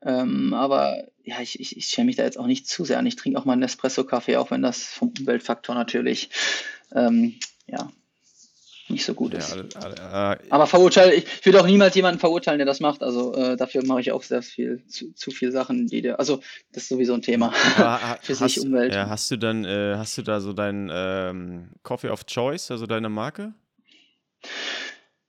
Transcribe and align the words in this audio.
Ähm, 0.02 0.54
aber 0.54 1.08
ja, 1.22 1.40
ich, 1.40 1.60
ich, 1.60 1.76
ich 1.76 1.86
schäme 1.86 2.06
mich 2.06 2.16
da 2.16 2.24
jetzt 2.24 2.38
auch 2.38 2.46
nicht 2.46 2.66
zu 2.66 2.84
sehr 2.84 2.98
an. 2.98 3.06
Ich 3.06 3.16
trinke 3.16 3.38
auch 3.38 3.44
mal 3.44 3.52
einen 3.52 3.62
Espresso-Kaffee, 3.62 4.36
auch 4.36 4.50
wenn 4.50 4.62
das 4.62 4.84
vom 4.84 5.12
Umweltfaktor 5.18 5.74
natürlich 5.74 6.30
ähm, 6.94 7.38
ja, 7.66 7.90
nicht 8.90 9.04
so 9.04 9.14
gut 9.14 9.34
ist. 9.34 9.56
Ja, 9.56 10.32
äh, 10.32 10.38
aber 10.50 10.66
verurteile, 10.66 11.14
ich 11.14 11.44
würde 11.44 11.60
auch 11.60 11.66
niemals 11.66 11.94
jemanden 11.94 12.20
verurteilen, 12.20 12.58
der 12.58 12.66
das 12.66 12.80
macht. 12.80 13.02
Also 13.02 13.34
äh, 13.34 13.56
dafür 13.56 13.84
mache 13.84 14.00
ich 14.00 14.12
auch 14.12 14.22
sehr 14.22 14.42
viel, 14.42 14.84
zu, 14.86 15.12
zu 15.14 15.30
viel 15.30 15.52
Sachen, 15.52 15.86
die 15.86 16.02
der, 16.02 16.18
also 16.18 16.40
das 16.72 16.84
ist 16.84 16.88
sowieso 16.88 17.14
ein 17.14 17.22
Thema 17.22 17.52
für 18.22 18.34
sich 18.34 18.56
hast, 18.56 18.58
Umwelt. 18.58 18.94
Ja, 18.94 19.08
hast 19.08 19.30
du 19.30 19.36
dann, 19.36 19.64
äh, 19.64 19.94
hast 19.96 20.18
du 20.18 20.22
da 20.22 20.40
so 20.40 20.52
deinen 20.52 20.90
ähm, 20.92 21.70
Coffee 21.82 22.10
of 22.10 22.26
Choice, 22.26 22.70
also 22.70 22.86
deine 22.86 23.08
Marke? 23.08 23.54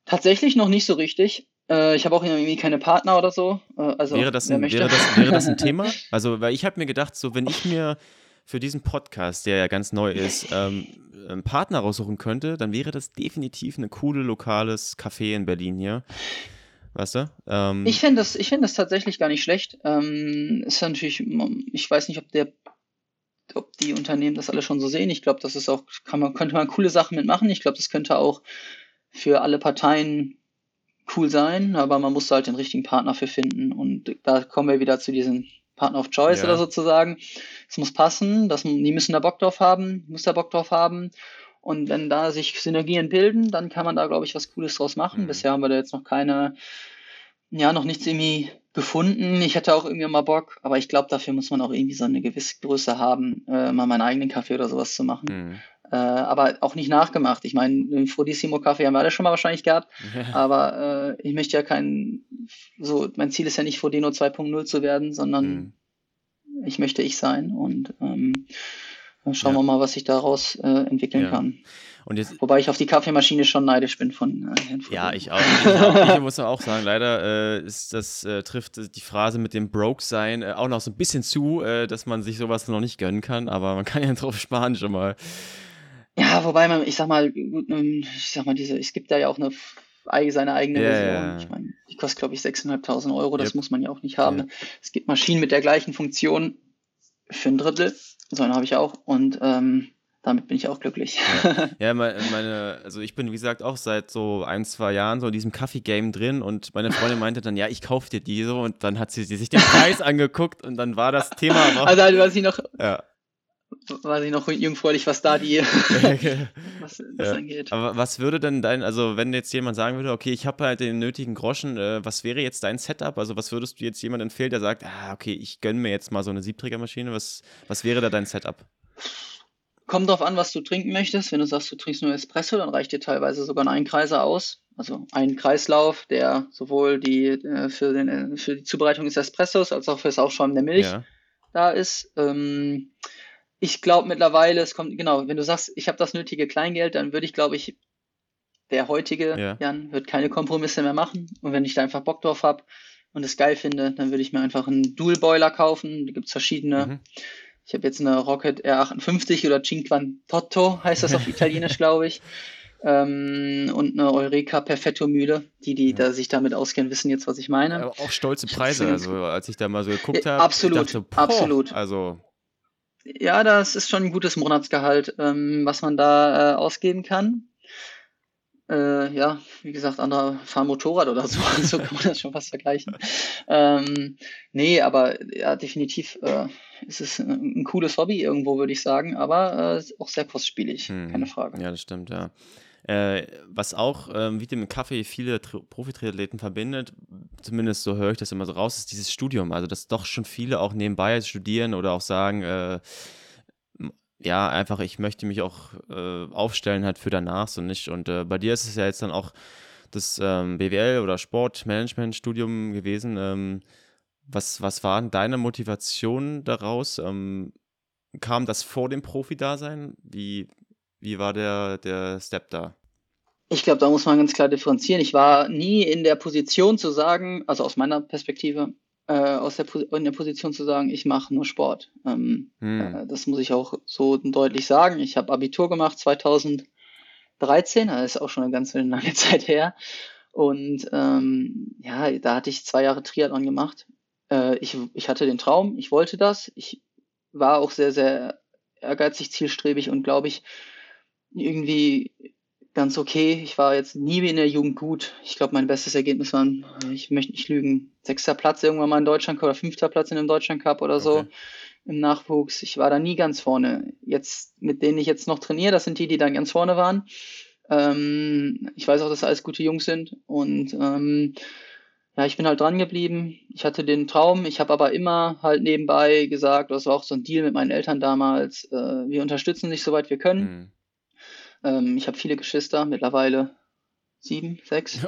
Tatsächlich 0.06 0.56
noch 0.56 0.68
nicht 0.68 0.86
so 0.86 0.94
richtig. 0.94 1.48
Äh, 1.70 1.96
ich 1.96 2.06
habe 2.06 2.16
auch 2.16 2.24
irgendwie 2.24 2.56
keine 2.58 2.78
Partner 2.78 3.18
oder 3.18 3.32
so. 3.32 3.62
Äh, 3.78 3.96
also, 3.98 4.16
wäre, 4.16 4.32
das 4.32 4.50
ein, 4.52 4.62
wäre, 4.62 4.90
das, 4.90 5.18
wäre 5.18 5.32
das 5.32 5.48
ein 5.48 5.58
Thema? 5.58 5.92
Also, 6.12 6.42
weil 6.42 6.54
ich 6.54 6.66
habe 6.66 6.80
mir 6.80 6.86
gedacht, 6.86 7.16
so 7.16 7.34
wenn 7.34 7.48
ich 7.48 7.66
mir 7.66 7.98
für 8.46 8.60
diesen 8.60 8.82
Podcast, 8.82 9.46
der 9.46 9.58
ja 9.58 9.68
ganz 9.68 9.94
neu 9.94 10.12
ist, 10.12 10.48
ähm, 10.52 10.88
einen 11.30 11.44
Partner 11.44 11.80
raussuchen 11.80 12.18
könnte, 12.18 12.58
dann 12.58 12.74
wäre 12.74 12.92
das 12.92 13.12
definitiv 13.12 13.78
ein 13.78 13.90
cooles 13.90 14.26
lokales 14.26 14.98
Café 14.98 15.36
in 15.36 15.46
Berlin 15.46 15.78
hier. 15.78 16.04
Weißt 16.94 17.16
du? 17.16 17.32
Ähm, 17.48 17.86
ich 17.86 18.00
finde 18.00 18.18
das, 18.18 18.36
find 18.36 18.64
das 18.64 18.74
tatsächlich 18.74 19.18
gar 19.20 19.30
nicht 19.30 19.44
schlecht. 19.44 19.78
Ähm, 19.84 20.64
ist 20.66 20.82
natürlich, 20.82 21.24
ich 21.72 21.90
weiß 21.90 22.10
nicht, 22.10 22.18
ob 22.18 22.30
der 22.32 22.52
ob 23.56 23.76
die 23.78 23.94
Unternehmen 23.94 24.36
das 24.36 24.50
alle 24.50 24.62
schon 24.62 24.80
so 24.80 24.88
sehen. 24.88 25.10
Ich 25.10 25.22
glaube, 25.22 25.42
das 25.42 25.56
ist 25.56 25.70
auch, 25.70 25.84
kann 26.06 26.22
man, 26.22 26.34
könnte 26.34 26.56
man 26.56 26.68
coole 26.68 26.90
Sachen 26.90 27.16
mitmachen. 27.16 27.50
Ich 27.50 27.62
glaube, 27.62 27.78
das 27.78 27.90
könnte 27.90 28.18
auch 28.18 28.42
für 29.10 29.42
alle 29.42 29.60
Parteien 29.60 30.38
cool 31.16 31.30
sein, 31.30 31.76
aber 31.76 32.00
man 32.00 32.14
muss 32.14 32.32
halt 32.32 32.48
den 32.48 32.56
richtigen 32.56 32.84
Partner 32.84 33.14
für 33.14 33.28
finden. 33.28 33.72
Und 33.72 34.16
da 34.24 34.44
kommen 34.44 34.70
wir 34.70 34.80
wieder 34.80 35.00
zu 35.00 35.12
diesem 35.12 35.46
Partner 35.76 36.00
of 36.00 36.12
Choice 36.12 36.40
ja. 36.40 36.46
oder 36.46 36.58
sozusagen. 36.58 37.18
Es 37.72 37.78
muss 37.78 37.94
passen, 37.94 38.50
das, 38.50 38.64
die 38.64 38.92
müssen 38.92 39.14
da 39.14 39.20
Bock 39.20 39.40
drauf 39.40 39.62
haben, 39.62 40.04
muss 40.10 40.24
da 40.24 40.34
Bock 40.34 40.52
drauf 40.52 40.72
haben. 40.72 41.10
Und 41.62 41.88
wenn 41.88 42.10
da 42.10 42.32
sich 42.32 42.60
Synergien 42.60 43.08
bilden, 43.08 43.50
dann 43.50 43.70
kann 43.70 43.86
man 43.86 43.96
da, 43.96 44.08
glaube 44.08 44.26
ich, 44.26 44.36
was 44.36 44.52
Cooles 44.52 44.76
draus 44.76 44.98
machen. 44.98 45.24
Mhm. 45.24 45.28
Bisher 45.28 45.52
haben 45.54 45.62
wir 45.62 45.70
da 45.70 45.76
jetzt 45.76 45.94
noch 45.94 46.04
keine, 46.04 46.56
ja, 47.50 47.72
noch 47.72 47.86
nichts 47.86 48.06
irgendwie 48.06 48.52
gefunden. 48.74 49.42
Ich 49.42 49.56
hätte 49.56 49.74
auch 49.74 49.86
irgendwie 49.86 50.06
mal 50.08 50.20
Bock, 50.20 50.60
aber 50.64 50.78
ich 50.80 50.90
glaube, 50.90 51.08
dafür 51.10 51.32
muss 51.34 51.50
man 51.50 51.62
auch 51.62 51.72
irgendwie 51.72 51.94
so 51.94 52.04
eine 52.04 52.20
gewisse 52.20 52.56
Größe 52.60 53.00
haben, 53.00 53.46
äh, 53.48 53.72
mal 53.72 53.86
meinen 53.86 54.02
eigenen 54.02 54.28
Kaffee 54.28 54.56
oder 54.56 54.68
sowas 54.68 54.94
zu 54.94 55.06
machen. 55.06 55.30
Mhm. 55.32 55.60
Äh, 55.94 55.96
aber 55.96 56.58
auch 56.60 56.76
nicht 56.76 56.90
nachgemacht. 56.90 57.46
Ich 57.46 57.54
meine, 57.54 57.86
den 57.86 58.08
Frodissimo 58.08 58.60
Kaffee 58.60 58.86
haben 58.86 58.94
wir 58.94 59.00
alle 59.00 59.12
schon 59.12 59.24
mal 59.24 59.30
wahrscheinlich 59.30 59.64
gehabt, 59.64 59.88
aber 60.34 61.16
äh, 61.18 61.22
ich 61.26 61.34
möchte 61.34 61.56
ja 61.56 61.64
kein, 61.64 62.26
so, 62.78 63.08
mein 63.16 63.32
Ziel 63.32 63.48
ist 63.48 63.56
ja 63.56 63.64
nicht 63.64 63.80
Frodeno 63.80 64.10
2.0 64.10 64.66
zu 64.66 64.82
werden, 64.82 65.14
sondern 65.14 65.46
mhm. 65.46 65.74
Ich 66.66 66.80
möchte 66.80 67.02
ich 67.02 67.18
sein 67.18 67.52
und 67.52 67.94
ähm, 68.02 68.46
schauen 69.32 69.54
ja. 69.54 69.60
wir 69.60 69.64
mal, 69.64 69.80
was 69.80 69.94
sich 69.94 70.04
daraus 70.04 70.56
äh, 70.56 70.68
entwickeln 70.68 71.26
ja. 71.26 71.30
kann. 71.30 71.60
Jetzt, 72.14 72.42
Wobei 72.42 72.60
ich 72.60 72.70
auf 72.70 72.78
die 72.78 72.88
Kaffeemaschine 72.88 73.46
schon 73.46 73.64
neidisch 73.64 73.98
bin 73.98 74.12
von 74.12 74.54
äh, 74.58 74.62
Herrn 74.68 74.84
Ja, 74.90 75.14
ich 75.14 75.32
auch. 75.32 75.40
Ich, 75.40 76.14
ich 76.16 76.20
muss 76.20 76.40
auch 76.40 76.60
sagen, 76.60 76.84
leider 76.84 77.60
äh, 77.60 77.66
ist 77.66 77.94
das 77.94 78.24
äh, 78.24 78.44
trifft 78.44 78.96
die 78.96 79.02
Phrase 79.02 79.38
mit 79.38 79.54
dem 79.54 79.70
Broke-Sein 79.70 80.42
äh, 80.42 80.54
auch 80.54 80.68
noch 80.68 80.82
so 80.82 80.92
ein 80.92 80.98
bisschen 80.98 81.24
zu, 81.24 81.62
äh, 81.62 81.88
dass 81.88 82.06
man 82.06 82.24
sich 82.24 82.38
sowas 82.38 82.68
noch 82.68 82.80
nicht 82.80 82.98
gönnen 82.98 83.22
kann, 83.22 83.48
aber 83.48 83.76
man 83.76 83.86
kann 83.86 84.04
ja 84.04 84.14
drauf 84.16 84.38
sparen 84.38 84.76
schon 84.76 84.92
mal. 84.92 85.16
Ja, 86.18 86.44
wobei 86.44 86.68
man, 86.68 86.86
ich 86.86 86.96
sag 86.96 87.08
mal, 87.08 87.32
ähm, 87.36 88.04
ich 88.04 88.32
sag 88.32 88.46
mal, 88.46 88.56
diese, 88.56 88.78
es 88.78 88.92
gibt 88.94 89.12
da 89.12 89.18
ja 89.18 89.30
auch 89.30 89.38
eine 89.38 89.52
seine 90.04 90.54
eigene 90.54 90.80
yeah, 90.80 90.92
Version. 90.92 91.38
Ich 91.40 91.50
meine, 91.50 91.74
die 91.90 91.96
kostet, 91.96 92.20
glaube 92.20 92.34
ich, 92.34 92.42
6.500 92.42 93.16
Euro, 93.16 93.38
das 93.38 93.50
yep. 93.50 93.56
muss 93.56 93.72
man 93.72 93.82
ja 93.82 93.90
auch 93.90 94.02
nicht 94.02 94.18
haben. 94.18 94.40
Yep. 94.40 94.50
Es 94.82 94.92
gibt 94.92 95.08
Maschinen 95.08 95.40
mit 95.40 95.52
der 95.52 95.62
gleichen 95.62 95.94
Funktion 95.94 96.58
für 97.30 97.50
ein 97.50 97.58
Drittel, 97.58 97.96
so 98.30 98.44
eine 98.44 98.54
habe 98.54 98.66
ich 98.66 98.76
auch 98.76 98.94
und 99.06 99.40
ähm, 99.42 99.90
damit 100.22 100.48
bin 100.48 100.56
ich 100.56 100.68
auch 100.68 100.80
glücklich. 100.80 101.20
Ja, 101.44 101.70
ja 101.80 101.94
meine, 101.94 102.82
also 102.84 103.02
ich 103.02 103.16
bin, 103.16 103.28
wie 103.28 103.32
gesagt, 103.32 103.64
auch 103.64 103.78
seit 103.78 104.12
so 104.12 104.44
ein, 104.44 104.66
zwei 104.66 104.92
Jahren 104.92 105.20
so 105.20 105.28
in 105.28 105.34
diesem 105.34 105.52
Kaffee-Game 105.52 106.12
drin 106.12 106.42
und 106.42 106.74
meine 106.76 106.92
Freundin 106.92 107.20
meinte 107.20 107.42
dann, 107.42 107.58
ja, 107.58 107.68
ich 107.68 107.82
kaufe 107.82 108.10
dir 108.10 108.22
die 108.22 108.44
so 108.44 108.60
und 108.60 108.84
dann 108.84 109.00
hat 109.00 109.12
sie, 109.12 109.24
sie 109.24 109.38
sich 109.38 109.50
den 109.50 109.62
Preis 109.62 110.02
angeguckt 110.02 110.64
und 110.64 110.78
dann 110.78 110.96
war 110.96 111.12
das 111.12 111.32
Thema. 111.32 111.64
Aber, 111.76 111.88
also, 111.88 112.02
halt, 112.04 112.18
was 112.18 112.36
ich 112.36 112.44
noch, 112.44 112.60
ja 112.80 113.04
war 114.04 114.22
sie 114.22 114.32
noch 114.32 114.48
jungfräulich, 114.48 115.08
was 115.08 115.22
da 115.22 115.38
die 115.38 115.60
was 116.80 116.98
das 117.18 117.28
ja. 117.28 117.34
angeht. 117.34 117.72
Aber 117.72 117.96
was 117.96 118.20
würde 118.20 118.40
denn 118.40 118.62
dein, 118.62 118.84
also 118.84 119.18
wenn 119.18 119.34
jetzt 119.34 119.52
jemand 119.54 119.76
sagen 119.76 119.98
würde, 119.98 120.12
okay, 120.12 120.32
ich 120.32 120.46
habe 120.46 120.64
halt 120.66 120.80
den 120.80 121.00
nötigen 121.00 121.36
Groschen, 121.36 121.78
äh, 121.78 122.04
was 122.04 122.24
wäre 122.24 122.42
jetzt 122.42 122.64
dein 122.64 122.78
Setup? 122.78 123.18
Also 123.18 123.36
was 123.36 123.52
würdest 123.52 123.80
du 123.80 123.86
jetzt 123.86 124.02
jemand 124.02 124.22
empfehlen, 124.22 124.50
der 124.50 124.60
sagt, 124.60 124.84
ah, 124.86 125.14
okay, 125.14 125.34
ich 125.34 125.62
gönne 125.62 125.80
mir 125.80 125.92
jetzt 125.92 126.12
mal 126.12 126.24
so 126.24 126.32
eine 126.32 126.42
Siebträgermaschine, 126.42 127.12
was, 127.12 127.42
was 127.68 127.84
wäre 127.84 128.02
da 128.02 128.10
dein 128.10 128.26
Setup? 128.26 128.66
Kommt 129.88 130.10
drauf 130.10 130.22
an, 130.22 130.38
was 130.38 130.54
du 130.54 130.62
trinken 130.62 130.94
möchtest. 130.94 131.32
Wenn 131.32 131.42
du 131.42 131.46
sagst, 131.46 131.70
du 131.72 131.76
trinkst 131.76 132.02
nur 132.02 132.14
Espresso, 132.14 132.58
dann 132.58 132.70
reicht 132.70 132.94
dir 132.94 133.02
teilweise 133.02 133.44
sogar 133.44 133.66
ein 133.66 133.68
Einkreiser 133.68 134.24
aus. 134.24 134.62
Also 134.78 135.06
ein 135.12 135.36
Kreislauf, 135.36 136.06
der 136.06 136.48
sowohl 136.52 137.00
die, 137.00 137.28
äh, 137.28 137.68
für, 137.68 137.92
den, 137.92 138.08
äh, 138.08 138.38
für 138.38 138.56
die 138.56 138.64
Zubereitung 138.64 139.04
des 139.04 139.18
Espressos 139.18 139.74
als 139.74 139.90
auch 139.90 140.00
für 140.00 140.08
das 140.08 140.18
Aufschäumen 140.18 140.56
der 140.56 140.64
Milch 140.64 140.86
ja. 140.86 141.04
da 141.52 141.72
ist. 141.72 142.10
Ähm, 142.16 142.92
ich 143.62 143.82
glaube 143.82 144.08
mittlerweile, 144.08 144.60
es 144.62 144.74
kommt, 144.74 144.98
genau, 144.98 145.28
wenn 145.28 145.38
du 145.38 145.44
sagst, 145.44 145.72
ich 145.76 145.88
habe 145.88 145.98
das 145.98 146.16
nötige 146.16 146.48
Kleingeld, 146.48 146.96
dann 146.96 147.14
würde 147.14 147.28
ich, 147.28 147.34
glaube 147.34 147.56
ich, 147.56 147.78
der 148.72 148.88
heutige 148.88 149.40
ja. 149.40 149.58
Jan 149.60 149.92
wird 149.92 150.08
keine 150.08 150.30
Kompromisse 150.30 150.82
mehr 150.82 150.94
machen. 150.94 151.28
Und 151.42 151.52
wenn 151.52 151.64
ich 151.64 151.76
da 151.76 151.84
einfach 151.84 152.02
Bock 152.02 152.24
drauf 152.24 152.42
habe 152.42 152.64
und 153.14 153.24
es 153.24 153.38
geil 153.38 153.56
finde, 153.56 153.92
dann 153.92 154.10
würde 154.10 154.24
ich 154.24 154.34
mir 154.34 154.40
einfach 154.40 154.68
einen 154.68 154.96
Dual 154.96 155.18
Boiler 155.18 155.52
kaufen. 155.52 156.08
Da 156.08 156.12
gibt 156.12 156.26
es 156.26 156.32
verschiedene. 156.32 156.88
Mhm. 156.88 157.00
Ich 157.68 157.76
habe 157.76 157.86
jetzt 157.86 158.02
eine 158.02 158.18
Rocket 158.18 158.66
R58 158.66 159.46
oder 159.46 159.62
Cinquantotto 159.62 160.84
heißt 160.84 161.04
das 161.04 161.14
auf 161.14 161.28
Italienisch, 161.28 161.78
glaube 161.78 162.08
ich. 162.08 162.22
Ähm, 162.84 163.72
und 163.76 164.00
eine 164.00 164.12
Eureka 164.12 164.62
Perfetto 164.62 165.08
Mühle. 165.08 165.44
Die, 165.60 165.76
die 165.76 165.94
da 165.94 166.14
sich 166.14 166.30
damit 166.30 166.56
auskennen, 166.56 166.90
wissen 166.90 167.12
jetzt, 167.12 167.28
was 167.28 167.38
ich 167.38 167.48
meine. 167.48 167.76
Aber 167.76 167.92
auch 167.92 168.10
stolze 168.10 168.48
Preise. 168.48 168.88
Also, 168.88 169.26
als 169.26 169.50
ich 169.50 169.58
da 169.58 169.70
mal 169.70 169.84
so 169.84 169.92
geguckt 169.92 170.26
habe, 170.26 170.42
absolut, 170.42 170.78
dachte, 170.78 171.06
absolut. 171.16 171.74
Also 171.74 172.22
ja, 173.06 173.44
das 173.44 173.76
ist 173.76 173.90
schon 173.90 174.04
ein 174.04 174.12
gutes 174.12 174.38
Monatsgehalt, 174.38 175.16
ähm, 175.20 175.66
was 175.66 175.82
man 175.82 175.98
da 175.98 176.54
äh, 176.54 176.56
ausgeben 176.56 177.04
kann. 177.04 177.48
Äh, 178.70 179.14
ja, 179.14 179.42
wie 179.64 179.74
gesagt, 179.74 180.00
andere 180.00 180.40
fahren 180.46 180.68
Motorrad 180.68 181.10
oder 181.10 181.28
so, 181.28 181.42
so 181.62 181.78
kann 181.78 181.94
man 181.94 182.04
das 182.04 182.20
schon 182.20 182.32
fast 182.32 182.50
vergleichen. 182.50 182.96
Ähm, 183.48 184.18
nee, 184.54 184.80
aber 184.80 185.18
ja, 185.36 185.58
definitiv 185.58 186.18
äh, 186.22 186.48
ist 186.88 187.02
es 187.02 187.20
ein, 187.20 187.58
ein 187.58 187.64
cooles 187.66 187.98
Hobby 187.98 188.22
irgendwo, 188.22 188.58
würde 188.58 188.72
ich 188.72 188.82
sagen, 188.82 189.18
aber 189.18 189.78
äh, 189.78 189.84
auch 190.00 190.08
sehr 190.08 190.24
kostspielig, 190.24 190.88
hm. 190.88 191.12
keine 191.12 191.26
Frage. 191.26 191.62
Ja, 191.62 191.72
das 191.72 191.82
stimmt, 191.82 192.10
ja. 192.10 192.32
Äh, 192.92 193.28
was 193.48 193.74
auch 193.74 194.10
ähm, 194.14 194.42
wie 194.42 194.48
dem 194.48 194.68
Kaffee 194.68 195.06
viele 195.06 195.40
Profi-Triathleten 195.40 196.40
verbindet, 196.40 196.92
zumindest 197.42 197.84
so 197.84 197.96
höre 197.96 198.12
ich 198.12 198.18
das 198.18 198.34
immer 198.34 198.46
so 198.46 198.52
raus, 198.52 198.80
ist 198.80 198.92
dieses 198.92 199.14
Studium. 199.14 199.54
Also, 199.54 199.66
dass 199.66 199.88
doch 199.88 200.06
schon 200.06 200.26
viele 200.26 200.60
auch 200.60 200.74
nebenbei 200.74 201.22
studieren 201.22 201.74
oder 201.74 201.94
auch 201.94 202.02
sagen, 202.02 202.44
äh, 202.44 202.82
ja, 204.20 204.50
einfach, 204.50 204.82
ich 204.82 205.00
möchte 205.00 205.26
mich 205.26 205.42
auch 205.42 205.74
äh, 205.90 206.26
aufstellen 206.34 206.84
halt 206.84 206.98
für 206.98 207.10
danach 207.10 207.48
so 207.48 207.62
nicht. 207.62 207.88
Und 207.88 208.10
äh, 208.10 208.26
bei 208.26 208.38
dir 208.38 208.54
ist 208.54 208.68
es 208.68 208.76
ja 208.76 208.86
jetzt 208.86 209.02
dann 209.02 209.12
auch 209.12 209.32
das 209.92 210.20
ähm, 210.22 210.58
BWL 210.58 211.00
oder 211.00 211.18
Sportmanagement-Studium 211.18 212.74
gewesen. 212.74 213.16
Ähm, 213.18 213.62
was, 214.28 214.62
was 214.62 214.84
war 214.84 215.02
deine 215.02 215.38
Motivation 215.38 216.44
daraus? 216.44 216.98
Ähm, 216.98 217.54
kam 218.20 218.46
das 218.46 218.64
vor 218.64 218.90
dem 218.90 219.02
Profi-Dasein? 219.02 219.96
Wie, 220.04 220.50
wie 221.00 221.20
war 221.20 221.32
der, 221.32 221.78
der 221.78 222.20
Step 222.20 222.50
da? 222.50 222.76
Ich 223.52 223.64
glaube, 223.64 223.80
da 223.80 223.90
muss 223.90 224.06
man 224.06 224.18
ganz 224.18 224.32
klar 224.32 224.48
differenzieren. 224.48 225.02
Ich 225.02 225.14
war 225.14 225.50
nie 225.50 225.84
in 225.84 226.06
der 226.06 226.16
Position 226.16 226.78
zu 226.78 226.90
sagen, 226.90 227.44
also 227.48 227.66
aus 227.66 227.76
meiner 227.76 228.00
Perspektive, 228.00 228.74
äh, 229.08 229.14
aus 229.14 229.58
der, 229.58 229.66
in 229.92 230.06
der 230.06 230.14
Position 230.14 230.54
zu 230.54 230.64
sagen, 230.64 230.90
ich 230.90 231.06
mache 231.06 231.34
nur 231.34 231.44
Sport. 231.44 231.92
Ähm, 232.06 232.52
hm. 232.60 232.96
äh, 232.96 233.08
das 233.08 233.28
muss 233.28 233.40
ich 233.40 233.52
auch 233.52 233.74
so 233.86 234.16
deutlich 234.16 234.68
sagen. 234.68 235.02
Ich 235.02 235.18
habe 235.18 235.34
Abitur 235.34 235.70
gemacht 235.70 236.00
2013, 236.00 236.68
das 237.88 238.16
ist 238.16 238.22
auch 238.22 238.30
schon 238.30 238.44
eine 238.44 238.54
ganz 238.54 238.74
lange 238.74 239.14
Zeit 239.16 239.50
her. 239.50 239.76
Und 240.32 240.90
ähm, 240.94 241.76
ja, 241.80 242.10
da 242.20 242.36
hatte 242.36 242.50
ich 242.50 242.66
zwei 242.66 242.84
Jahre 242.84 243.04
Triathlon 243.04 243.44
gemacht. 243.44 243.86
Äh, 244.32 244.60
ich, 244.60 244.78
ich 244.94 245.10
hatte 245.10 245.26
den 245.26 245.38
Traum, 245.38 245.78
ich 245.78 245.92
wollte 245.92 246.16
das. 246.16 246.54
Ich 246.56 246.82
war 247.34 247.60
auch 247.60 247.72
sehr, 247.72 247.92
sehr 247.92 248.40
ehrgeizig, 248.80 249.30
zielstrebig 249.30 249.90
und 249.90 250.04
glaube 250.04 250.30
ich, 250.30 250.42
irgendwie 251.34 252.14
ganz 252.74 252.98
okay. 252.98 253.42
Ich 253.44 253.58
war 253.58 253.76
jetzt 253.76 253.96
nie 253.96 254.20
in 254.28 254.36
der 254.36 254.48
Jugend 254.48 254.76
gut. 254.76 255.14
Ich 255.24 255.36
glaube, 255.36 255.54
mein 255.54 255.68
bestes 255.68 255.96
Ergebnis 255.96 256.34
war, 256.34 256.46
ich 256.92 257.12
möchte 257.12 257.34
nicht 257.34 257.50
lügen, 257.50 257.92
sechster 258.02 258.34
Platz 258.34 258.64
irgendwann 258.64 258.90
mal 258.90 258.98
in 259.00 259.06
Deutschland 259.06 259.40
Cup 259.40 259.50
oder 259.50 259.56
fünfter 259.56 259.90
Platz 259.90 260.12
in 260.12 260.18
einem 260.18 260.28
Deutschland 260.28 260.64
Cup 260.64 260.82
oder 260.82 261.00
so 261.00 261.20
okay. 261.20 261.28
im 261.86 262.00
Nachwuchs. 262.00 262.64
Ich 262.64 262.78
war 262.78 262.90
da 262.90 263.00
nie 263.00 263.16
ganz 263.16 263.42
vorne. 263.42 263.94
Jetzt, 264.02 264.62
mit 264.62 264.82
denen 264.82 264.98
ich 264.98 265.08
jetzt 265.08 265.28
noch 265.28 265.40
trainiere, 265.40 265.72
das 265.72 265.84
sind 265.84 266.00
die, 266.00 266.08
die 266.08 266.18
dann 266.18 266.34
ganz 266.34 266.52
vorne 266.52 266.78
waren. 266.78 267.06
Ähm, 267.70 268.70
ich 268.76 268.88
weiß 268.88 269.02
auch, 269.02 269.10
dass 269.10 269.24
alles 269.24 269.44
gute 269.44 269.64
Jungs 269.64 269.86
sind 269.86 270.18
und 270.26 270.74
ähm, 270.74 271.36
ja, 272.18 272.26
ich 272.26 272.36
bin 272.36 272.46
halt 272.46 272.60
dran 272.60 272.78
geblieben. 272.78 273.40
Ich 273.50 273.64
hatte 273.64 273.86
den 273.86 274.06
Traum. 274.06 274.46
Ich 274.46 274.60
habe 274.60 274.74
aber 274.74 274.92
immer 274.92 275.40
halt 275.42 275.64
nebenbei 275.64 276.26
gesagt, 276.26 276.70
das 276.70 276.86
war 276.86 276.96
auch 276.96 277.04
so 277.04 277.16
ein 277.16 277.24
Deal 277.24 277.44
mit 277.44 277.54
meinen 277.54 277.72
Eltern 277.72 278.02
damals, 278.02 278.66
äh, 278.66 278.76
wir 278.76 279.22
unterstützen 279.22 279.70
dich 279.70 279.84
soweit 279.84 280.10
wir 280.10 280.18
können. 280.18 280.42
Mhm. 280.42 280.72
Ähm, 281.64 281.98
ich 281.98 282.08
habe 282.08 282.18
viele 282.18 282.36
Geschwister, 282.36 282.86
mittlerweile 282.86 283.56
sieben, 284.22 284.60
sechs. 284.64 285.00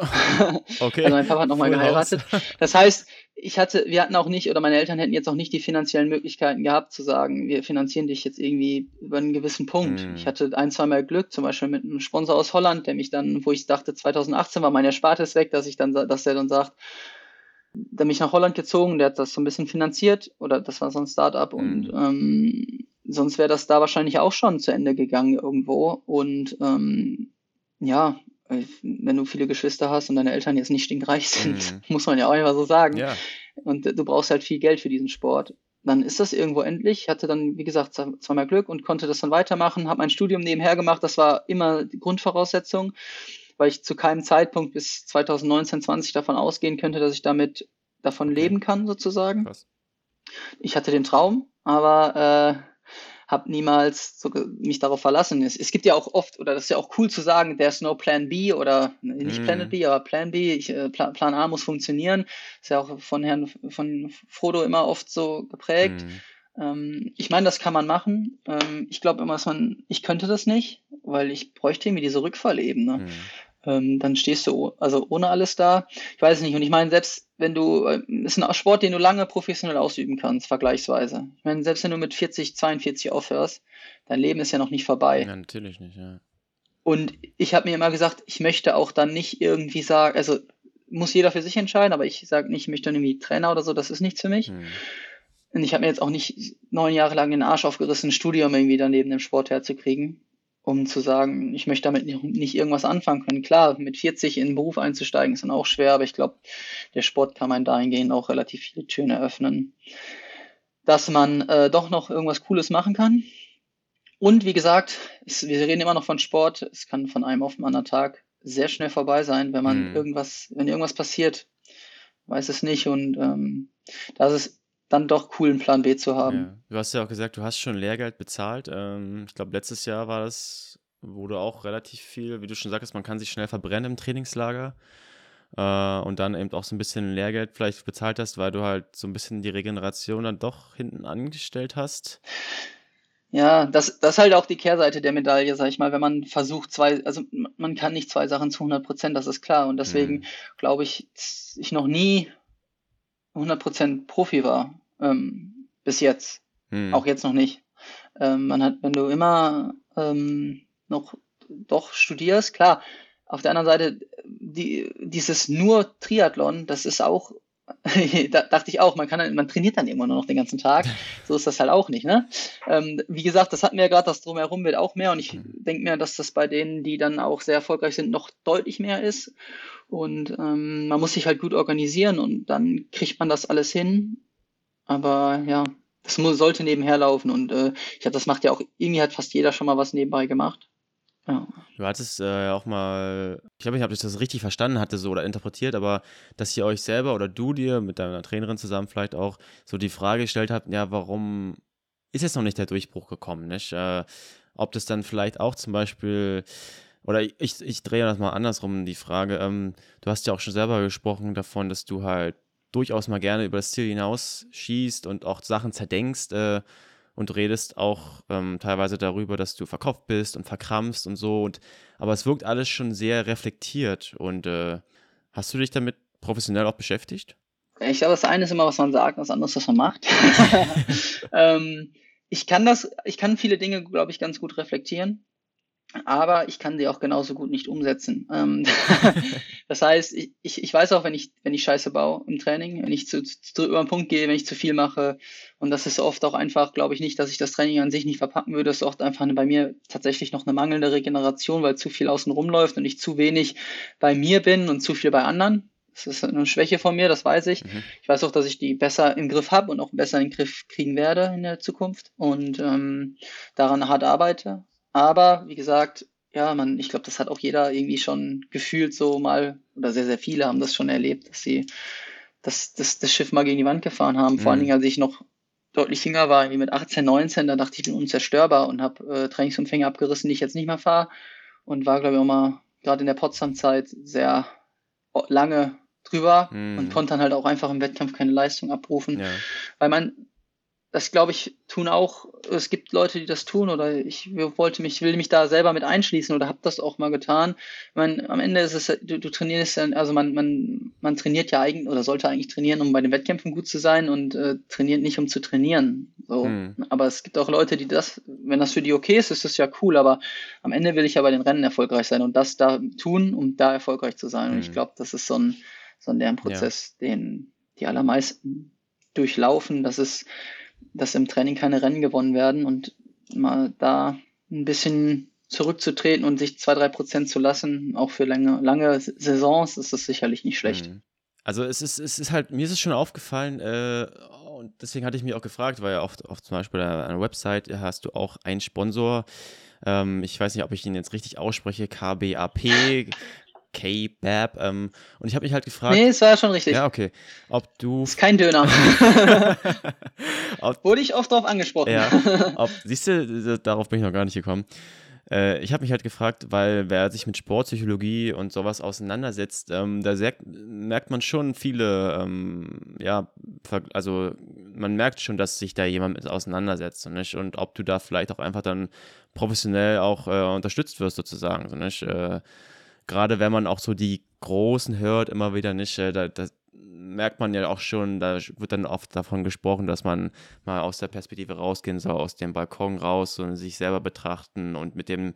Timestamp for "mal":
10.88-11.06, 145.80-145.92, 189.68-189.78, 192.66-193.42, 208.18-208.30, 213.08-213.20, 269.20-269.60, 273.32-273.44, 282.26-282.62, 297.00-297.10, 323.34-323.74, 380.66-380.82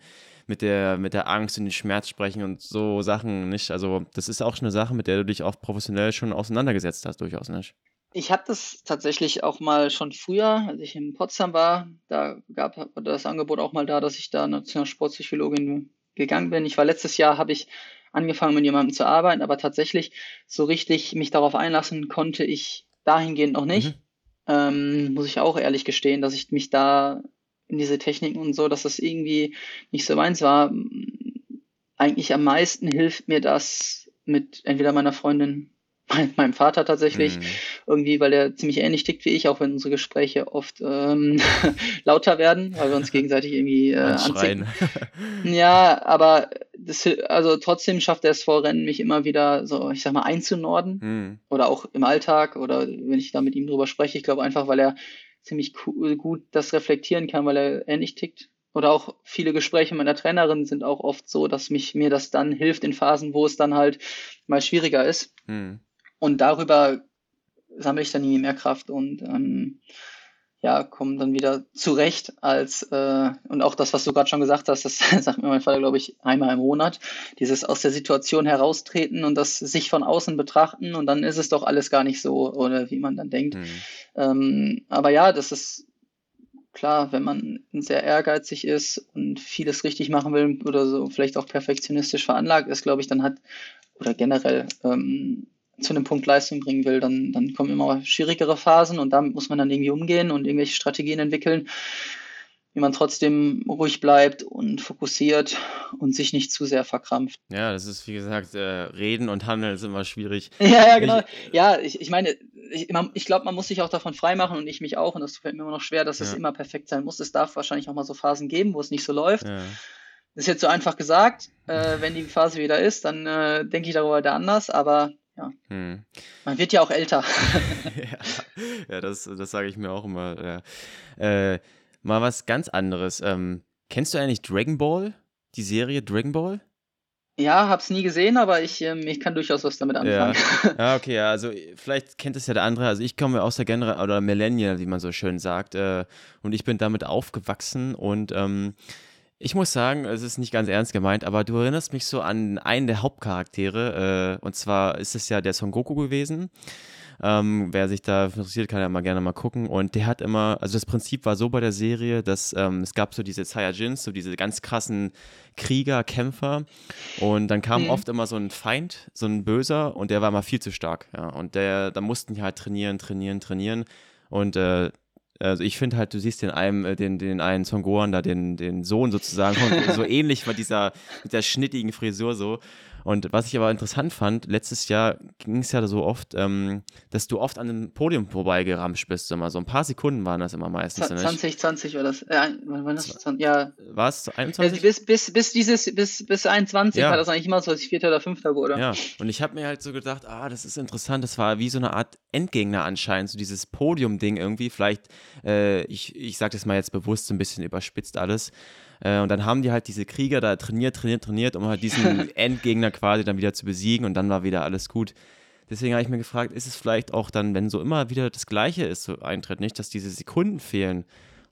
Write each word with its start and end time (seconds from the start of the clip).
mit 0.48 0.62
der, 0.62 0.98
mit 0.98 1.14
der 1.14 1.28
Angst 1.28 1.58
und 1.58 1.66
dem 1.66 1.72
Schmerz 1.72 2.10
sprechen 2.10 2.44
und 2.44 2.62
so 2.62 3.02
Sachen 3.02 3.50
nicht. 3.50 3.72
Also 3.72 4.06
das 4.14 4.30
ist 4.30 4.42
auch 4.42 4.56
schon 4.56 4.66
eine 4.66 4.72
Sache, 4.72 4.94
mit 4.94 5.08
der 5.08 5.18
du 5.18 5.26
dich 5.26 5.44
auch 5.44 5.60
professionell 5.60 6.12
schon 6.12 6.34
auseinandergesetzt 6.34 7.06
hast, 7.06 7.22
durchaus 7.22 7.50
nicht. 7.50 7.76
Ich 8.14 8.32
habe 8.32 8.44
das 8.48 8.82
tatsächlich 8.84 9.44
auch 9.44 9.60
mal 9.60 9.92
schon 9.92 10.12
früher, 10.12 10.66
als 10.68 10.80
ich 10.80 10.96
in 10.96 11.14
Potsdam 11.14 11.54
war, 11.54 11.88
da 12.08 12.38
gab 12.56 12.76
das 12.96 13.26
Angebot 13.26 13.60
auch 13.60 13.74
mal 13.74 13.86
da, 13.86 14.00
dass 14.00 14.18
ich 14.18 14.32
da 14.32 14.48
National 14.48 14.86
Sportpsychologin 14.86 15.92
gegangen 16.18 16.50
bin. 16.50 16.66
Ich 16.66 16.78
war 16.78 16.86
letztes 16.86 17.18
Jahr, 17.18 17.38
habe 17.38 17.52
ich 17.52 17.68
angefangen 18.12 18.56
mit 18.56 18.66
jemandem 18.66 18.94
zu 18.94 19.06
arbeiten, 19.06 19.42
aber 19.42 19.58
tatsächlich 19.58 20.12
so 20.48 20.66
richtig 20.66 21.14
mich 21.16 21.32
darauf 21.32 21.56
einlassen 21.56 22.08
konnte 22.08 22.44
ich 22.44 22.86
dahingehend 23.04 23.54
noch 23.54 23.66
nicht. 23.66 23.90
Mhm. 23.90 24.02
Ähm, 24.48 25.14
muss 25.14 25.26
ich 25.26 25.40
auch 25.40 25.58
ehrlich 25.58 25.86
gestehen, 25.86 26.22
dass 26.22 26.34
ich 26.34 26.52
mich 26.52 26.70
da 26.70 27.22
in 27.68 27.78
diese 27.78 27.98
Techniken 27.98 28.40
und 28.40 28.54
so, 28.54 28.68
dass 28.68 28.84
das 28.84 29.00
irgendwie 29.00 29.56
nicht 29.92 30.06
so 30.06 30.16
meins 30.16 30.42
war. 30.42 30.74
Eigentlich 31.98 32.34
am 32.34 32.44
meisten 32.44 32.88
hilft 32.88 33.28
mir 33.28 33.42
das 33.42 34.10
mit 34.26 34.62
entweder 34.64 34.94
meiner 34.94 35.14
Freundin 35.14 35.70
mein, 36.10 36.34
meinem 36.38 36.54
Vater 36.54 36.86
tatsächlich. 36.86 37.38
Mhm. 37.38 37.44
Irgendwie, 37.86 38.20
weil 38.20 38.34
er 38.34 38.56
ziemlich 38.56 38.80
ähnlich 38.80 39.04
tickt 39.04 39.26
wie 39.26 39.30
ich, 39.30 39.48
auch 39.48 39.60
wenn 39.60 39.74
unsere 39.74 39.92
Gespräche 39.92 40.54
oft 40.54 40.82
ähm, 40.82 41.40
lauter 42.04 42.38
werden, 42.38 42.76
weil 42.76 42.90
wir 42.90 42.98
uns 42.98 43.12
gegenseitig 43.12 43.54
irgendwie 43.54 43.92
äh, 43.92 43.98
anziehen. 44.00 44.68
ja, 45.44 46.02
aber 46.06 46.50
das, 46.78 47.08
also 47.28 47.58
trotzdem 47.58 48.00
schafft 48.00 48.24
er 48.26 48.32
es 48.32 48.44
vor 48.44 48.64
Rennen, 48.64 48.86
mich 48.86 49.00
immer 49.00 49.26
wieder 49.26 49.68
so, 49.68 49.92
ich 49.92 50.02
sag 50.02 50.14
mal, 50.14 50.22
einzunorden. 50.22 51.00
Mhm. 51.02 51.40
Oder 51.50 51.70
auch 51.70 51.86
im 51.94 52.04
Alltag 52.04 52.56
oder 52.56 52.88
wenn 52.88 53.20
ich 53.20 53.32
da 53.32 53.42
mit 53.42 53.56
ihm 53.56 53.68
drüber 53.68 53.88
spreche. 53.88 54.18
Ich 54.18 54.24
glaube 54.24 54.44
einfach, 54.44 54.68
weil 54.68 54.80
er 54.80 54.96
ziemlich 55.42 55.74
cool, 55.86 56.16
gut 56.16 56.44
das 56.52 56.74
reflektieren 56.74 57.28
kann, 57.28 57.46
weil 57.46 57.58
er 57.58 57.88
ähnlich 57.88 58.16
tickt. 58.16 58.50
Oder 58.74 58.92
auch 58.92 59.16
viele 59.24 59.54
Gespräche 59.54 59.96
meiner 59.96 60.14
Trainerin 60.14 60.66
sind 60.66 60.84
auch 60.84 61.00
oft 61.00 61.28
so, 61.28 61.48
dass 61.48 61.72
mich 61.72 61.96
mir 61.96 62.12
das 62.12 62.30
dann 62.30 62.52
hilft 62.52 62.84
in 62.84 62.94
Phasen, 62.94 63.34
wo 63.34 63.46
es 63.46 63.56
dann 63.56 63.74
halt 63.74 63.98
mal 64.46 64.62
schwieriger 64.62 65.04
ist. 65.04 65.34
Mhm. 65.48 65.80
Und 66.20 66.40
darüber 66.40 67.02
sammle 67.78 68.02
ich 68.02 68.12
dann 68.12 68.24
irgendwie 68.24 68.42
mehr 68.42 68.54
Kraft 68.56 68.90
und 68.90 69.22
ähm, 69.22 69.80
ja, 70.60 70.84
komme 70.84 71.18
dann 71.18 71.34
wieder 71.34 71.64
zurecht 71.74 72.34
als 72.42 72.82
äh, 72.84 73.32
und 73.48 73.62
auch 73.62 73.76
das, 73.76 73.94
was 73.94 74.04
du 74.04 74.14
gerade 74.14 74.28
schon 74.28 74.40
gesagt 74.40 74.68
hast, 74.70 74.86
das 74.86 74.98
sagt 75.24 75.42
mir 75.42 75.50
mein 75.50 75.62
Vater, 75.62 75.78
glaube 75.80 75.98
ich, 75.98 76.16
einmal 76.22 76.54
im 76.54 76.60
Monat, 76.60 77.00
dieses 77.40 77.64
aus 77.64 77.82
der 77.82 77.92
Situation 77.92 78.48
heraustreten 78.48 79.24
und 79.24 79.36
das 79.36 79.60
sich 79.60 79.90
von 79.90 80.04
außen 80.04 80.36
betrachten 80.36 80.96
und 80.96 81.06
dann 81.06 81.24
ist 81.24 81.38
es 81.38 81.50
doch 81.50 81.64
alles 81.64 81.92
gar 81.92 82.04
nicht 82.04 82.22
so 82.22 82.52
oder 82.54 82.90
wie 82.90 83.00
man 83.00 83.16
dann 83.16 83.30
denkt. 83.30 83.56
Mhm. 83.56 83.66
Ähm, 84.16 84.86
aber 84.90 85.10
ja, 85.12 85.32
das 85.32 85.52
ist 85.52 85.86
klar, 86.74 87.12
wenn 87.12 87.24
man 87.24 87.60
sehr 87.74 88.04
ehrgeizig 88.04 88.66
ist 88.66 89.06
und 89.14 89.40
vieles 89.40 89.84
richtig 89.84 90.10
machen 90.10 90.34
will 90.34 90.60
oder 90.66 90.88
so 90.88 91.08
vielleicht 91.08 91.38
auch 91.38 91.46
perfektionistisch 91.46 92.26
veranlagt 92.26 92.68
ist, 92.68 92.82
glaube 92.82 93.02
ich, 93.02 93.08
dann 93.08 93.22
hat 93.22 93.36
oder 94.00 94.14
generell 94.14 94.68
ähm, 94.84 95.48
zu 95.80 95.94
einem 95.94 96.04
Punkt 96.04 96.26
Leistung 96.26 96.60
bringen 96.60 96.86
will, 96.86 97.00
dann, 97.00 97.32
dann 97.32 97.54
kommen 97.54 97.72
immer 97.72 98.04
schwierigere 98.04 98.58
Phasen 98.58 99.00
und 99.00 99.12
damit 99.12 99.34
muss 99.34 99.50
man 99.50 99.58
dann 99.58 99.70
irgendwie 99.70 99.92
umgehen 99.92 100.32
und 100.32 100.46
irgendwelche 100.46 100.76
Strategien 100.76 101.20
entwickeln, 101.20 101.70
wie 102.74 102.80
man 102.80 102.92
trotzdem 102.92 103.64
ruhig 103.68 104.02
bleibt 104.02 104.44
und 104.44 104.82
fokussiert 104.82 105.58
und 106.00 106.16
sich 106.16 106.34
nicht 106.34 106.52
zu 106.52 106.66
sehr 106.66 106.84
verkrampft. 106.84 107.40
Ja, 107.50 107.72
das 107.72 107.86
ist 107.86 108.08
wie 108.08 108.14
gesagt, 108.14 108.56
äh, 108.56 108.60
Reden 108.60 109.30
und 109.30 109.46
Handeln 109.46 109.76
ist 109.76 109.84
immer 109.84 110.04
schwierig. 110.04 110.52
Ja, 110.60 110.88
ja, 110.88 111.00
genau. 111.00 111.20
Ich, 111.20 111.54
ja, 111.54 111.80
ich, 111.80 112.02
ich 112.02 112.10
meine, 112.10 112.36
ich, 112.72 112.90
ich 113.14 113.26
glaube, 113.26 113.46
man 113.46 113.56
muss 113.56 113.68
sich 113.68 113.82
auch 113.82 113.90
davon 113.90 114.14
freimachen 114.14 114.58
und 114.58 114.68
ich 114.68 114.82
mich 114.82 114.98
auch 114.98 115.16
und 115.16 115.22
das 115.22 115.38
fällt 115.38 115.56
mir 115.56 115.64
immer 115.64 115.72
noch 115.72 115.82
schwer, 115.82 116.06
dass 116.06 116.20
ja. 116.20 116.26
es 116.26 116.34
immer 116.34 116.52
perfekt 116.52 116.90
sein 116.90 117.04
muss. 117.04 117.20
Es 117.20 117.32
darf 117.32 117.56
wahrscheinlich 117.56 117.88
auch 117.90 117.94
mal 117.94 118.04
so 118.04 118.14
Phasen 118.14 118.48
geben, 118.48 118.74
wo 118.74 118.82
es 118.82 118.92
nicht 118.92 119.04
so 119.04 119.14
läuft. 119.14 119.48
Ja 119.48 119.58
Das 120.36 120.44
ist 120.44 120.48
jetzt 120.48 120.62
so 120.62 120.68
einfach 120.68 120.98
gesagt. 120.98 121.50
Äh, 121.68 121.98
wenn 122.00 122.16
die 122.16 122.24
Phase 122.24 122.60
wieder 122.60 122.80
ist, 122.80 123.06
dann 123.06 123.26
äh, 123.26 123.66
denke 123.66 123.90
ich 123.90 123.96
darüber 123.96 124.20
wieder 124.20 124.34
anders, 124.34 124.70
aber 124.70 125.14
ja. 125.38 125.52
Hm. 125.70 126.04
Man 126.46 126.58
wird 126.58 126.74
ja 126.74 126.82
auch 126.82 126.92
älter. 126.92 127.24
ja, 127.96 128.18
ja, 128.90 129.02
das, 129.02 129.24
das 129.24 129.52
sage 129.52 129.68
ich 129.68 129.78
mir 129.78 129.92
auch 129.92 130.06
immer. 130.06 130.62
Ja. 131.18 131.54
Äh, 131.54 131.60
mal 132.02 132.22
was 132.22 132.46
ganz 132.46 132.70
anderes. 132.70 133.22
Ähm, 133.22 133.64
kennst 133.90 134.14
du 134.14 134.18
eigentlich 134.18 134.42
Dragon 134.42 134.78
Ball? 134.78 135.14
Die 135.56 135.64
Serie 135.64 136.02
Dragon 136.02 136.32
Ball? 136.32 136.62
Ja, 137.40 137.70
hab's 137.70 137.92
nie 137.92 138.02
gesehen, 138.02 138.36
aber 138.36 138.64
ich, 138.64 138.82
ähm, 138.82 139.06
ich 139.06 139.20
kann 139.20 139.36
durchaus 139.36 139.64
was 139.64 139.78
damit 139.78 139.96
anfangen. 139.96 140.36
Ja. 140.64 140.76
ja, 140.78 140.96
okay, 140.96 141.14
ja, 141.14 141.30
also 141.30 141.52
vielleicht 141.76 142.18
kennt 142.18 142.36
es 142.36 142.48
ja 142.48 142.56
der 142.56 142.64
andere. 142.64 142.88
Also 142.88 143.04
ich 143.04 143.16
komme 143.16 143.44
aus 143.44 143.58
der 143.58 143.66
Generation 143.66 144.04
oder 144.04 144.22
Millennial, 144.22 144.80
wie 144.80 144.88
man 144.88 145.00
so 145.00 145.12
schön 145.12 145.38
sagt, 145.38 145.76
äh, 145.76 146.06
und 146.42 146.54
ich 146.54 146.64
bin 146.64 146.80
damit 146.80 147.04
aufgewachsen 147.04 147.94
und 147.94 148.32
ähm, 148.32 148.74
ich 149.40 149.56
muss 149.56 149.72
sagen, 149.72 150.06
es 150.06 150.24
ist 150.24 150.38
nicht 150.38 150.52
ganz 150.52 150.68
ernst 150.68 150.94
gemeint, 150.94 151.24
aber 151.24 151.44
du 151.44 151.58
erinnerst 151.58 151.94
mich 151.94 152.06
so 152.06 152.22
an 152.22 152.58
einen 152.58 152.88
der 152.88 153.02
Hauptcharaktere, 153.02 154.40
äh, 154.42 154.46
und 154.46 154.56
zwar 154.56 154.98
ist 154.98 155.16
es 155.16 155.30
ja 155.30 155.42
der 155.42 155.54
Son 155.54 155.72
Goku 155.72 155.96
gewesen. 155.96 156.50
Ähm, 157.22 157.70
wer 157.72 157.88
sich 157.88 158.04
da 158.04 158.26
interessiert, 158.26 158.68
kann 158.68 158.80
ja 158.80 158.90
mal 158.90 159.02
gerne 159.02 159.22
mal 159.22 159.34
gucken. 159.34 159.68
Und 159.68 159.96
der 159.96 160.06
hat 160.06 160.22
immer, 160.22 160.58
also 160.62 160.74
das 160.74 160.86
Prinzip 160.86 161.26
war 161.26 161.36
so 161.36 161.50
bei 161.50 161.60
der 161.60 161.72
Serie, 161.72 162.22
dass 162.22 162.54
ähm, 162.56 162.82
es 162.82 162.94
gab 162.94 163.16
so 163.16 163.24
diese 163.24 163.44
Saiyajins, 163.44 164.04
so 164.04 164.12
diese 164.12 164.36
ganz 164.36 164.62
krassen 164.62 165.12
Krieger, 165.56 166.04
Kämpfer. 166.04 166.66
Und 167.20 167.48
dann 167.48 167.62
kam 167.62 167.86
mhm. 167.86 167.90
oft 167.90 168.08
immer 168.10 168.28
so 168.28 168.36
ein 168.36 168.52
Feind, 168.52 169.10
so 169.14 169.26
ein 169.26 169.44
Böser, 169.46 169.96
und 169.96 170.12
der 170.12 170.22
war 170.22 170.30
mal 170.30 170.44
viel 170.44 170.60
zu 170.60 170.72
stark. 170.72 171.08
Ja. 171.16 171.30
Und 171.30 171.56
der, 171.56 171.90
da 171.92 172.02
mussten 172.02 172.36
die 172.36 172.44
halt 172.44 172.56
trainieren, 172.56 173.00
trainieren, 173.00 173.40
trainieren. 173.40 173.86
Und 174.30 174.56
äh, 174.56 174.92
also 175.40 175.64
ich 175.64 175.78
finde 175.78 175.98
halt, 175.98 176.14
du 176.14 176.20
siehst 176.20 176.42
den 176.42 176.52
einen, 176.52 176.86
äh, 176.86 176.96
den, 176.96 177.18
den 177.20 177.42
einen 177.42 177.66
Son 177.66 177.84
Gohan 177.84 178.12
da, 178.12 178.22
den, 178.22 178.58
den 178.58 178.84
Sohn 178.84 179.12
sozusagen, 179.12 179.58
so 179.96 180.04
ähnlich 180.04 180.48
mit 180.48 180.58
dieser, 180.58 180.94
mit 181.24 181.34
der 181.34 181.42
schnittigen 181.42 181.92
Frisur 181.92 182.36
so. 182.36 182.60
Und 183.08 183.32
was 183.32 183.48
ich 183.48 183.56
aber 183.56 183.72
interessant 183.72 184.12
fand, 184.12 184.48
letztes 184.48 184.90
Jahr 184.90 185.18
ging 185.38 185.60
es 185.60 185.72
ja 185.72 185.88
so 185.88 186.04
oft, 186.04 186.34
ähm, 186.36 186.84
dass 187.10 187.30
du 187.30 187.40
oft 187.40 187.58
an 187.58 187.68
dem 187.68 187.94
Podium 187.94 188.28
vorbeigeramscht 188.28 189.08
bist. 189.08 189.32
Immer 189.32 189.50
so 189.50 189.60
ein 189.60 189.64
paar 189.64 189.86
Sekunden 189.86 190.26
waren 190.26 190.42
das 190.42 190.52
immer 190.52 190.68
meistens. 190.68 191.08
20, 191.08 191.58
20 191.58 191.96
war 191.96 192.04
das. 192.04 192.24
Äh, 192.24 192.50
wann 192.66 192.84
war 192.84 192.94
das? 192.94 193.18
Ja. 193.38 193.72
War 193.92 194.10
es 194.10 194.28
21? 194.28 194.60
Also 194.60 194.82
bis, 194.82 195.06
bis, 195.06 195.32
bis 195.32 195.54
dieses, 195.54 195.96
bis, 195.96 196.26
bis 196.26 196.46
21 196.46 197.00
ja. 197.00 197.10
war 197.10 197.16
das 197.16 197.30
eigentlich 197.30 197.46
immer 197.46 197.62
so, 197.62 197.72
als 197.72 197.82
ich 197.82 197.88
Vierter 197.88 198.10
oder 198.10 198.20
Fünfter 198.20 198.56
wurde. 198.56 198.78
Ja, 198.78 198.92
und 199.20 199.30
ich 199.30 199.42
habe 199.42 199.56
mir 199.56 199.68
halt 199.68 199.82
so 199.82 199.94
gedacht, 199.94 200.26
ah, 200.26 200.50
das 200.50 200.66
ist 200.66 200.78
interessant. 200.78 201.24
Das 201.24 201.38
war 201.38 201.60
wie 201.60 201.70
so 201.70 201.78
eine 201.78 201.94
Art 201.94 202.18
Endgegner 202.34 202.84
anscheinend, 202.84 203.30
so 203.30 203.38
dieses 203.38 203.66
Podium-Ding 203.68 204.36
irgendwie. 204.36 204.70
Vielleicht, 204.70 205.04
äh, 205.46 205.84
ich, 205.84 206.14
ich 206.14 206.38
sage 206.38 206.58
das 206.58 206.66
mal 206.66 206.76
jetzt 206.76 206.92
bewusst 206.92 207.28
so 207.28 207.34
ein 207.34 207.38
bisschen 207.38 207.64
überspitzt 207.64 208.18
alles. 208.18 208.52
Äh, 209.00 209.20
und 209.20 209.30
dann 209.30 209.46
haben 209.46 209.62
die 209.62 209.72
halt 209.72 209.88
diese 209.88 210.06
Krieger 210.06 210.42
da 210.42 210.56
trainiert, 210.56 210.96
trainiert, 210.96 211.24
trainiert, 211.24 211.56
um 211.56 211.66
halt 211.66 211.84
diesen 211.84 212.30
Endgegner 212.36 212.92
quasi 212.92 213.24
dann 213.24 213.38
wieder 213.38 213.54
zu 213.54 213.66
besiegen 213.66 214.06
und 214.06 214.14
dann 214.14 214.30
war 214.30 214.44
wieder 214.44 214.64
alles 214.64 214.90
gut. 214.90 215.14
Deswegen 215.70 215.94
habe 215.94 216.02
ich 216.02 216.10
mir 216.10 216.18
gefragt, 216.18 216.54
ist 216.54 216.68
es 216.68 216.76
vielleicht 216.76 217.14
auch 217.14 217.30
dann, 217.30 217.54
wenn 217.54 217.70
so 217.70 217.82
immer 217.82 218.10
wieder 218.10 218.30
das 218.30 218.46
Gleiche 218.46 218.86
ist, 218.86 219.04
so 219.04 219.20
eintritt, 219.20 219.60
nicht, 219.60 219.78
dass 219.80 219.90
diese 219.90 220.10
Sekunden 220.10 220.60
fehlen, 220.60 221.04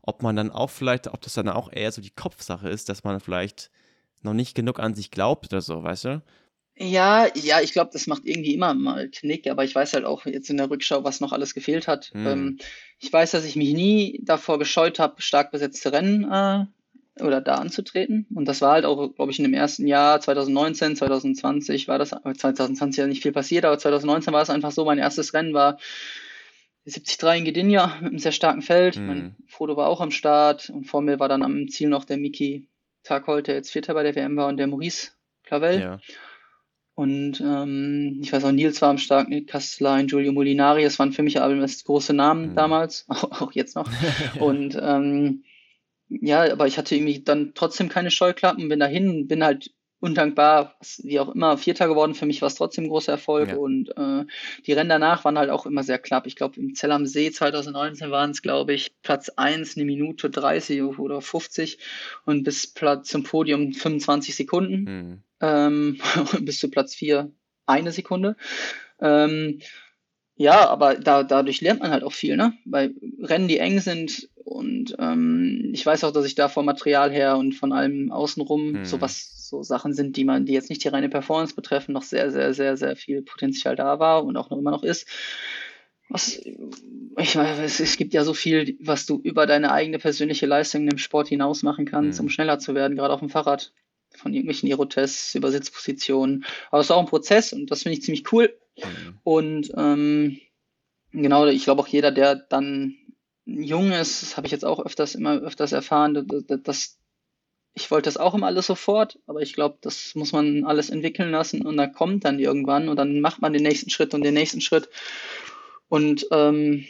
ob 0.01 0.23
man 0.23 0.35
dann 0.35 0.51
auch 0.51 0.69
vielleicht, 0.69 1.07
ob 1.07 1.21
das 1.21 1.33
dann 1.33 1.49
auch 1.49 1.71
eher 1.71 1.91
so 1.91 2.01
die 2.01 2.11
Kopfsache 2.11 2.69
ist, 2.69 2.87
dass 2.89 3.03
man 3.03 3.19
vielleicht 3.19 3.71
noch 4.21 4.33
nicht 4.33 4.55
genug 4.55 4.79
an 4.79 4.95
sich 4.95 5.11
glaubt 5.11 5.51
oder 5.51 5.61
so, 5.61 5.83
weißt 5.83 6.05
du? 6.05 6.21
Ja, 6.77 7.27
ja, 7.35 7.61
ich 7.61 7.71
glaube, 7.71 7.91
das 7.93 8.05
macht 8.05 8.25
irgendwie 8.25 8.53
immer 8.53 8.73
mal 8.73 9.09
Knick, 9.09 9.47
aber 9.47 9.63
ich 9.63 9.73
weiß 9.73 9.93
halt 9.93 10.03
auch 10.03 10.25
jetzt 10.25 10.49
in 10.49 10.57
der 10.57 10.69
Rückschau, 10.69 11.05
was 11.05 11.21
noch 11.21 11.31
alles 11.31 11.53
gefehlt 11.53 11.87
hat. 11.87 12.11
Hm. 12.13 12.27
Ähm, 12.27 12.57
ich 12.99 13.11
weiß, 13.11 13.31
dass 13.31 13.45
ich 13.45 13.55
mich 13.55 13.73
nie 13.73 14.19
davor 14.23 14.59
gescheut 14.59 14.99
habe, 14.99 15.21
stark 15.21 15.51
besetzte 15.51 15.93
Rennen 15.93 16.29
äh, 16.29 16.65
oder 17.19 17.41
da 17.41 17.55
anzutreten. 17.55 18.27
Und 18.33 18.45
das 18.45 18.61
war 18.61 18.73
halt 18.73 18.85
auch, 18.85 19.13
glaube 19.15 19.31
ich, 19.31 19.39
in 19.39 19.45
dem 19.45 19.53
ersten 19.53 19.87
Jahr 19.87 20.19
2019, 20.19 20.95
2020 20.95 21.87
war 21.87 21.97
das, 21.97 22.09
2020 22.09 22.97
ja 22.97 23.07
nicht 23.07 23.23
viel 23.23 23.31
passiert, 23.31 23.65
aber 23.65 23.77
2019 23.77 24.33
war 24.33 24.41
es 24.41 24.49
einfach 24.49 24.71
so, 24.71 24.85
mein 24.85 24.97
erstes 24.97 25.33
Rennen 25.33 25.53
war 25.53 25.77
73 26.85 27.37
in 27.37 27.45
Gdynia 27.45 27.97
mit 28.01 28.11
einem 28.11 28.19
sehr 28.19 28.31
starken 28.31 28.61
Feld. 28.61 28.97
Mhm. 28.97 29.07
Mein 29.07 29.35
Foto 29.47 29.75
war 29.75 29.87
auch 29.87 30.01
am 30.01 30.11
Start 30.11 30.69
und 30.69 30.85
vor 30.85 31.01
mir 31.01 31.19
war 31.19 31.29
dann 31.29 31.43
am 31.43 31.67
Ziel 31.67 31.89
noch 31.89 32.05
der 32.05 32.17
Miki 32.17 32.67
Tagholt, 33.03 33.47
der 33.47 33.55
jetzt 33.55 33.71
Vierter 33.71 33.93
bei 33.93 34.03
der 34.03 34.15
WM 34.15 34.35
war 34.35 34.47
und 34.47 34.57
der 34.57 34.67
Maurice 34.67 35.11
Clavel. 35.43 35.79
Ja. 35.79 35.99
Und 36.95 37.41
ähm, 37.41 38.19
ich 38.21 38.31
weiß 38.31 38.45
auch, 38.45 38.51
Nils 38.51 38.81
war 38.81 38.89
am 38.89 38.97
Start, 38.97 39.27
Nick 39.27 39.47
Castlein, 39.47 40.07
Giulio 40.07 40.31
Molinari, 40.31 40.83
das 40.83 40.97
waren 40.97 41.11
für 41.11 41.23
mich 41.23 41.41
alles 41.41 41.83
große 41.83 42.13
Namen 42.13 42.51
mhm. 42.51 42.55
damals, 42.55 43.05
auch, 43.09 43.41
auch 43.41 43.51
jetzt 43.51 43.75
noch. 43.75 43.89
und 44.39 44.77
ähm, 44.81 45.43
ja, 46.09 46.51
aber 46.51 46.67
ich 46.67 46.77
hatte 46.77 46.95
irgendwie 46.95 47.23
dann 47.23 47.53
trotzdem 47.55 47.89
keine 47.89 48.11
Scheuklappen, 48.11 48.69
bin 48.69 48.79
dahin, 48.79 49.27
bin 49.27 49.43
halt 49.43 49.71
undankbar, 49.99 50.75
wie 50.99 51.19
auch 51.19 51.33
immer, 51.33 51.57
Vierter 51.57 51.87
geworden. 51.87 52.13
Für 52.13 52.25
mich 52.25 52.41
war 52.41 52.47
es 52.47 52.55
trotzdem 52.55 52.85
ein 52.85 52.89
großer 52.89 53.13
Erfolg 53.13 53.49
ja. 53.49 53.55
und 53.55 53.89
äh, 53.97 54.25
die 54.65 54.73
Rennen 54.73 54.89
danach 54.89 55.25
waren 55.25 55.37
halt 55.37 55.49
auch 55.49 55.65
immer 55.65 55.83
sehr 55.83 55.97
knapp. 55.97 56.27
Ich 56.27 56.35
glaube, 56.35 56.59
im 56.59 56.75
Zell 56.75 56.91
am 56.91 57.07
See 57.07 57.31
2019 57.31 58.11
waren 58.11 58.31
es, 58.31 58.41
glaube 58.41 58.73
ich, 58.73 58.93
Platz 59.01 59.29
1 59.29 59.75
eine 59.75 59.85
Minute 59.85 60.29
30 60.29 60.83
oder 60.83 61.21
50 61.21 61.79
und 62.25 62.43
bis 62.43 62.67
Platz 62.67 63.09
zum 63.09 63.23
Podium 63.23 63.73
25 63.73 64.35
Sekunden. 64.35 64.83
Mhm. 64.83 65.23
Ähm, 65.41 65.99
bis 66.41 66.59
zu 66.59 66.69
Platz 66.69 66.93
4 66.93 67.31
eine 67.65 67.91
Sekunde. 67.91 68.35
Ähm, 68.99 69.59
ja, 70.37 70.67
aber 70.67 70.95
da, 70.95 71.23
dadurch 71.23 71.61
lernt 71.61 71.79
man 71.79 71.91
halt 71.91 72.03
auch 72.03 72.11
viel, 72.11 72.35
ne? 72.35 72.53
Bei 72.65 72.91
Rennen, 73.21 73.47
die 73.47 73.59
eng 73.59 73.79
sind 73.79 74.29
und 74.45 74.95
ähm, 74.99 75.71
ich 75.73 75.85
weiß 75.85 76.03
auch, 76.03 76.11
dass 76.11 76.25
ich 76.25 76.35
da 76.35 76.49
vom 76.49 76.65
Material 76.65 77.11
her 77.11 77.37
und 77.37 77.53
von 77.53 77.71
allem 77.71 78.11
außenrum 78.11 78.75
hm. 78.75 78.85
so 78.85 78.99
was, 78.99 79.49
so 79.49 79.63
Sachen 79.63 79.93
sind, 79.93 80.17
die 80.17 80.25
man, 80.25 80.45
die 80.45 80.53
jetzt 80.53 80.69
nicht 80.69 80.83
die 80.83 80.89
reine 80.89 81.09
Performance 81.09 81.55
betreffen, 81.55 81.93
noch 81.93 82.03
sehr, 82.03 82.31
sehr, 82.31 82.53
sehr, 82.53 82.75
sehr 82.75 82.95
viel 82.95 83.21
Potenzial 83.21 83.75
da 83.75 83.99
war 83.99 84.25
und 84.25 84.35
auch 84.35 84.49
noch 84.49 84.57
immer 84.57 84.71
noch 84.71 84.83
ist. 84.83 85.07
Was, 86.09 86.37
ich 86.37 87.35
meine, 87.35 87.63
es, 87.63 87.79
es 87.79 87.97
gibt 87.97 88.13
ja 88.13 88.23
so 88.23 88.33
viel, 88.33 88.77
was 88.81 89.05
du 89.05 89.19
über 89.23 89.47
deine 89.47 89.71
eigene 89.71 89.99
persönliche 89.99 90.45
Leistung 90.45 90.87
im 90.87 90.97
Sport 90.97 91.29
hinaus 91.29 91.63
machen 91.63 91.85
kannst, 91.85 92.19
hm. 92.19 92.25
um 92.25 92.29
schneller 92.29 92.59
zu 92.59 92.75
werden, 92.75 92.97
gerade 92.97 93.13
auf 93.13 93.21
dem 93.21 93.29
Fahrrad. 93.29 93.73
Von 94.17 94.31
irgendwelchen 94.31 94.69
Aerotests 94.69 95.35
über 95.35 95.51
Sitzpositionen. 95.51 96.45
Aber 96.71 96.79
es 96.79 96.87
ist 96.87 96.91
auch 96.91 97.01
ein 97.01 97.05
Prozess 97.05 97.51
und 97.51 97.69
das 97.69 97.83
finde 97.83 97.97
ich 97.97 98.03
ziemlich 98.03 98.31
cool. 98.31 98.57
Mhm. 98.77 99.19
Und 99.23 99.71
ähm, 99.77 100.39
genau, 101.11 101.45
ich 101.47 101.63
glaube 101.63 101.81
auch 101.81 101.87
jeder, 101.87 102.11
der 102.11 102.35
dann 102.35 102.95
jung 103.45 103.91
ist, 103.91 104.21
das 104.21 104.37
habe 104.37 104.47
ich 104.47 104.51
jetzt 104.51 104.65
auch 104.65 104.83
öfters 104.83 105.15
immer 105.15 105.35
öfters 105.35 105.71
erfahren, 105.71 106.27
dass, 106.27 106.61
dass 106.63 106.99
ich 107.75 107.91
wollte 107.91 108.07
das 108.07 108.17
auch 108.17 108.33
immer 108.33 108.47
alles 108.47 108.67
sofort, 108.67 109.19
aber 109.27 109.41
ich 109.41 109.53
glaube, 109.53 109.77
das 109.81 110.15
muss 110.15 110.31
man 110.31 110.63
alles 110.63 110.89
entwickeln 110.89 111.31
lassen 111.31 111.65
und 111.65 111.75
da 111.75 111.87
kommt 111.87 112.23
dann 112.23 112.39
irgendwann 112.39 112.87
und 112.87 112.95
dann 112.95 113.19
macht 113.19 113.41
man 113.41 113.51
den 113.51 113.63
nächsten 113.63 113.89
Schritt 113.89 114.13
und 114.13 114.23
den 114.23 114.33
nächsten 114.33 114.61
Schritt. 114.61 114.89
Und 115.89 116.25
ähm, 116.31 116.85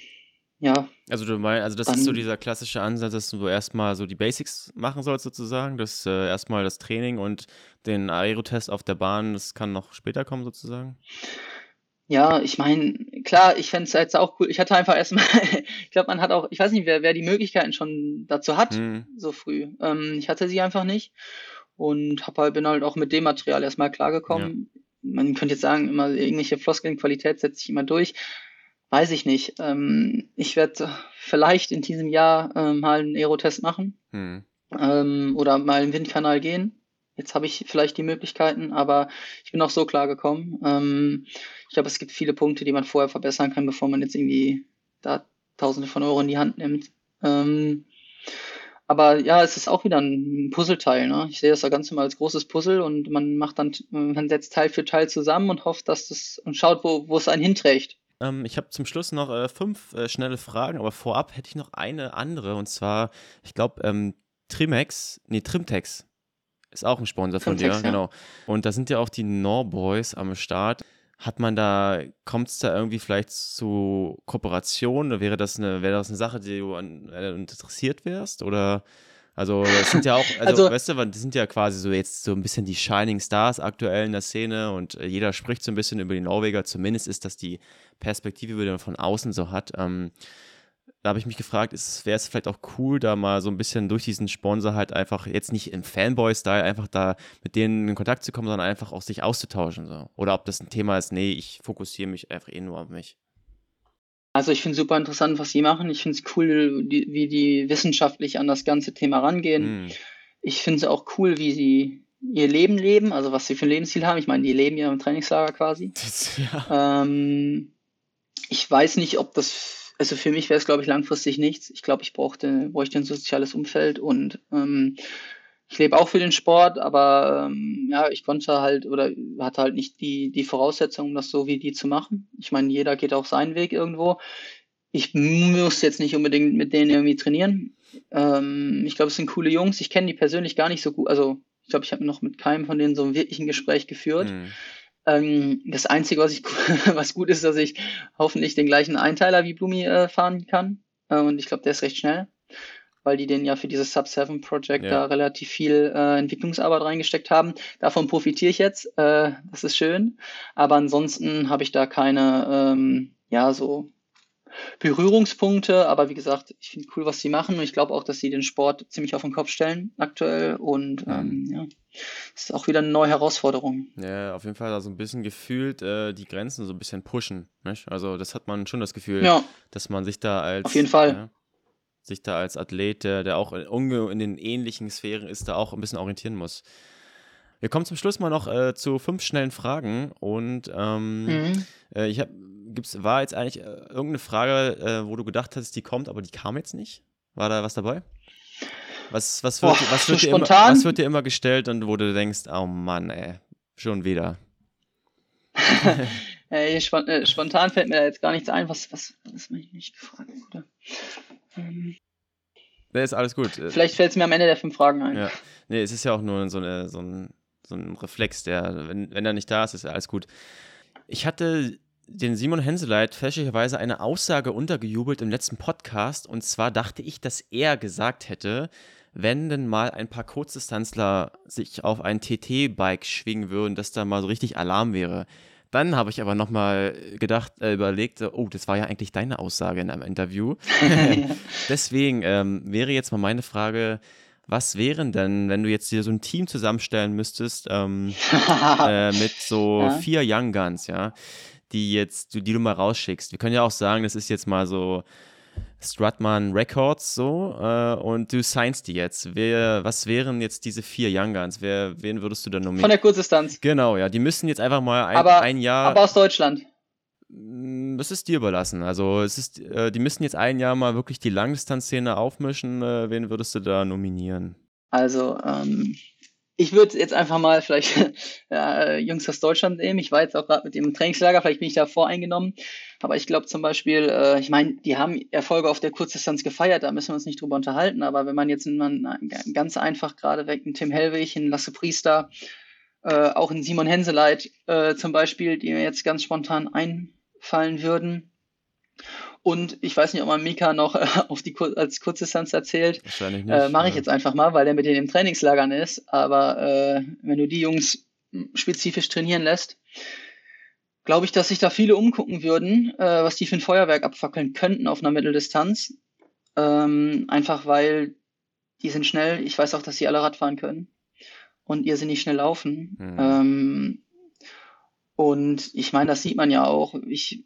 ja. 0.59 0.87
Also 1.09 1.25
du 1.25 1.37
meinst, 1.39 1.63
also 1.63 1.75
das 1.75 1.87
dann, 1.87 1.95
ist 1.95 2.05
so 2.05 2.11
dieser 2.11 2.37
klassische 2.37 2.81
Ansatz, 2.81 3.13
dass 3.13 3.29
du 3.29 3.47
erstmal 3.47 3.95
so 3.95 4.05
die 4.05 4.15
Basics 4.15 4.71
machen 4.75 5.01
sollst 5.01 5.23
sozusagen, 5.23 5.77
dass 5.77 6.05
äh, 6.05 6.27
erstmal 6.27 6.63
das 6.63 6.77
Training 6.77 7.17
und 7.17 7.47
den 7.87 8.09
Aerotest 8.11 8.69
auf 8.69 8.83
der 8.83 8.95
Bahn, 8.95 9.33
das 9.33 9.55
kann 9.55 9.73
noch 9.73 9.93
später 9.93 10.23
kommen 10.23 10.43
sozusagen. 10.43 10.97
Ja, 12.07 12.39
ich 12.39 12.57
meine, 12.59 12.93
klar, 13.23 13.57
ich 13.57 13.71
fände 13.71 13.85
es 13.85 13.93
jetzt 13.93 14.15
auch 14.15 14.39
cool. 14.39 14.49
Ich 14.49 14.59
hatte 14.59 14.75
einfach 14.75 14.95
erstmal, 14.95 15.25
ich 15.81 15.91
glaube, 15.91 16.07
man 16.07 16.21
hat 16.21 16.31
auch, 16.31 16.47
ich 16.51 16.59
weiß 16.59 16.71
nicht, 16.71 16.85
wer, 16.85 17.01
wer 17.01 17.13
die 17.13 17.23
Möglichkeiten 17.23 17.73
schon 17.73 18.25
dazu 18.27 18.57
hat, 18.57 18.77
mhm. 18.77 19.05
so 19.17 19.31
früh. 19.31 19.67
Ähm, 19.81 20.15
ich 20.19 20.29
hatte 20.29 20.47
sie 20.47 20.61
einfach 20.61 20.83
nicht 20.83 21.11
und 21.77 22.27
hab 22.27 22.37
halt, 22.37 22.53
bin 22.53 22.67
halt 22.67 22.83
auch 22.83 22.95
mit 22.95 23.11
dem 23.11 23.23
Material 23.23 23.63
erstmal 23.63 23.91
klargekommen. 23.91 24.69
Ja. 24.73 24.81
Man 25.01 25.33
könnte 25.33 25.53
jetzt 25.53 25.61
sagen, 25.61 25.89
immer 25.89 26.09
irgendwelche 26.09 26.57
Floskeln, 26.57 26.97
Qualität 26.97 27.39
setze 27.39 27.61
ich 27.61 27.69
immer 27.69 27.83
durch. 27.83 28.13
Weiß 28.91 29.11
ich 29.11 29.25
nicht. 29.25 29.55
Ähm, 29.59 30.29
ich 30.35 30.55
werde 30.55 30.89
vielleicht 31.17 31.71
in 31.71 31.81
diesem 31.81 32.07
Jahr 32.07 32.55
ähm, 32.55 32.81
mal 32.81 32.99
einen 32.99 33.15
Aerotest 33.15 33.63
machen 33.63 33.99
mhm. 34.11 34.43
ähm, 34.79 35.33
oder 35.37 35.57
mal 35.57 35.83
im 35.83 35.91
Windkanal 35.91 36.39
gehen. 36.39 36.79
Jetzt 37.15 37.33
habe 37.33 37.45
ich 37.45 37.65
vielleicht 37.67 37.97
die 37.97 38.03
Möglichkeiten, 38.03 38.73
aber 38.73 39.07
ich 39.43 39.51
bin 39.51 39.61
auch 39.61 39.69
so 39.69 39.85
klar 39.85 40.07
gekommen. 40.07 40.59
Ähm, 40.63 41.25
ich 41.69 41.73
glaube, 41.73 41.87
es 41.87 41.99
gibt 41.99 42.11
viele 42.11 42.33
Punkte, 42.33 42.65
die 42.65 42.71
man 42.71 42.83
vorher 42.83 43.09
verbessern 43.09 43.53
kann, 43.53 43.65
bevor 43.65 43.87
man 43.87 44.01
jetzt 44.01 44.15
irgendwie 44.15 44.65
da 45.01 45.25
Tausende 45.57 45.87
von 45.87 46.03
Euro 46.03 46.19
in 46.19 46.27
die 46.27 46.37
Hand 46.37 46.57
nimmt. 46.57 46.91
Ähm, 47.23 47.85
aber 48.87 49.19
ja, 49.19 49.41
es 49.41 49.57
ist 49.57 49.67
auch 49.67 49.83
wieder 49.83 49.99
ein 49.99 50.49
Puzzleteil. 50.51 51.07
Ne? 51.07 51.27
Ich 51.29 51.39
sehe 51.39 51.49
das 51.49 51.61
da 51.61 51.69
ganz 51.69 51.89
immer 51.91 52.01
als 52.01 52.17
großes 52.17 52.45
Puzzle 52.45 52.81
und 52.81 53.09
man 53.09 53.37
macht 53.37 53.57
dann, 53.57 53.71
man 53.89 54.29
setzt 54.29 54.53
Teil 54.53 54.69
für 54.69 54.85
Teil 54.85 55.09
zusammen 55.09 55.49
und 55.49 55.65
hofft, 55.65 55.87
dass 55.87 56.09
das 56.09 56.39
und 56.43 56.55
schaut, 56.55 56.83
wo, 56.83 57.07
wo 57.07 57.17
es 57.17 57.27
einen 57.27 57.41
hinträgt. 57.41 57.97
Ähm, 58.21 58.45
ich 58.45 58.57
habe 58.57 58.69
zum 58.69 58.85
Schluss 58.85 59.11
noch 59.11 59.29
äh, 59.29 59.49
fünf 59.49 59.93
äh, 59.93 60.07
schnelle 60.07 60.37
Fragen, 60.37 60.77
aber 60.77 60.91
vorab 60.91 61.35
hätte 61.35 61.47
ich 61.47 61.55
noch 61.55 61.73
eine 61.73 62.13
andere 62.13 62.55
und 62.55 62.67
zwar, 62.67 63.09
ich 63.43 63.53
glaube, 63.53 63.81
ähm, 63.83 64.13
Trimex, 64.49 65.19
nee, 65.27 65.41
Trimtex 65.41 66.05
ist 66.75 66.85
auch 66.85 66.99
ein 66.99 67.05
Sponsor 67.05 67.39
von 67.39 67.57
dir, 67.57 67.67
ja. 67.67 67.81
genau. 67.81 68.09
Und 68.45 68.65
da 68.65 68.71
sind 68.71 68.89
ja 68.89 68.99
auch 68.99 69.09
die 69.09 69.23
Norboys 69.23 70.13
am 70.13 70.35
Start. 70.35 70.81
Hat 71.17 71.39
man 71.39 71.55
da, 71.55 72.01
kommt 72.25 72.49
es 72.49 72.59
da 72.59 72.75
irgendwie 72.75 72.99
vielleicht 72.99 73.31
zu 73.31 74.17
Kooperation? 74.25 75.19
Wäre 75.19 75.37
das 75.37 75.57
eine, 75.57 75.81
wäre 75.81 75.93
das 75.93 76.09
eine 76.09 76.17
Sache, 76.17 76.39
die 76.39 76.59
du 76.59 76.75
an, 76.75 77.09
äh, 77.09 77.31
interessiert 77.31 78.05
wärst? 78.05 78.43
Oder 78.43 78.83
Also 79.35 79.63
es 79.63 79.91
sind 79.91 80.05
ja 80.05 80.15
auch, 80.15 80.25
also, 80.39 80.63
also 80.63 80.71
weißt 80.71 80.89
du, 80.89 80.93
das 80.93 81.21
sind 81.21 81.35
ja 81.35 81.45
quasi 81.45 81.79
so 81.79 81.91
jetzt 81.91 82.23
so 82.23 82.31
ein 82.31 82.41
bisschen 82.41 82.65
die 82.65 82.75
Shining 82.75 83.19
Stars 83.19 83.59
aktuell 83.59 84.05
in 84.05 84.13
der 84.13 84.21
Szene 84.21 84.71
und 84.71 84.95
äh, 84.95 85.05
jeder 85.05 85.33
spricht 85.33 85.63
so 85.63 85.71
ein 85.71 85.75
bisschen 85.75 85.99
über 85.99 86.13
die 86.13 86.21
Norweger. 86.21 86.63
Zumindest 86.63 87.07
ist 87.07 87.25
das 87.25 87.35
die 87.35 87.59
Perspektive, 87.99 88.63
die 88.63 88.69
man 88.69 88.79
von 88.79 88.95
außen 88.95 89.33
so 89.33 89.51
hat. 89.51 89.71
Ähm, 89.77 90.11
da 91.05 91.09
habe 91.09 91.19
ich 91.19 91.27
mich 91.27 91.37
gefragt, 91.37 91.71
wäre 91.71 92.15
es 92.15 92.27
vielleicht 92.27 92.47
auch 92.47 92.57
cool, 92.79 92.99
da 92.99 93.15
mal 93.15 93.39
so 93.39 93.51
ein 93.51 93.57
bisschen 93.57 93.87
durch 93.89 94.05
diesen 94.05 94.27
Sponsor 94.27 94.73
halt 94.73 94.91
einfach 94.91 95.27
jetzt 95.27 95.53
nicht 95.53 95.71
im 95.71 95.83
Fanboy-Style 95.83 96.63
einfach 96.63 96.87
da 96.87 97.15
mit 97.43 97.55
denen 97.55 97.87
in 97.87 97.93
Kontakt 97.93 98.23
zu 98.23 98.31
kommen, 98.31 98.47
sondern 98.47 98.67
einfach 98.67 98.91
auch 98.91 99.03
sich 99.03 99.21
auszutauschen. 99.21 99.85
So. 99.85 100.09
Oder 100.15 100.33
ob 100.33 100.45
das 100.45 100.61
ein 100.61 100.69
Thema 100.69 100.97
ist, 100.97 101.11
nee, 101.11 101.31
ich 101.33 101.59
fokussiere 101.63 102.09
mich 102.09 102.31
einfach 102.31 102.51
eh 102.51 102.59
nur 102.59 102.79
auf 102.79 102.89
mich. 102.89 103.17
Also 104.33 104.51
ich 104.51 104.63
finde 104.63 104.77
super 104.77 104.97
interessant, 104.97 105.37
was 105.37 105.51
sie 105.51 105.61
machen. 105.61 105.91
Ich 105.91 106.01
finde 106.01 106.17
es 106.17 106.35
cool, 106.35 106.83
die, 106.87 107.05
wie 107.11 107.27
die 107.27 107.69
wissenschaftlich 107.69 108.39
an 108.39 108.47
das 108.47 108.65
ganze 108.65 108.95
Thema 108.95 109.19
rangehen. 109.19 109.85
Mm. 109.85 109.91
Ich 110.41 110.63
finde 110.63 110.77
es 110.77 110.83
auch 110.85 111.05
cool, 111.19 111.37
wie 111.37 111.51
sie 111.51 112.03
ihr 112.33 112.47
Leben 112.47 112.79
leben, 112.79 113.13
also 113.13 113.31
was 113.31 113.45
sie 113.45 113.53
für 113.53 113.67
ein 113.67 113.69
Lebensziel 113.69 114.07
haben. 114.07 114.17
Ich 114.17 114.25
meine, 114.25 114.41
die 114.41 114.53
leben 114.53 114.75
ja 114.75 114.91
im 114.91 114.97
Trainingslager 114.97 115.53
quasi. 115.53 115.91
Das, 115.93 116.31
ja. 116.37 117.03
ähm, 117.03 117.73
ich 118.49 118.69
weiß 118.69 118.97
nicht, 118.97 119.19
ob 119.19 119.35
das, 119.35 119.84
also 119.97 120.15
für 120.15 120.31
mich 120.31 120.49
wäre 120.49 120.57
es, 120.57 120.65
glaube 120.65 120.81
ich, 120.81 120.87
langfristig 120.87 121.37
nichts. 121.37 121.69
Ich 121.69 121.81
glaube, 121.81 122.03
ich 122.03 122.13
brauchte, 122.13 122.69
bräuchte 122.69 122.97
ein 122.97 123.03
soziales 123.03 123.53
Umfeld 123.53 123.99
und 123.99 124.39
ähm, 124.51 124.97
ich 125.67 125.79
lebe 125.79 125.97
auch 125.97 126.09
für 126.09 126.19
den 126.19 126.31
Sport, 126.31 126.77
aber 126.77 127.47
ähm, 127.49 127.87
ja, 127.91 128.09
ich 128.09 128.23
konnte 128.23 128.61
halt 128.61 128.85
oder 128.85 129.11
hatte 129.39 129.61
halt 129.61 129.73
nicht 129.73 129.99
die, 129.99 130.31
die 130.31 130.43
Voraussetzungen, 130.43 131.15
das 131.15 131.29
so 131.29 131.47
wie 131.47 131.57
die 131.57 131.71
zu 131.71 131.87
machen. 131.87 132.27
Ich 132.37 132.51
meine, 132.51 132.71
jeder 132.71 132.95
geht 132.95 133.13
auch 133.13 133.25
seinen 133.25 133.55
Weg 133.55 133.73
irgendwo. 133.73 134.19
Ich 134.91 135.13
muss 135.13 135.81
jetzt 135.81 135.99
nicht 135.99 136.15
unbedingt 136.15 136.53
mit 136.53 136.71
denen 136.71 136.91
irgendwie 136.91 137.15
trainieren. 137.15 137.75
Ähm, 138.11 138.83
ich 138.85 138.95
glaube, 138.95 139.09
es 139.09 139.15
sind 139.15 139.27
coole 139.27 139.49
Jungs. 139.49 139.81
Ich 139.81 139.89
kenne 139.89 140.07
die 140.07 140.13
persönlich 140.13 140.55
gar 140.55 140.69
nicht 140.69 140.83
so 140.83 140.91
gut. 140.91 141.09
Also, 141.09 141.41
ich 141.63 141.69
glaube, 141.69 141.83
ich 141.83 141.91
habe 141.91 142.05
noch 142.05 142.21
mit 142.21 142.37
keinem 142.37 142.65
von 142.65 142.77
denen 142.77 142.95
so 142.95 143.03
ein 143.03 143.15
wirklichen 143.15 143.47
Gespräch 143.47 143.87
geführt. 143.87 144.29
Mhm. 144.29 144.51
Ähm, 145.05 145.61
das 145.65 145.85
Einzige, 145.85 146.21
was, 146.21 146.31
ich, 146.33 146.43
was 146.95 147.13
gut 147.13 147.29
ist, 147.29 147.43
dass 147.43 147.55
ich 147.55 147.79
hoffentlich 148.17 148.55
den 148.55 148.65
gleichen 148.65 148.97
Einteiler 148.97 149.43
wie 149.43 149.53
Blumi 149.53 149.85
äh, 149.85 150.07
fahren 150.07 150.45
kann. 150.47 150.83
Äh, 151.09 151.19
und 151.19 151.39
ich 151.39 151.45
glaube, 151.45 151.63
der 151.63 151.71
ist 151.71 151.81
recht 151.81 151.97
schnell 151.97 152.27
weil 153.05 153.17
die 153.17 153.27
den 153.27 153.45
ja 153.45 153.55
für 153.55 153.67
dieses 153.67 153.93
Sub-7 153.93 154.41
Project 154.41 154.83
ja. 154.83 154.89
da 154.89 155.05
relativ 155.05 155.49
viel 155.49 155.93
äh, 155.95 156.17
Entwicklungsarbeit 156.17 156.81
reingesteckt 156.81 157.29
haben. 157.29 157.53
Davon 157.79 158.07
profitiere 158.07 158.49
ich 158.49 158.57
jetzt, 158.57 158.87
äh, 158.97 159.31
das 159.51 159.63
ist 159.63 159.77
schön. 159.77 160.17
Aber 160.55 160.75
ansonsten 160.75 161.49
habe 161.49 161.63
ich 161.63 161.71
da 161.71 161.85
keine, 161.85 162.47
ähm, 162.49 163.15
ja, 163.29 163.53
so 163.53 163.91
Berührungspunkte, 164.79 165.87
aber 165.87 166.09
wie 166.09 166.13
gesagt, 166.13 166.55
ich 166.59 166.69
finde 166.69 166.87
cool, 166.95 167.05
was 167.05 167.19
sie 167.19 167.29
machen 167.29 167.57
und 167.57 167.63
ich 167.63 167.73
glaube 167.73 167.93
auch, 167.93 168.03
dass 168.03 168.19
sie 168.19 168.29
den 168.29 168.41
Sport 168.41 168.85
ziemlich 168.89 169.15
auf 169.15 169.21
den 169.21 169.33
Kopf 169.33 169.49
stellen 169.49 169.93
aktuell 169.97 170.55
und 170.55 171.05
ähm, 171.07 171.45
ja, 171.51 171.65
ist 172.35 172.53
auch 172.53 172.67
wieder 172.67 172.79
eine 172.79 172.89
neue 172.89 173.09
Herausforderung. 173.09 173.87
Ja, 173.97 174.35
auf 174.35 174.43
jeden 174.43 174.55
Fall 174.55 174.69
da 174.69 174.81
so 174.81 174.89
ein 174.89 174.97
bisschen 174.97 175.23
gefühlt 175.23 175.81
äh, 175.81 176.13
die 176.13 176.25
Grenzen 176.25 176.65
so 176.65 176.73
ein 176.73 176.79
bisschen 176.79 177.03
pushen. 177.03 177.49
Nicht? 177.63 177.89
Also 177.89 178.17
das 178.17 178.35
hat 178.35 178.47
man 178.47 178.67
schon 178.67 178.79
das 178.79 178.93
Gefühl, 178.93 179.23
ja. 179.23 179.43
dass 179.71 179.89
man 179.89 180.03
sich 180.03 180.19
da 180.19 180.41
als 180.41 180.65
auf 180.65 180.75
jeden 180.75 180.87
Fall 180.87 181.09
ja, 181.09 181.29
sich 182.01 182.21
da 182.21 182.37
als 182.37 182.57
Athlet, 182.57 183.03
der, 183.03 183.23
der 183.23 183.37
auch 183.37 183.53
in, 183.53 183.91
in, 183.91 184.19
den 184.19 184.37
ähnlichen 184.37 184.89
Sphären 184.89 185.27
ist, 185.27 185.47
da 185.47 185.55
auch 185.55 185.73
ein 185.73 185.81
bisschen 185.81 185.97
orientieren 185.97 186.35
muss. 186.35 186.63
Wir 187.59 187.69
kommen 187.69 187.85
zum 187.85 187.97
Schluss 187.97 188.19
mal 188.19 188.29
noch 188.29 188.47
äh, 188.47 188.73
zu 188.73 188.99
fünf 188.99 189.21
schnellen 189.23 189.51
Fragen 189.51 190.11
und 190.19 190.71
ähm, 190.73 191.25
mhm. 191.25 191.65
äh, 191.95 192.07
ich 192.07 192.19
habe, 192.19 192.31
gibt's, 192.67 193.01
war 193.03 193.21
jetzt 193.21 193.33
eigentlich 193.33 193.59
äh, 193.59 193.63
irgendeine 193.63 194.19
Frage, 194.19 194.77
äh, 194.79 195.07
wo 195.07 195.15
du 195.15 195.23
gedacht 195.23 195.55
hast, 195.55 195.75
die 195.75 195.81
kommt, 195.81 196.09
aber 196.09 196.21
die 196.21 196.31
kam 196.31 196.57
jetzt 196.57 196.73
nicht? 196.73 197.03
War 197.33 197.49
da 197.49 197.63
was 197.63 197.73
dabei? 197.73 198.01
Was, 199.11 199.43
was, 199.43 199.61
wird, 199.61 199.77
Boah, 199.77 199.91
was, 199.91 200.09
wird 200.09 200.19
so 200.19 200.27
dir 200.27 200.35
immer, 200.35 200.49
was 200.49 200.83
wird 200.83 200.97
dir 200.97 201.05
immer 201.05 201.21
gestellt 201.21 201.67
und 201.67 201.85
wo 201.85 201.95
du 201.95 202.13
denkst, 202.13 202.43
oh 202.51 202.65
Mann, 202.65 203.09
ey, 203.09 203.39
schon 203.75 204.03
wieder? 204.03 204.37
Ey, 206.49 206.75
äh, 206.75 207.25
spontan 207.25 207.69
fällt 207.69 207.89
mir 207.89 207.95
da 207.95 208.03
jetzt 208.03 208.21
gar 208.21 208.31
nichts 208.31 208.49
ein. 208.49 208.69
Was, 208.69 208.91
was, 208.91 209.15
was 209.31 209.49
mich 209.49 209.73
nicht 209.73 209.99
gefragt 209.99 210.29
wurde. 210.29 210.65
Ähm, 211.57 211.95
nee, 212.93 213.03
ist 213.03 213.13
alles 213.13 213.35
gut. 213.35 213.51
Vielleicht 213.51 213.95
fällt 213.95 214.11
es 214.11 214.15
mir 214.15 214.25
am 214.25 214.31
Ende 214.31 214.45
der 214.45 214.57
fünf 214.57 214.75
Fragen 214.75 215.01
ein. 215.01 215.17
Ja. 215.17 215.31
Nee, 215.67 215.81
es 215.81 215.91
ist 215.91 216.03
ja 216.03 216.13
auch 216.13 216.21
nur 216.21 216.47
so, 216.49 216.59
eine, 216.59 216.87
so, 216.87 216.99
ein, 216.99 217.33
so 217.67 217.75
ein 217.75 217.95
Reflex, 217.95 218.43
der, 218.43 218.87
wenn, 218.87 219.11
wenn 219.13 219.25
er 219.25 219.33
nicht 219.33 219.49
da 219.49 219.63
ist, 219.63 219.73
ist 219.73 219.83
ja 219.83 219.91
alles 219.91 220.07
gut. 220.07 220.27
Ich 221.07 221.25
hatte 221.25 221.79
den 222.07 222.35
Simon 222.35 222.59
Henseleit 222.59 223.15
fälschlicherweise 223.15 223.79
eine 223.79 223.99
Aussage 223.99 224.51
untergejubelt 224.51 225.21
im 225.21 225.29
letzten 225.29 225.57
Podcast 225.57 226.27
und 226.27 226.43
zwar 226.43 226.71
dachte 226.71 227.01
ich, 227.01 227.19
dass 227.19 227.41
er 227.51 227.77
gesagt 227.77 228.29
hätte, 228.29 228.69
wenn 229.13 229.49
denn 229.49 229.67
mal 229.67 229.91
ein 229.91 230.09
paar 230.09 230.25
Kurzdistanzler 230.25 231.31
sich 231.45 231.83
auf 231.83 232.01
ein 232.01 232.19
TT-Bike 232.19 233.05
schwingen 233.05 233.49
würden, 233.49 233.75
dass 233.75 233.91
da 233.91 234.05
mal 234.05 234.21
so 234.21 234.27
richtig 234.27 234.57
Alarm 234.57 234.93
wäre. 234.93 235.25
Dann 235.71 235.95
habe 235.95 236.09
ich 236.09 236.21
aber 236.21 236.35
nochmal 236.35 236.95
gedacht, 237.19 237.53
äh, 237.61 237.73
überlegt, 237.73 238.21
oh, 238.21 238.47
das 238.49 238.67
war 238.67 238.77
ja 238.77 238.85
eigentlich 238.85 239.11
deine 239.11 239.39
Aussage 239.39 239.81
in 239.81 239.89
einem 239.89 240.03
Interview. 240.03 240.55
Deswegen 241.69 242.21
ähm, 242.23 242.61
wäre 242.65 242.91
jetzt 242.91 243.11
mal 243.11 243.17
meine 243.17 243.41
Frage, 243.41 243.99
was 244.47 244.77
wären 244.77 245.11
denn, 245.11 245.49
wenn 245.49 245.63
du 245.63 245.69
jetzt 245.69 245.91
dir 245.91 246.03
so 246.03 246.11
ein 246.11 246.21
Team 246.21 246.47
zusammenstellen 246.47 247.13
müsstest 247.13 247.67
ähm, 247.69 248.13
äh, 248.85 249.11
mit 249.11 249.31
so 249.31 249.81
ja. 249.81 249.89
vier 249.91 250.21
Young 250.23 250.51
Guns, 250.51 250.87
ja, 250.87 251.13
die 251.71 251.93
jetzt, 251.93 252.35
die 252.35 252.41
du 252.53 252.59
mal 252.59 252.73
rausschickst? 252.73 253.31
Wir 253.31 253.39
können 253.39 253.55
ja 253.55 253.63
auch 253.63 253.71
sagen, 253.71 254.03
das 254.03 254.15
ist 254.15 254.29
jetzt 254.29 254.47
mal 254.47 254.67
so 254.67 255.03
Strutman 255.81 256.53
Records 256.53 257.15
so 257.15 257.55
äh, 257.59 257.93
und 257.95 258.31
du 258.31 258.41
signst 258.43 258.87
die 258.87 258.93
jetzt. 258.93 259.35
Wer, 259.35 259.83
was 259.83 260.07
wären 260.07 260.41
jetzt 260.41 260.65
diese 260.65 260.81
vier 260.81 261.09
Young 261.11 261.33
Guns? 261.33 261.61
Wer, 261.61 262.01
wen 262.01 262.21
würdest 262.21 262.45
du 262.45 262.49
da 262.49 262.59
nominieren? 262.59 262.81
Von 262.81 262.89
der 262.89 262.99
Kurzdistanz. 262.99 263.61
Genau, 263.61 263.97
ja. 263.97 264.09
Die 264.09 264.19
müssen 264.19 264.47
jetzt 264.47 264.61
einfach 264.61 264.81
mal 264.81 265.05
ein, 265.05 265.17
aber, 265.17 265.41
ein 265.41 265.57
Jahr. 265.57 265.89
Aber 265.89 266.01
aus 266.01 266.13
Deutschland. 266.13 266.61
Mm, 267.35 267.97
das 267.97 268.11
ist 268.11 268.27
dir 268.27 268.37
überlassen. 268.37 268.81
Also 268.81 269.21
es 269.21 269.37
ist, 269.37 269.59
äh, 269.59 269.91
die 269.91 269.99
müssen 269.99 270.23
jetzt 270.23 270.35
ein 270.35 270.59
Jahr 270.59 270.75
mal 270.75 270.95
wirklich 270.95 271.19
die 271.19 271.29
Langdistanzszene 271.29 272.17
aufmischen. 272.17 272.81
Äh, 272.81 273.09
wen 273.09 273.29
würdest 273.29 273.53
du 273.55 273.59
da 273.59 273.83
nominieren? 273.83 274.55
Also, 274.89 275.37
ähm, 275.43 275.95
ich 276.57 276.71
würde 276.71 276.97
jetzt 276.97 277.13
einfach 277.13 277.37
mal 277.37 277.61
vielleicht 277.61 277.93
äh, 278.51 278.97
Jungs 278.99 279.27
aus 279.27 279.41
Deutschland 279.41 279.77
nehmen. 279.77 279.99
Ich 279.99 280.11
war 280.11 280.21
jetzt 280.21 280.37
auch 280.37 280.47
gerade 280.47 280.63
mit 280.63 280.75
dem 280.75 280.93
Trainingslager, 280.93 281.41
vielleicht 281.41 281.59
bin 281.59 281.67
ich 281.67 281.73
da 281.73 281.85
voreingenommen. 281.85 282.53
Aber 283.01 283.17
ich 283.17 283.27
glaube 283.27 283.45
zum 283.45 283.61
Beispiel, 283.61 284.07
äh, 284.09 284.39
ich 284.39 284.49
meine, 284.49 284.75
die 284.85 284.95
haben 284.95 285.19
Erfolge 285.31 285.69
auf 285.69 285.81
der 285.81 285.91
Kurzdistanz 285.91 286.43
gefeiert, 286.43 286.83
da 286.83 286.91
müssen 286.93 287.09
wir 287.09 287.15
uns 287.15 287.25
nicht 287.25 287.41
drüber 287.41 287.57
unterhalten. 287.57 288.03
Aber 288.03 288.25
wenn 288.25 288.35
man 288.35 288.47
jetzt 288.47 288.65
man, 288.67 289.05
ganz 289.53 289.75
einfach 289.75 290.15
gerade 290.15 290.47
weg 290.47 290.61
einen 290.63 290.73
Tim 290.73 290.91
Hellwig, 290.91 291.35
einen 291.35 291.49
Lasse 291.49 291.73
Priester, 291.73 292.29
äh, 293.03 293.31
auch 293.31 293.51
einen 293.51 293.63
Simon 293.63 293.87
Henseleit 293.87 294.49
äh, 294.67 294.95
zum 294.95 295.11
Beispiel, 295.11 295.57
die 295.57 295.73
mir 295.73 295.83
jetzt 295.83 296.05
ganz 296.05 296.23
spontan 296.23 296.69
einfallen 297.45 297.81
würden. 297.81 298.31
Und 299.43 299.77
ich 299.81 299.95
weiß 299.95 300.13
nicht, 300.13 300.23
ob 300.23 300.27
man 300.27 300.41
Mika 300.43 300.73
noch 300.73 300.95
äh, 300.95 301.05
auf 301.27 301.43
die 301.43 301.53
Kur 301.53 301.77
als 301.77 301.99
Kurzdistanz 301.99 302.53
erzählt. 302.53 303.03
Wahrscheinlich 303.03 303.45
nicht. 303.45 303.53
Äh, 303.53 303.69
Mache 303.69 303.89
ich 303.89 303.93
ja. 303.93 303.97
jetzt 303.97 304.09
einfach 304.09 304.33
mal, 304.33 304.53
weil 304.53 304.65
der 304.65 304.73
mit 304.73 304.85
denen 304.85 305.03
im 305.03 305.07
Trainingslagern 305.07 305.71
ist. 305.71 306.11
Aber 306.11 306.59
äh, 306.59 307.03
wenn 307.21 307.37
du 307.37 307.47
die 307.47 307.59
Jungs 307.59 308.05
spezifisch 308.53 309.07
trainieren 309.09 309.43
lässt, 309.43 309.77
glaube 311.03 311.25
ich, 311.25 311.31
dass 311.31 311.49
sich 311.49 311.59
da 311.59 311.69
viele 311.69 311.95
umgucken 311.95 312.41
würden, 312.41 312.93
äh, 312.97 313.23
was 313.23 313.35
die 313.35 313.45
für 313.45 313.55
ein 313.55 313.61
Feuerwerk 313.61 314.03
abfackeln 314.03 314.53
könnten 314.53 314.87
auf 314.87 314.99
einer 314.99 315.11
Mitteldistanz. 315.11 315.93
Ähm, 316.55 317.25
einfach 317.27 317.65
weil 317.65 318.15
die 318.81 318.89
sind 318.89 319.05
schnell. 319.05 319.45
Ich 319.45 319.57
weiß 319.57 319.75
auch, 319.75 319.83
dass 319.83 319.97
sie 319.97 320.07
alle 320.07 320.21
Radfahren 320.21 320.55
können. 320.55 320.87
Und 321.63 321.85
ihr 321.85 321.97
sind 321.97 322.07
nicht 322.07 322.21
schnell 322.21 322.37
laufen. 322.37 322.97
Mhm. 322.99 323.17
Ähm, 323.19 324.04
und 325.15 325.71
ich 325.73 325.93
meine, 325.93 326.07
das 326.07 326.21
sieht 326.21 326.35
man 326.35 326.51
ja 326.51 326.65
auch. 326.65 326.93
Ich, 327.07 327.43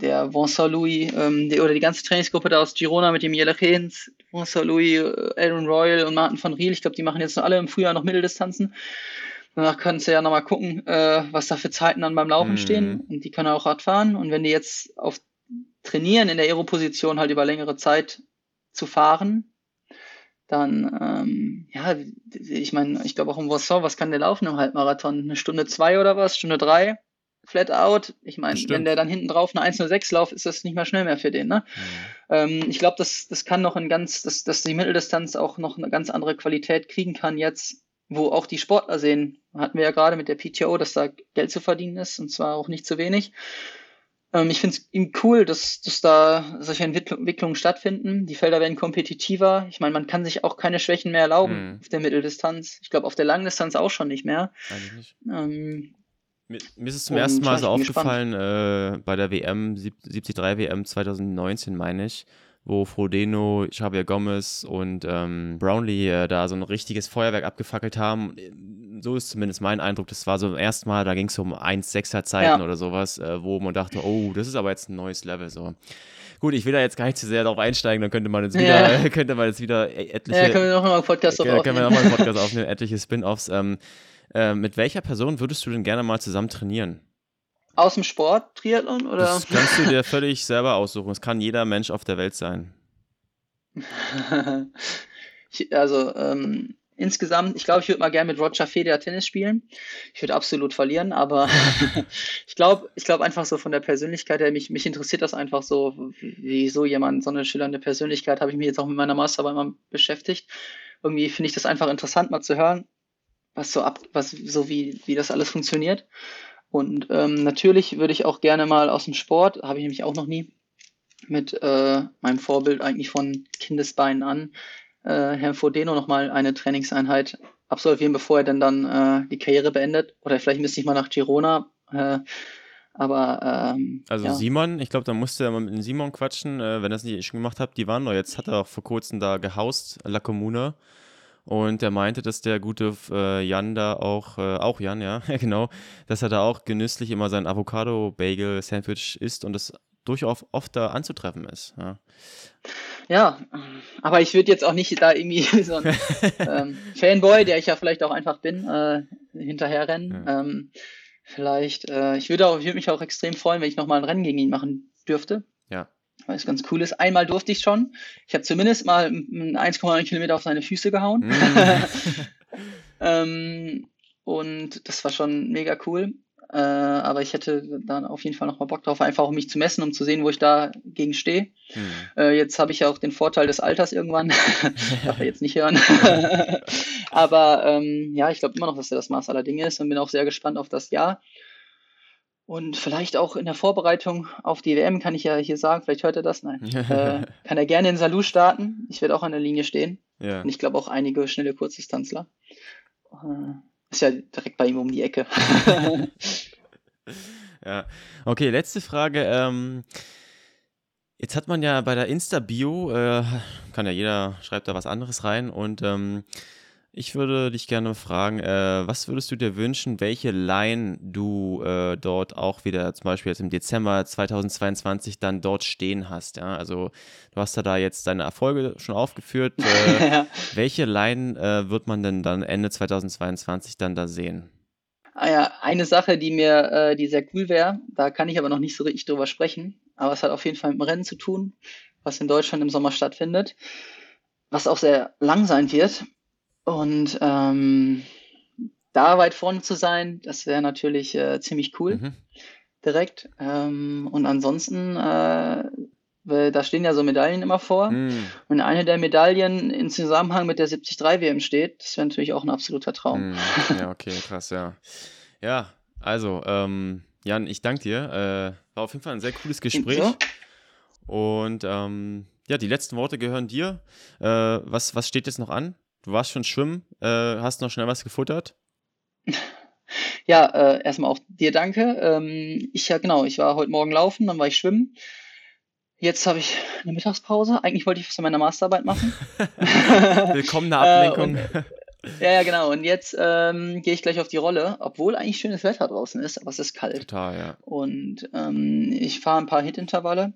der 0.00 0.32
Vincent 0.32 0.72
Louis 0.72 1.12
ähm, 1.14 1.48
die, 1.48 1.60
oder 1.60 1.74
die 1.74 1.80
ganze 1.80 2.04
Trainingsgruppe 2.04 2.48
da 2.48 2.60
aus 2.60 2.74
Girona 2.74 3.12
mit 3.12 3.22
dem 3.22 3.34
Jelle 3.34 3.54
Hens, 3.54 4.10
Vincent 4.32 4.66
Louis, 4.66 5.00
äh, 5.00 5.30
Aaron 5.36 5.66
Royal 5.66 6.06
und 6.06 6.14
Martin 6.14 6.42
van 6.42 6.54
Riel, 6.54 6.72
ich 6.72 6.80
glaube, 6.80 6.96
die 6.96 7.02
machen 7.02 7.20
jetzt 7.20 7.36
noch 7.36 7.44
alle 7.44 7.58
im 7.58 7.68
Frühjahr 7.68 7.92
noch 7.92 8.04
Mitteldistanzen. 8.04 8.74
Danach 9.54 9.76
kannst 9.76 10.06
du 10.06 10.12
ja 10.12 10.22
nochmal 10.22 10.44
gucken, 10.44 10.86
äh, 10.86 11.24
was 11.32 11.48
da 11.48 11.56
für 11.56 11.70
Zeiten 11.70 12.02
dann 12.02 12.14
beim 12.14 12.28
Laufen 12.28 12.52
mhm. 12.52 12.58
stehen. 12.58 13.00
Und 13.08 13.24
die 13.24 13.30
können 13.32 13.48
auch 13.48 13.66
Rad 13.66 13.82
fahren. 13.82 14.14
Und 14.14 14.30
wenn 14.30 14.44
die 14.44 14.50
jetzt 14.50 14.96
auf 14.96 15.20
trainieren, 15.82 16.28
in 16.28 16.36
der 16.36 16.46
Aero-Position 16.46 17.18
halt 17.18 17.30
über 17.30 17.44
längere 17.44 17.76
Zeit 17.76 18.22
zu 18.72 18.86
fahren, 18.86 19.52
dann, 20.48 20.98
ähm, 21.00 21.68
ja, 21.72 21.94
ich 22.32 22.72
meine, 22.72 23.02
ich 23.04 23.14
glaube 23.14 23.30
auch 23.30 23.38
im 23.38 23.50
Vincent, 23.50 23.82
was 23.82 23.96
kann 23.96 24.10
der 24.10 24.20
laufen 24.20 24.46
im 24.46 24.56
Halbmarathon? 24.56 25.20
Eine 25.20 25.36
Stunde 25.36 25.66
zwei 25.66 26.00
oder 26.00 26.16
was? 26.16 26.36
Stunde 26.36 26.58
drei? 26.58 26.98
flat 27.48 27.70
out. 27.70 28.14
Ich 28.22 28.36
meine, 28.36 28.60
wenn 28.68 28.84
der 28.84 28.94
dann 28.94 29.08
hinten 29.08 29.28
drauf 29.28 29.52
eine 29.54 29.62
106 29.62 30.12
lauft, 30.12 30.32
ist 30.32 30.44
das 30.44 30.64
nicht 30.64 30.74
mehr 30.74 30.84
schnell 30.84 31.04
mehr 31.04 31.16
für 31.16 31.30
den. 31.30 31.48
Ne? 31.48 31.64
Mhm. 31.64 32.34
Ähm, 32.34 32.64
ich 32.68 32.78
glaube, 32.78 32.96
das, 32.98 33.26
das 33.26 33.44
kann 33.46 33.62
noch 33.62 33.74
ein 33.74 33.88
ganz, 33.88 34.22
dass, 34.22 34.44
dass 34.44 34.62
die 34.62 34.74
Mitteldistanz 34.74 35.34
auch 35.34 35.56
noch 35.56 35.78
eine 35.78 35.88
ganz 35.88 36.10
andere 36.10 36.36
Qualität 36.36 36.88
kriegen 36.88 37.14
kann 37.14 37.38
jetzt, 37.38 37.82
wo 38.10 38.28
auch 38.28 38.44
die 38.46 38.58
Sportler 38.58 38.98
sehen. 38.98 39.38
Hatten 39.54 39.78
wir 39.78 39.84
ja 39.84 39.92
gerade 39.92 40.16
mit 40.16 40.28
der 40.28 40.36
PTO, 40.36 40.76
dass 40.76 40.92
da 40.92 41.08
Geld 41.34 41.50
zu 41.50 41.60
verdienen 41.60 41.96
ist 41.96 42.18
und 42.18 42.28
zwar 42.28 42.54
auch 42.54 42.68
nicht 42.68 42.86
zu 42.86 42.98
wenig. 42.98 43.32
Ähm, 44.32 44.50
ich 44.50 44.60
finde 44.60 44.76
es 44.76 45.22
cool, 45.22 45.44
dass, 45.44 45.80
dass 45.80 46.00
da 46.00 46.58
solche 46.60 46.84
Entwicklungen 46.84 47.54
stattfinden. 47.54 48.26
Die 48.26 48.34
Felder 48.34 48.60
werden 48.60 48.76
kompetitiver. 48.76 49.66
Ich 49.70 49.80
meine, 49.80 49.92
man 49.92 50.06
kann 50.06 50.24
sich 50.24 50.44
auch 50.44 50.56
keine 50.56 50.78
Schwächen 50.78 51.12
mehr 51.12 51.22
erlauben 51.22 51.72
mhm. 51.72 51.78
auf 51.80 51.88
der 51.88 52.00
Mitteldistanz. 52.00 52.78
Ich 52.82 52.90
glaube, 52.90 53.06
auf 53.06 53.14
der 53.14 53.24
Langdistanz 53.24 53.76
auch 53.76 53.90
schon 53.90 54.08
nicht 54.08 54.24
mehr. 54.24 54.52
Eigentlich 54.70 54.92
nicht. 54.92 55.16
Ähm, 55.30 55.94
mir, 56.48 56.58
mir, 56.76 56.88
ist 56.88 56.96
es 56.96 57.04
zum 57.06 57.16
ersten 57.16 57.44
Mal 57.44 57.58
so 57.58 57.68
aufgefallen 57.68 58.32
äh, 58.32 58.98
bei 59.04 59.16
der 59.16 59.30
WM, 59.30 59.76
73 59.76 60.36
WM 60.36 60.84
2019, 60.84 61.76
meine 61.76 62.06
ich, 62.06 62.26
wo 62.64 62.86
Frodeno, 62.86 63.66
Xavier 63.68 64.04
Gomez 64.04 64.64
und 64.64 65.04
ähm, 65.06 65.58
Brownlee 65.58 66.08
äh, 66.08 66.28
da 66.28 66.48
so 66.48 66.54
ein 66.54 66.62
richtiges 66.62 67.06
Feuerwerk 67.06 67.44
abgefackelt 67.44 67.98
haben. 67.98 68.34
So 69.02 69.16
ist 69.16 69.30
zumindest 69.30 69.60
mein 69.60 69.80
Eindruck. 69.80 70.06
Das 70.08 70.26
war 70.26 70.38
so 70.38 70.56
erstmal, 70.56 71.04
da 71.04 71.14
ging 71.14 71.28
es 71.28 71.38
um 71.38 71.54
1,6er 71.54 72.24
Zeiten 72.24 72.60
ja. 72.60 72.64
oder 72.64 72.76
sowas, 72.76 73.18
äh, 73.18 73.42
wo 73.42 73.60
man 73.60 73.74
dachte, 73.74 74.04
oh, 74.04 74.32
das 74.34 74.46
ist 74.46 74.54
aber 74.54 74.70
jetzt 74.70 74.88
ein 74.88 74.96
neues 74.96 75.24
Level. 75.24 75.50
So. 75.50 75.74
Gut, 76.40 76.54
ich 76.54 76.64
will 76.64 76.72
da 76.72 76.80
jetzt 76.80 76.96
gar 76.96 77.06
nicht 77.06 77.18
zu 77.18 77.26
sehr 77.26 77.42
darauf 77.42 77.58
einsteigen, 77.58 78.00
dann 78.00 78.10
könnte 78.10 78.28
man 78.28 78.44
jetzt 78.44 78.54
wieder, 78.54 79.02
ja. 79.02 79.08
könnte 79.10 79.34
man 79.34 79.46
jetzt 79.48 79.60
wieder 79.60 79.90
e-, 79.90 80.10
etliche. 80.10 80.40
Ja, 80.40 80.48
können 80.50 80.64
wir 80.64 80.74
nochmal 80.74 80.94
einen 80.94 81.02
Podcast 81.02 81.40
aufnehmen. 81.40 81.62
Können 81.62 81.76
wir 81.76 81.82
nochmal 81.82 82.02
einen 82.02 82.14
Podcast 82.14 82.38
aufnehmen, 82.44 82.66
etliche 82.66 82.98
Spin-offs. 82.98 83.48
Ähm, 83.48 83.78
äh, 84.34 84.54
mit 84.54 84.76
welcher 84.76 85.00
Person 85.00 85.40
würdest 85.40 85.66
du 85.66 85.70
denn 85.70 85.82
gerne 85.82 86.02
mal 86.02 86.20
zusammen 86.20 86.48
trainieren? 86.48 87.00
Aus 87.74 87.94
dem 87.94 88.04
Sport, 88.04 88.56
Triathlon 88.56 89.06
oder? 89.06 89.18
Das 89.18 89.46
kannst 89.46 89.78
du 89.78 89.84
dir 89.84 90.04
völlig 90.04 90.44
selber 90.44 90.74
aussuchen. 90.74 91.10
Es 91.10 91.20
kann 91.20 91.40
jeder 91.40 91.64
Mensch 91.64 91.90
auf 91.90 92.04
der 92.04 92.18
Welt 92.18 92.34
sein. 92.34 92.72
also 95.70 96.14
ähm, 96.16 96.77
insgesamt, 96.98 97.56
ich 97.56 97.64
glaube, 97.64 97.80
ich 97.80 97.88
würde 97.88 98.00
mal 98.00 98.10
gerne 98.10 98.32
mit 98.32 98.40
Roger 98.40 98.66
Federer 98.66 99.00
Tennis 99.00 99.26
spielen. 99.26 99.62
Ich 100.12 100.20
würde 100.20 100.34
absolut 100.34 100.74
verlieren, 100.74 101.12
aber 101.12 101.48
ich 102.46 102.54
glaube, 102.56 102.90
ich 102.96 103.04
glaube 103.04 103.24
einfach 103.24 103.46
so 103.46 103.56
von 103.56 103.72
der 103.72 103.80
Persönlichkeit 103.80 104.40
her, 104.40 104.52
mich, 104.52 104.68
mich 104.68 104.84
interessiert 104.84 105.22
das 105.22 105.32
einfach 105.32 105.62
so, 105.62 106.12
wie 106.20 106.68
so 106.68 106.84
jemand, 106.84 107.24
so 107.24 107.30
eine 107.30 107.44
schillernde 107.44 107.78
Persönlichkeit, 107.78 108.40
habe 108.40 108.50
ich 108.50 108.56
mich 108.56 108.66
jetzt 108.66 108.78
auch 108.78 108.86
mit 108.86 108.96
meiner 108.96 109.14
Masterarbeit 109.14 109.54
mal 109.54 109.74
beschäftigt. 109.90 110.48
Irgendwie 111.02 111.30
finde 111.30 111.46
ich 111.46 111.54
das 111.54 111.66
einfach 111.66 111.88
interessant, 111.88 112.30
mal 112.30 112.42
zu 112.42 112.56
hören, 112.56 112.84
was 113.54 113.72
so 113.72 113.82
ab, 113.82 114.00
was 114.12 114.32
so 114.32 114.68
wie, 114.68 115.00
wie 115.06 115.14
das 115.14 115.30
alles 115.30 115.50
funktioniert. 115.50 116.06
Und 116.70 117.06
ähm, 117.10 117.44
natürlich 117.44 117.98
würde 117.98 118.12
ich 118.12 118.24
auch 118.24 118.40
gerne 118.40 118.66
mal 118.66 118.90
aus 118.90 119.04
dem 119.04 119.14
Sport, 119.14 119.62
habe 119.62 119.78
ich 119.78 119.84
nämlich 119.84 120.04
auch 120.04 120.14
noch 120.14 120.26
nie, 120.26 120.52
mit 121.26 121.52
äh, 121.62 122.02
meinem 122.20 122.38
Vorbild 122.38 122.80
eigentlich 122.80 123.10
von 123.10 123.44
Kindesbeinen 123.58 124.22
an, 124.22 124.52
äh, 125.08 125.36
Herrn 125.36 125.54
Fodeno 125.54 125.94
nochmal 125.94 126.30
eine 126.30 126.54
Trainingseinheit 126.54 127.38
absolvieren, 127.68 128.12
bevor 128.12 128.38
er 128.38 128.44
denn 128.44 128.60
dann 128.60 128.84
äh, 128.84 129.28
die 129.28 129.38
Karriere 129.38 129.72
beendet. 129.72 130.14
Oder 130.20 130.38
vielleicht 130.38 130.60
müsste 130.60 130.80
ich 130.80 130.86
mal 130.86 130.94
nach 130.94 131.08
Girona. 131.08 131.70
Äh, 131.92 132.18
aber 132.94 133.74
ähm, 133.76 134.04
also 134.08 134.26
ja. 134.26 134.34
Simon, 134.34 134.80
ich 134.80 134.90
glaube, 134.90 135.04
da 135.04 135.14
musste 135.14 135.44
er 135.44 135.50
mal 135.50 135.60
mit 135.60 135.82
Simon 135.82 136.12
quatschen, 136.12 136.60
äh, 136.60 136.82
wenn 136.82 136.92
er 136.92 136.96
es 136.96 137.04
nicht 137.04 137.24
schon 137.24 137.38
gemacht 137.38 137.60
hat. 137.60 137.76
Die 137.76 137.86
waren 137.86 138.04
doch 138.04 138.12
jetzt, 138.12 138.36
hat 138.36 138.48
er 138.48 138.60
auch 138.60 138.66
vor 138.66 138.84
kurzem 138.84 139.20
da 139.20 139.38
gehaust, 139.38 139.98
La 140.04 140.20
Comuna. 140.20 140.74
Und 141.44 141.82
er 141.82 141.90
meinte, 141.90 142.20
dass 142.20 142.42
der 142.42 142.60
gute 142.60 142.94
äh, 143.10 143.42
Jan 143.42 143.74
da 143.74 143.94
auch, 143.94 144.36
äh, 144.36 144.56
auch 144.56 144.80
Jan, 144.80 145.00
ja, 145.00 145.22
genau, 145.40 145.70
dass 146.06 146.20
er 146.20 146.28
da 146.28 146.42
auch 146.42 146.64
genüsslich 146.66 147.10
immer 147.10 147.30
sein 147.30 147.46
Avocado-Bagel-Sandwich 147.46 149.18
isst 149.22 149.46
und 149.46 149.54
das 149.54 149.72
durchaus 150.04 150.44
oft 150.52 150.74
da 150.76 150.88
anzutreffen 150.88 151.44
ist. 151.44 151.74
Ja, 151.78 151.96
ja 153.08 153.38
aber 154.02 154.20
ich 154.20 154.34
würde 154.34 154.50
jetzt 154.50 154.64
auch 154.64 154.72
nicht 154.72 155.00
da 155.00 155.12
irgendwie 155.12 155.42
so 155.62 155.76
ein 155.76 155.96
ähm, 156.38 156.78
Fanboy, 156.96 157.44
der 157.44 157.58
ich 157.58 157.66
ja 157.66 157.76
vielleicht 157.76 158.02
auch 158.02 158.10
einfach 158.10 158.38
bin, 158.38 158.68
äh, 158.68 159.02
hinterherrennen. 159.32 160.24
Ja. 160.26 160.40
Ähm, 160.40 160.70
vielleicht, 161.24 161.90
äh, 161.90 162.16
ich 162.16 162.30
würde 162.30 162.44
würd 162.44 162.74
mich 162.74 162.90
auch 162.90 163.02
extrem 163.02 163.34
freuen, 163.34 163.60
wenn 163.60 163.68
ich 163.68 163.76
nochmal 163.76 163.98
ein 163.98 164.04
Rennen 164.04 164.22
gegen 164.22 164.38
ihn 164.38 164.50
machen 164.50 164.92
dürfte. 165.06 165.44
Ja 165.70 165.88
weil 166.26 166.36
es 166.36 166.44
ganz 166.44 166.62
cool 166.70 166.82
ist. 166.82 167.00
Einmal 167.00 167.26
durfte 167.26 167.52
ich 167.52 167.60
schon. 167.60 167.94
Ich 168.26 168.34
habe 168.34 168.42
zumindest 168.42 168.84
mal 168.84 169.06
1,9 169.06 170.02
Kilometer 170.04 170.34
auf 170.34 170.42
seine 170.42 170.60
Füße 170.60 170.90
gehauen. 170.90 171.20
Mm. 171.20 171.32
ähm, 173.00 173.88
und 174.24 174.86
das 174.88 175.04
war 175.04 175.12
schon 175.12 175.48
mega 175.50 175.78
cool. 175.86 176.12
Äh, 176.50 176.56
aber 176.56 177.20
ich 177.20 177.34
hätte 177.34 177.62
dann 177.84 178.06
auf 178.06 178.24
jeden 178.24 178.34
Fall 178.34 178.48
noch 178.48 178.58
mal 178.58 178.64
Bock 178.64 178.82
drauf, 178.82 179.02
einfach 179.02 179.28
um 179.28 179.34
mich 179.34 179.50
zu 179.50 179.58
messen, 179.58 179.82
um 179.82 179.92
zu 179.92 180.04
sehen, 180.04 180.24
wo 180.24 180.30
ich 180.30 180.38
da 180.38 180.72
gegen 180.84 181.12
stehe. 181.12 181.48
Hm. 181.72 181.90
Äh, 182.16 182.36
jetzt 182.36 182.58
habe 182.58 182.72
ich 182.72 182.80
ja 182.80 182.88
auch 182.88 182.98
den 182.98 183.12
Vorteil 183.12 183.46
des 183.46 183.60
Alters 183.60 183.92
irgendwann. 183.92 184.28
Darf 185.04 185.20
er 185.20 185.26
jetzt 185.26 185.42
nicht 185.42 185.56
hören. 185.56 185.78
aber 187.10 187.64
ähm, 187.66 188.12
ja, 188.14 188.30
ich 188.30 188.38
glaube 188.38 188.54
immer 188.56 188.66
noch, 188.66 188.76
dass 188.76 188.90
er 188.90 188.96
das 188.96 189.10
Maß 189.10 189.28
aller 189.28 189.42
Dinge 189.42 189.66
ist 189.66 189.78
und 189.80 189.90
bin 189.90 189.98
auch 189.98 190.08
sehr 190.08 190.24
gespannt 190.24 190.56
auf 190.56 190.70
das 190.70 190.88
Jahr. 190.90 191.20
Und 192.46 192.78
vielleicht 192.78 193.18
auch 193.18 193.36
in 193.36 193.44
der 193.44 193.52
Vorbereitung 193.52 194.26
auf 194.42 194.62
die 194.62 194.74
WM 194.74 195.00
kann 195.00 195.14
ich 195.14 195.24
ja 195.24 195.36
hier 195.36 195.58
sagen, 195.58 195.84
vielleicht 195.84 196.02
hört 196.02 196.16
er 196.16 196.22
das, 196.22 196.42
nein. 196.42 196.62
äh, 196.72 197.26
kann 197.44 197.58
er 197.58 197.66
gerne 197.66 197.90
in 197.90 197.98
Salou 197.98 198.22
starten. 198.22 198.86
Ich 198.88 199.02
werde 199.02 199.14
auch 199.14 199.22
an 199.22 199.32
der 199.32 199.40
Linie 199.40 199.64
stehen. 199.64 199.98
Ja. 200.18 200.40
Und 200.40 200.48
ich 200.48 200.58
glaube 200.58 200.78
auch 200.78 200.88
einige 200.88 201.28
schnelle 201.28 201.52
Kurzdistanzler. 201.52 202.26
Ist 203.90 204.02
ja 204.02 204.10
direkt 204.10 204.56
bei 204.56 204.66
ihm 204.66 204.78
um 204.78 204.90
die 204.90 205.02
Ecke. 205.02 205.26
ja. 207.64 207.86
Okay, 208.24 208.50
letzte 208.50 208.80
Frage. 208.80 209.22
Ähm, 209.24 209.84
jetzt 211.18 211.36
hat 211.36 211.48
man 211.48 211.62
ja 211.62 211.80
bei 211.80 211.94
der 211.94 212.06
Insta-Bio, 212.06 212.90
äh, 212.92 213.24
kann 213.72 213.86
ja 213.86 213.92
jeder, 213.92 214.36
schreibt 214.42 214.68
da 214.68 214.74
was 214.74 214.86
anderes 214.86 215.24
rein 215.24 215.48
und 215.50 215.82
ähm, 215.82 216.24
ich 216.98 217.14
würde 217.14 217.52
dich 217.52 217.68
gerne 217.68 217.94
fragen, 217.94 218.40
äh, 218.40 218.86
was 218.86 219.06
würdest 219.06 219.30
du 219.30 219.36
dir 219.36 219.54
wünschen, 219.54 220.00
welche 220.00 220.32
Line 220.32 220.98
du 221.00 221.62
äh, 221.62 221.96
dort 221.96 222.36
auch 222.36 222.64
wieder, 222.64 222.92
zum 222.92 223.04
Beispiel 223.04 223.30
jetzt 223.30 223.38
im 223.38 223.50
Dezember 223.50 224.04
2022, 224.04 225.20
dann 225.20 225.40
dort 225.40 225.62
stehen 225.62 226.10
hast? 226.10 226.38
Ja? 226.38 226.56
Also 226.56 226.90
du 227.32 227.40
hast 227.40 227.56
ja 227.56 227.62
da 227.62 227.76
jetzt 227.76 228.08
deine 228.08 228.24
Erfolge 228.24 228.74
schon 228.78 228.96
aufgeführt. 228.96 229.54
Äh, 229.58 230.08
ja. 230.10 230.26
Welche 230.54 230.86
Line 230.86 231.38
äh, 231.38 231.70
wird 231.70 231.86
man 231.86 232.02
denn 232.02 232.24
dann 232.24 232.42
Ende 232.42 232.68
2022 232.68 233.76
dann 233.76 233.94
da 233.94 234.08
sehen? 234.08 234.50
Ah 235.14 235.30
ja, 235.30 235.52
eine 235.60 235.84
Sache, 235.84 236.18
die 236.18 236.32
mir, 236.32 236.72
äh, 236.72 236.96
die 236.96 237.06
sehr 237.06 237.24
cool 237.32 237.48
wäre, 237.48 237.78
da 237.94 238.10
kann 238.10 238.28
ich 238.28 238.40
aber 238.40 238.48
noch 238.48 238.58
nicht 238.58 238.76
so 238.76 238.82
richtig 238.82 239.04
drüber 239.04 239.28
sprechen, 239.28 239.80
aber 239.94 240.12
es 240.12 240.24
hat 240.24 240.32
auf 240.32 240.44
jeden 240.44 240.56
Fall 240.56 240.70
mit 240.70 240.80
dem 240.80 240.82
Rennen 240.82 241.04
zu 241.04 241.14
tun, 241.14 241.52
was 242.02 242.20
in 242.20 242.26
Deutschland 242.26 242.62
im 242.62 242.70
Sommer 242.70 242.90
stattfindet, 242.90 243.54
was 244.50 244.66
auch 244.66 244.78
sehr 244.78 245.14
lang 245.20 245.46
sein 245.46 245.70
wird. 245.70 246.04
Und 246.68 247.18
ähm, 247.22 248.02
da 248.92 249.16
weit 249.16 249.32
vorne 249.32 249.62
zu 249.62 249.74
sein, 249.74 250.20
das 250.22 250.44
wäre 250.44 250.60
natürlich 250.60 251.14
äh, 251.14 251.40
ziemlich 251.40 251.80
cool. 251.80 251.96
Mhm. 251.96 252.12
Direkt. 252.84 253.30
Ähm, 253.40 254.06
und 254.12 254.26
ansonsten, 254.26 254.94
äh, 254.96 255.64
da 256.24 256.62
stehen 256.62 256.84
ja 256.84 256.92
so 256.92 257.02
Medaillen 257.02 257.40
immer 257.40 257.58
vor. 257.58 257.90
Mhm. 257.90 258.26
Und 258.48 258.60
eine 258.60 258.84
der 258.84 258.98
Medaillen 258.98 259.70
in 259.70 259.88
Zusammenhang 259.88 260.46
mit 260.46 260.58
der 260.58 260.66
73 260.66 261.00
WM 261.22 261.40
steht, 261.40 261.82
das 261.82 261.96
wäre 261.96 262.06
natürlich 262.06 262.34
auch 262.34 262.44
ein 262.44 262.50
absoluter 262.50 262.92
Traum. 262.92 263.30
Mhm. 263.30 263.36
Ja, 263.78 263.90
okay, 263.90 264.12
krass, 264.26 264.50
ja. 264.50 264.76
Ja, 265.40 265.72
also, 266.00 266.42
ähm, 266.44 267.02
Jan, 267.24 267.46
ich 267.46 267.62
danke 267.62 267.82
dir. 267.82 268.12
Äh, 268.12 268.76
war 268.76 268.84
auf 268.84 268.92
jeden 268.92 269.02
Fall 269.02 269.14
ein 269.14 269.20
sehr 269.20 269.32
cooles 269.32 269.62
Gespräch. 269.62 270.04
Und 271.06 271.64
ähm, 271.64 272.26
ja, 272.46 272.58
die 272.58 272.68
letzten 272.68 272.96
Worte 272.96 273.16
gehören 273.16 273.48
dir. 273.48 273.80
Äh, 274.20 274.26
was, 274.26 274.94
was 274.94 275.08
steht 275.08 275.26
jetzt 275.26 275.38
noch 275.38 275.48
an? 275.48 275.74
Du 276.02 276.12
warst 276.12 276.30
schon 276.30 276.44
schwimmen, 276.44 276.86
äh, 277.00 277.06
hast 277.06 277.60
noch 277.60 277.70
schnell 277.70 277.86
was 277.86 278.04
gefuttert? 278.04 278.54
Ja, 280.26 280.44
äh, 280.44 280.84
erstmal 280.84 281.10
auch 281.10 281.18
dir 281.28 281.50
danke. 281.52 281.96
Ähm, 282.02 282.68
ich 282.74 282.90
ja 282.90 282.98
genau, 282.98 283.24
ich 283.24 283.38
war 283.38 283.54
heute 283.56 283.70
Morgen 283.70 283.90
laufen, 283.90 284.26
dann 284.26 284.38
war 284.38 284.46
ich 284.46 284.58
schwimmen. 284.58 284.94
Jetzt 285.96 286.26
habe 286.26 286.38
ich 286.38 286.54
eine 286.82 286.92
Mittagspause. 286.92 287.64
Eigentlich 287.64 287.86
wollte 287.86 288.00
ich 288.00 288.08
was 288.08 288.18
an 288.18 288.24
meiner 288.24 288.36
Masterarbeit 288.36 288.84
machen. 288.84 289.14
Willkommene 290.32 290.76
Ablenkung. 290.76 291.36
äh, 291.36 291.40
und, 291.40 291.64
ja, 292.20 292.32
ja, 292.32 292.42
genau. 292.42 292.70
Und 292.70 292.84
jetzt 292.84 293.16
ähm, 293.18 293.82
gehe 293.82 293.94
ich 293.94 294.02
gleich 294.02 294.20
auf 294.20 294.28
die 294.28 294.36
Rolle, 294.36 294.76
obwohl 294.80 295.16
eigentlich 295.16 295.38
schönes 295.38 295.64
Wetter 295.64 295.88
draußen 295.88 296.22
ist, 296.22 296.38
aber 296.38 296.50
es 296.50 296.58
ist 296.58 296.74
kalt. 296.74 297.08
Total, 297.08 297.36
ja. 297.36 297.56
Und 297.62 298.28
ähm, 298.32 298.92
ich 298.92 299.20
fahre 299.20 299.40
ein 299.40 299.46
paar 299.46 299.62
Hit-Intervalle. 299.62 300.34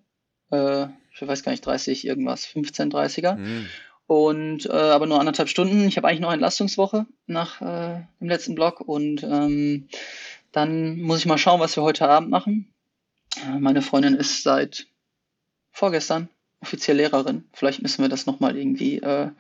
Äh, 0.51 0.87
ich 1.15 1.27
weiß 1.27 1.43
gar 1.43 1.53
nicht, 1.53 1.65
30 1.65 2.07
irgendwas, 2.07 2.47
15, 2.47 2.91
30er. 2.91 3.37
Mhm. 3.37 3.67
Und 4.13 4.67
äh, 4.67 4.73
aber 4.73 5.07
nur 5.07 5.19
anderthalb 5.19 5.49
Stunden. 5.49 5.89
Ich 5.89 5.97
habe 5.97 6.07
eigentlich 6.07 6.21
noch 6.21 6.35
Entlastungswoche 6.35 7.07
nach 7.27 7.63
äh, 7.63 8.03
dem 8.21 8.29
letzten 8.29 8.55
Block 8.55 8.83
und 8.83 9.23
ähm, 9.23 9.89
dann 10.53 11.01
muss 11.01 11.21
ich 11.21 11.27
mal 11.27 11.39
schauen, 11.39 11.61
was 11.61 11.77
wir 11.77 11.83
heute 11.83 12.07
Abend 12.07 12.29
machen. 12.29 12.71
Äh, 13.43 13.59
meine 13.59 13.81
Freundin 13.81 14.15
ist 14.15 14.43
seit 14.43 14.87
vorgestern 15.71 16.29
offiziell 16.61 16.99
Lehrerin. 16.99 17.45
Vielleicht 17.55 17.81
müssen 17.81 18.03
wir 18.03 18.11
das 18.11 18.27
nochmal 18.27 18.55
irgendwie, 18.55 18.99
äh, 18.99 19.31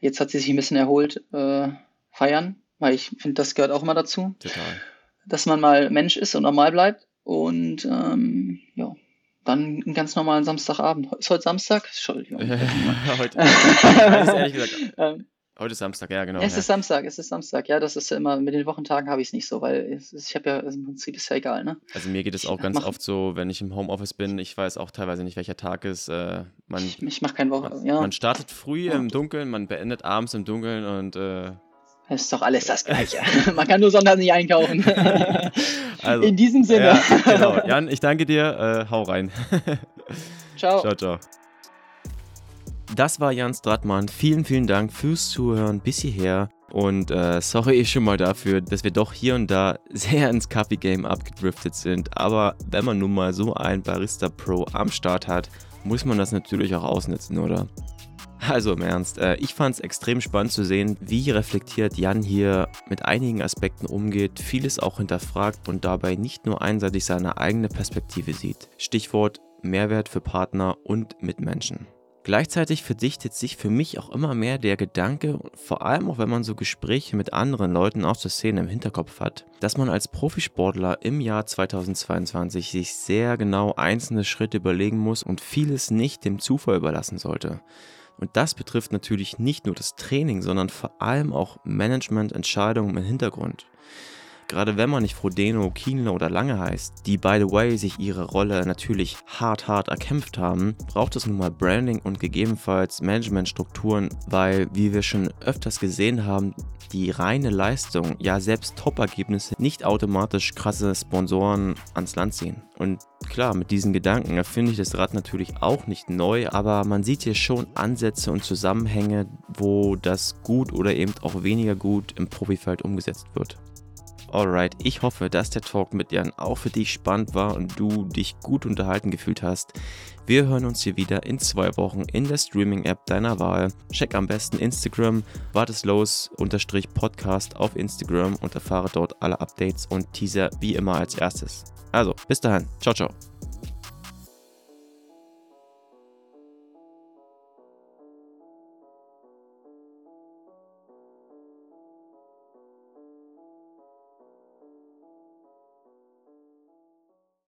jetzt 0.00 0.18
hat 0.18 0.30
sie 0.30 0.38
sich 0.38 0.48
ein 0.48 0.56
bisschen 0.56 0.78
erholt, 0.78 1.22
äh, 1.34 1.68
feiern, 2.10 2.56
weil 2.78 2.94
ich 2.94 3.10
finde, 3.18 3.34
das 3.34 3.54
gehört 3.54 3.70
auch 3.70 3.82
immer 3.82 3.92
dazu. 3.92 4.34
Total. 4.38 4.80
Dass 5.26 5.44
man 5.44 5.60
mal 5.60 5.90
Mensch 5.90 6.16
ist 6.16 6.34
und 6.34 6.44
normal 6.44 6.72
bleibt. 6.72 7.06
Und 7.22 7.84
ähm, 7.84 8.60
ja, 8.76 8.96
dann 9.44 9.82
einen 9.84 9.94
ganz 9.94 10.16
normalen 10.16 10.44
Samstagabend. 10.44 11.08
Ist 11.18 11.30
heute 11.30 11.42
Samstag? 11.42 11.84
Entschuldigung. 11.86 12.40
heute. 13.18 13.38
ehrlich 13.38 14.52
gesagt. 14.54 14.94
Ähm, 14.98 15.26
Heute 15.58 15.72
ist 15.72 15.78
Samstag, 15.78 16.10
ja, 16.10 16.24
genau. 16.24 16.40
Es 16.40 16.54
ja. 16.54 16.58
ist 16.60 16.66
Samstag, 16.68 17.04
es 17.04 17.18
ist 17.18 17.28
Samstag. 17.28 17.68
Ja, 17.68 17.80
das 17.80 17.94
ist 17.94 18.10
ja 18.10 18.16
immer, 18.16 18.40
mit 18.40 18.54
den 18.54 18.64
Wochentagen 18.64 19.10
habe 19.10 19.20
ich 19.20 19.28
es 19.28 19.32
nicht 19.34 19.46
so, 19.46 19.60
weil 19.60 19.92
es, 19.92 20.10
ich 20.14 20.34
habe 20.34 20.48
ja, 20.48 20.58
im 20.60 20.84
Prinzip 20.86 21.14
ist 21.16 21.28
ja 21.28 21.36
egal, 21.36 21.64
ne? 21.64 21.76
Also 21.92 22.08
mir 22.08 22.22
geht 22.22 22.34
es 22.34 22.46
auch 22.46 22.56
Ich 22.56 22.62
ganz 22.62 22.76
mach- 22.76 22.86
oft 22.86 23.02
so, 23.02 23.32
wenn 23.36 23.50
ich 23.50 23.60
im 23.60 23.74
Homeoffice 23.76 24.14
bin, 24.14 24.38
ich 24.38 24.56
weiß 24.56 24.78
auch 24.78 24.90
teilweise 24.90 25.22
nicht, 25.22 25.36
welcher 25.36 25.58
Tag 25.58 25.84
ist. 25.84 26.08
Äh, 26.08 26.44
man, 26.66 26.82
Ich, 26.82 27.02
ich 27.02 27.20
mache 27.20 27.34
kein 27.34 27.50
Woche, 27.50 27.68
man, 27.68 27.84
ja. 27.84 28.00
man 28.00 28.10
startet 28.12 28.50
früh 28.50 28.86
Ja. 28.86 28.94
im 28.94 29.08
Dunkeln, 29.08 29.50
man 29.50 29.66
beendet 29.66 30.02
abends 30.02 30.32
im 30.32 30.46
Dunkeln 30.46 30.86
und 30.86 31.16
äh, 31.16 31.52
Es 32.12 32.22
ist 32.22 32.32
doch 32.32 32.42
alles 32.42 32.66
das 32.66 32.84
Gleiche. 32.84 33.18
Man 33.54 33.68
kann 33.68 33.80
nur 33.80 33.90
sonntags 33.92 34.18
nicht 34.18 34.32
einkaufen. 34.32 34.84
also, 36.02 36.24
In 36.24 36.34
diesem 36.34 36.64
Sinne. 36.64 36.86
ja, 36.86 37.00
genau. 37.24 37.66
Jan, 37.66 37.88
ich 37.88 38.00
danke 38.00 38.26
dir, 38.26 38.86
äh, 38.88 38.90
hau 38.90 39.04
rein. 39.04 39.30
Ciao. 40.56 40.80
Ciao, 40.80 40.94
ciao. 40.94 41.18
Das 42.96 43.20
war 43.20 43.30
Jan 43.30 43.54
Stratmann. 43.54 44.08
Vielen, 44.08 44.44
vielen 44.44 44.66
Dank 44.66 44.92
fürs 44.92 45.30
Zuhören 45.30 45.78
bis 45.78 46.00
hierher. 46.00 46.50
Und 46.72 47.12
äh, 47.12 47.40
sorry 47.40 47.84
schon 47.84 48.02
mal 48.02 48.16
dafür, 48.16 48.60
dass 48.60 48.82
wir 48.82 48.90
doch 48.90 49.12
hier 49.12 49.36
und 49.36 49.48
da 49.48 49.78
sehr 49.90 50.30
ins 50.30 50.48
Kaffee-Game 50.48 51.06
abgedriftet 51.06 51.76
sind. 51.76 52.16
Aber 52.18 52.56
wenn 52.68 52.84
man 52.84 52.98
nun 52.98 53.14
mal 53.14 53.32
so 53.32 53.54
ein 53.54 53.82
Barista 53.82 54.28
Pro 54.28 54.66
am 54.72 54.90
Start 54.90 55.28
hat, 55.28 55.48
muss 55.84 56.04
man 56.04 56.18
das 56.18 56.32
natürlich 56.32 56.74
auch 56.74 56.84
ausnutzen, 56.84 57.38
oder? 57.38 57.68
Also 58.40 58.72
im 58.72 58.82
Ernst, 58.82 59.18
äh, 59.18 59.36
ich 59.36 59.54
fand 59.54 59.74
es 59.74 59.80
extrem 59.80 60.20
spannend 60.20 60.52
zu 60.52 60.64
sehen, 60.64 60.96
wie 61.00 61.30
reflektiert 61.30 61.98
Jan 61.98 62.22
hier 62.22 62.68
mit 62.88 63.04
einigen 63.04 63.42
Aspekten 63.42 63.86
umgeht, 63.86 64.40
vieles 64.40 64.78
auch 64.78 64.96
hinterfragt 64.96 65.68
und 65.68 65.84
dabei 65.84 66.14
nicht 66.16 66.46
nur 66.46 66.62
einseitig 66.62 67.04
seine 67.04 67.36
eigene 67.36 67.68
Perspektive 67.68 68.32
sieht. 68.32 68.70
Stichwort 68.78 69.40
Mehrwert 69.62 70.08
für 70.08 70.22
Partner 70.22 70.78
und 70.84 71.22
Mitmenschen. 71.22 71.86
Gleichzeitig 72.22 72.82
verdichtet 72.82 73.32
sich 73.32 73.56
für 73.56 73.70
mich 73.70 73.98
auch 73.98 74.10
immer 74.10 74.34
mehr 74.34 74.58
der 74.58 74.76
Gedanke, 74.76 75.38
vor 75.54 75.82
allem 75.82 76.10
auch 76.10 76.18
wenn 76.18 76.28
man 76.28 76.44
so 76.44 76.54
Gespräche 76.54 77.16
mit 77.16 77.32
anderen 77.32 77.72
Leuten 77.72 78.04
aus 78.04 78.20
der 78.20 78.30
Szene 78.30 78.60
im 78.60 78.68
Hinterkopf 78.68 79.20
hat, 79.20 79.46
dass 79.60 79.78
man 79.78 79.88
als 79.88 80.08
Profisportler 80.08 80.98
im 81.02 81.20
Jahr 81.20 81.46
2022 81.46 82.70
sich 82.70 82.94
sehr 82.94 83.38
genau 83.38 83.74
einzelne 83.74 84.24
Schritte 84.24 84.58
überlegen 84.58 84.98
muss 84.98 85.22
und 85.22 85.40
vieles 85.40 85.90
nicht 85.90 86.24
dem 86.24 86.38
Zufall 86.40 86.76
überlassen 86.76 87.16
sollte. 87.16 87.60
Und 88.20 88.36
das 88.36 88.54
betrifft 88.54 88.92
natürlich 88.92 89.38
nicht 89.38 89.64
nur 89.64 89.74
das 89.74 89.96
Training, 89.96 90.42
sondern 90.42 90.68
vor 90.68 91.00
allem 91.00 91.32
auch 91.32 91.56
Managemententscheidungen 91.64 92.96
im 92.96 93.02
Hintergrund. 93.02 93.66
Gerade 94.50 94.76
wenn 94.76 94.90
man 94.90 95.04
nicht 95.04 95.14
Frodeno, 95.14 95.70
Kienle 95.70 96.10
oder 96.10 96.28
Lange 96.28 96.58
heißt, 96.58 97.06
die 97.06 97.18
by 97.18 97.36
the 97.38 97.52
way 97.52 97.78
sich 97.78 98.00
ihre 98.00 98.24
Rolle 98.24 98.66
natürlich 98.66 99.16
hart, 99.24 99.68
hart 99.68 99.86
erkämpft 99.86 100.38
haben, 100.38 100.74
braucht 100.88 101.14
es 101.14 101.24
nun 101.24 101.38
mal 101.38 101.52
Branding 101.52 102.00
und 102.00 102.18
gegebenenfalls 102.18 103.00
Managementstrukturen, 103.00 104.08
weil, 104.26 104.66
wie 104.72 104.92
wir 104.92 105.02
schon 105.02 105.32
öfters 105.38 105.78
gesehen 105.78 106.26
haben, 106.26 106.52
die 106.90 107.12
reine 107.12 107.50
Leistung, 107.50 108.16
ja 108.18 108.40
selbst 108.40 108.74
Top-Ergebnisse 108.74 109.54
nicht 109.58 109.84
automatisch 109.84 110.52
krasse 110.56 110.96
Sponsoren 110.96 111.76
ans 111.94 112.16
Land 112.16 112.34
ziehen. 112.34 112.64
Und 112.76 113.04
klar, 113.28 113.54
mit 113.54 113.70
diesen 113.70 113.92
Gedanken 113.92 114.36
erfinde 114.36 114.72
ich 114.72 114.78
das 114.78 114.98
Rad 114.98 115.14
natürlich 115.14 115.62
auch 115.62 115.86
nicht 115.86 116.10
neu, 116.10 116.48
aber 116.48 116.84
man 116.84 117.04
sieht 117.04 117.22
hier 117.22 117.36
schon 117.36 117.68
Ansätze 117.76 118.32
und 118.32 118.42
Zusammenhänge, 118.42 119.28
wo 119.46 119.94
das 119.94 120.42
gut 120.42 120.72
oder 120.72 120.92
eben 120.92 121.14
auch 121.22 121.44
weniger 121.44 121.76
gut 121.76 122.18
im 122.18 122.26
Profifeld 122.26 122.82
umgesetzt 122.82 123.28
wird. 123.34 123.56
Alright, 124.32 124.76
ich 124.82 125.02
hoffe, 125.02 125.28
dass 125.28 125.50
der 125.50 125.60
Talk 125.62 125.92
mit 125.92 126.12
Jan 126.12 126.32
auch 126.36 126.58
für 126.58 126.70
dich 126.70 126.92
spannend 126.92 127.34
war 127.34 127.56
und 127.56 127.76
du 127.78 128.04
dich 128.04 128.38
gut 128.40 128.66
unterhalten 128.66 129.10
gefühlt 129.10 129.42
hast. 129.42 129.72
Wir 130.26 130.46
hören 130.46 130.64
uns 130.64 130.82
hier 130.82 130.96
wieder 130.96 131.26
in 131.26 131.40
zwei 131.40 131.76
Wochen 131.76 132.02
in 132.12 132.28
der 132.28 132.38
Streaming-App 132.38 133.04
deiner 133.06 133.40
Wahl. 133.40 133.72
Check 133.90 134.14
am 134.14 134.28
besten 134.28 134.58
Instagram, 134.58 135.24
warteslos-podcast 135.52 137.56
auf 137.56 137.74
Instagram 137.74 138.36
und 138.36 138.54
erfahre 138.54 138.90
dort 138.92 139.20
alle 139.20 139.40
Updates 139.40 139.86
und 139.86 140.12
Teaser 140.12 140.50
wie 140.60 140.76
immer 140.76 140.94
als 140.96 141.16
erstes. 141.16 141.64
Also, 141.90 142.14
bis 142.28 142.40
dahin. 142.40 142.68
Ciao, 142.80 142.94
ciao. 142.94 143.29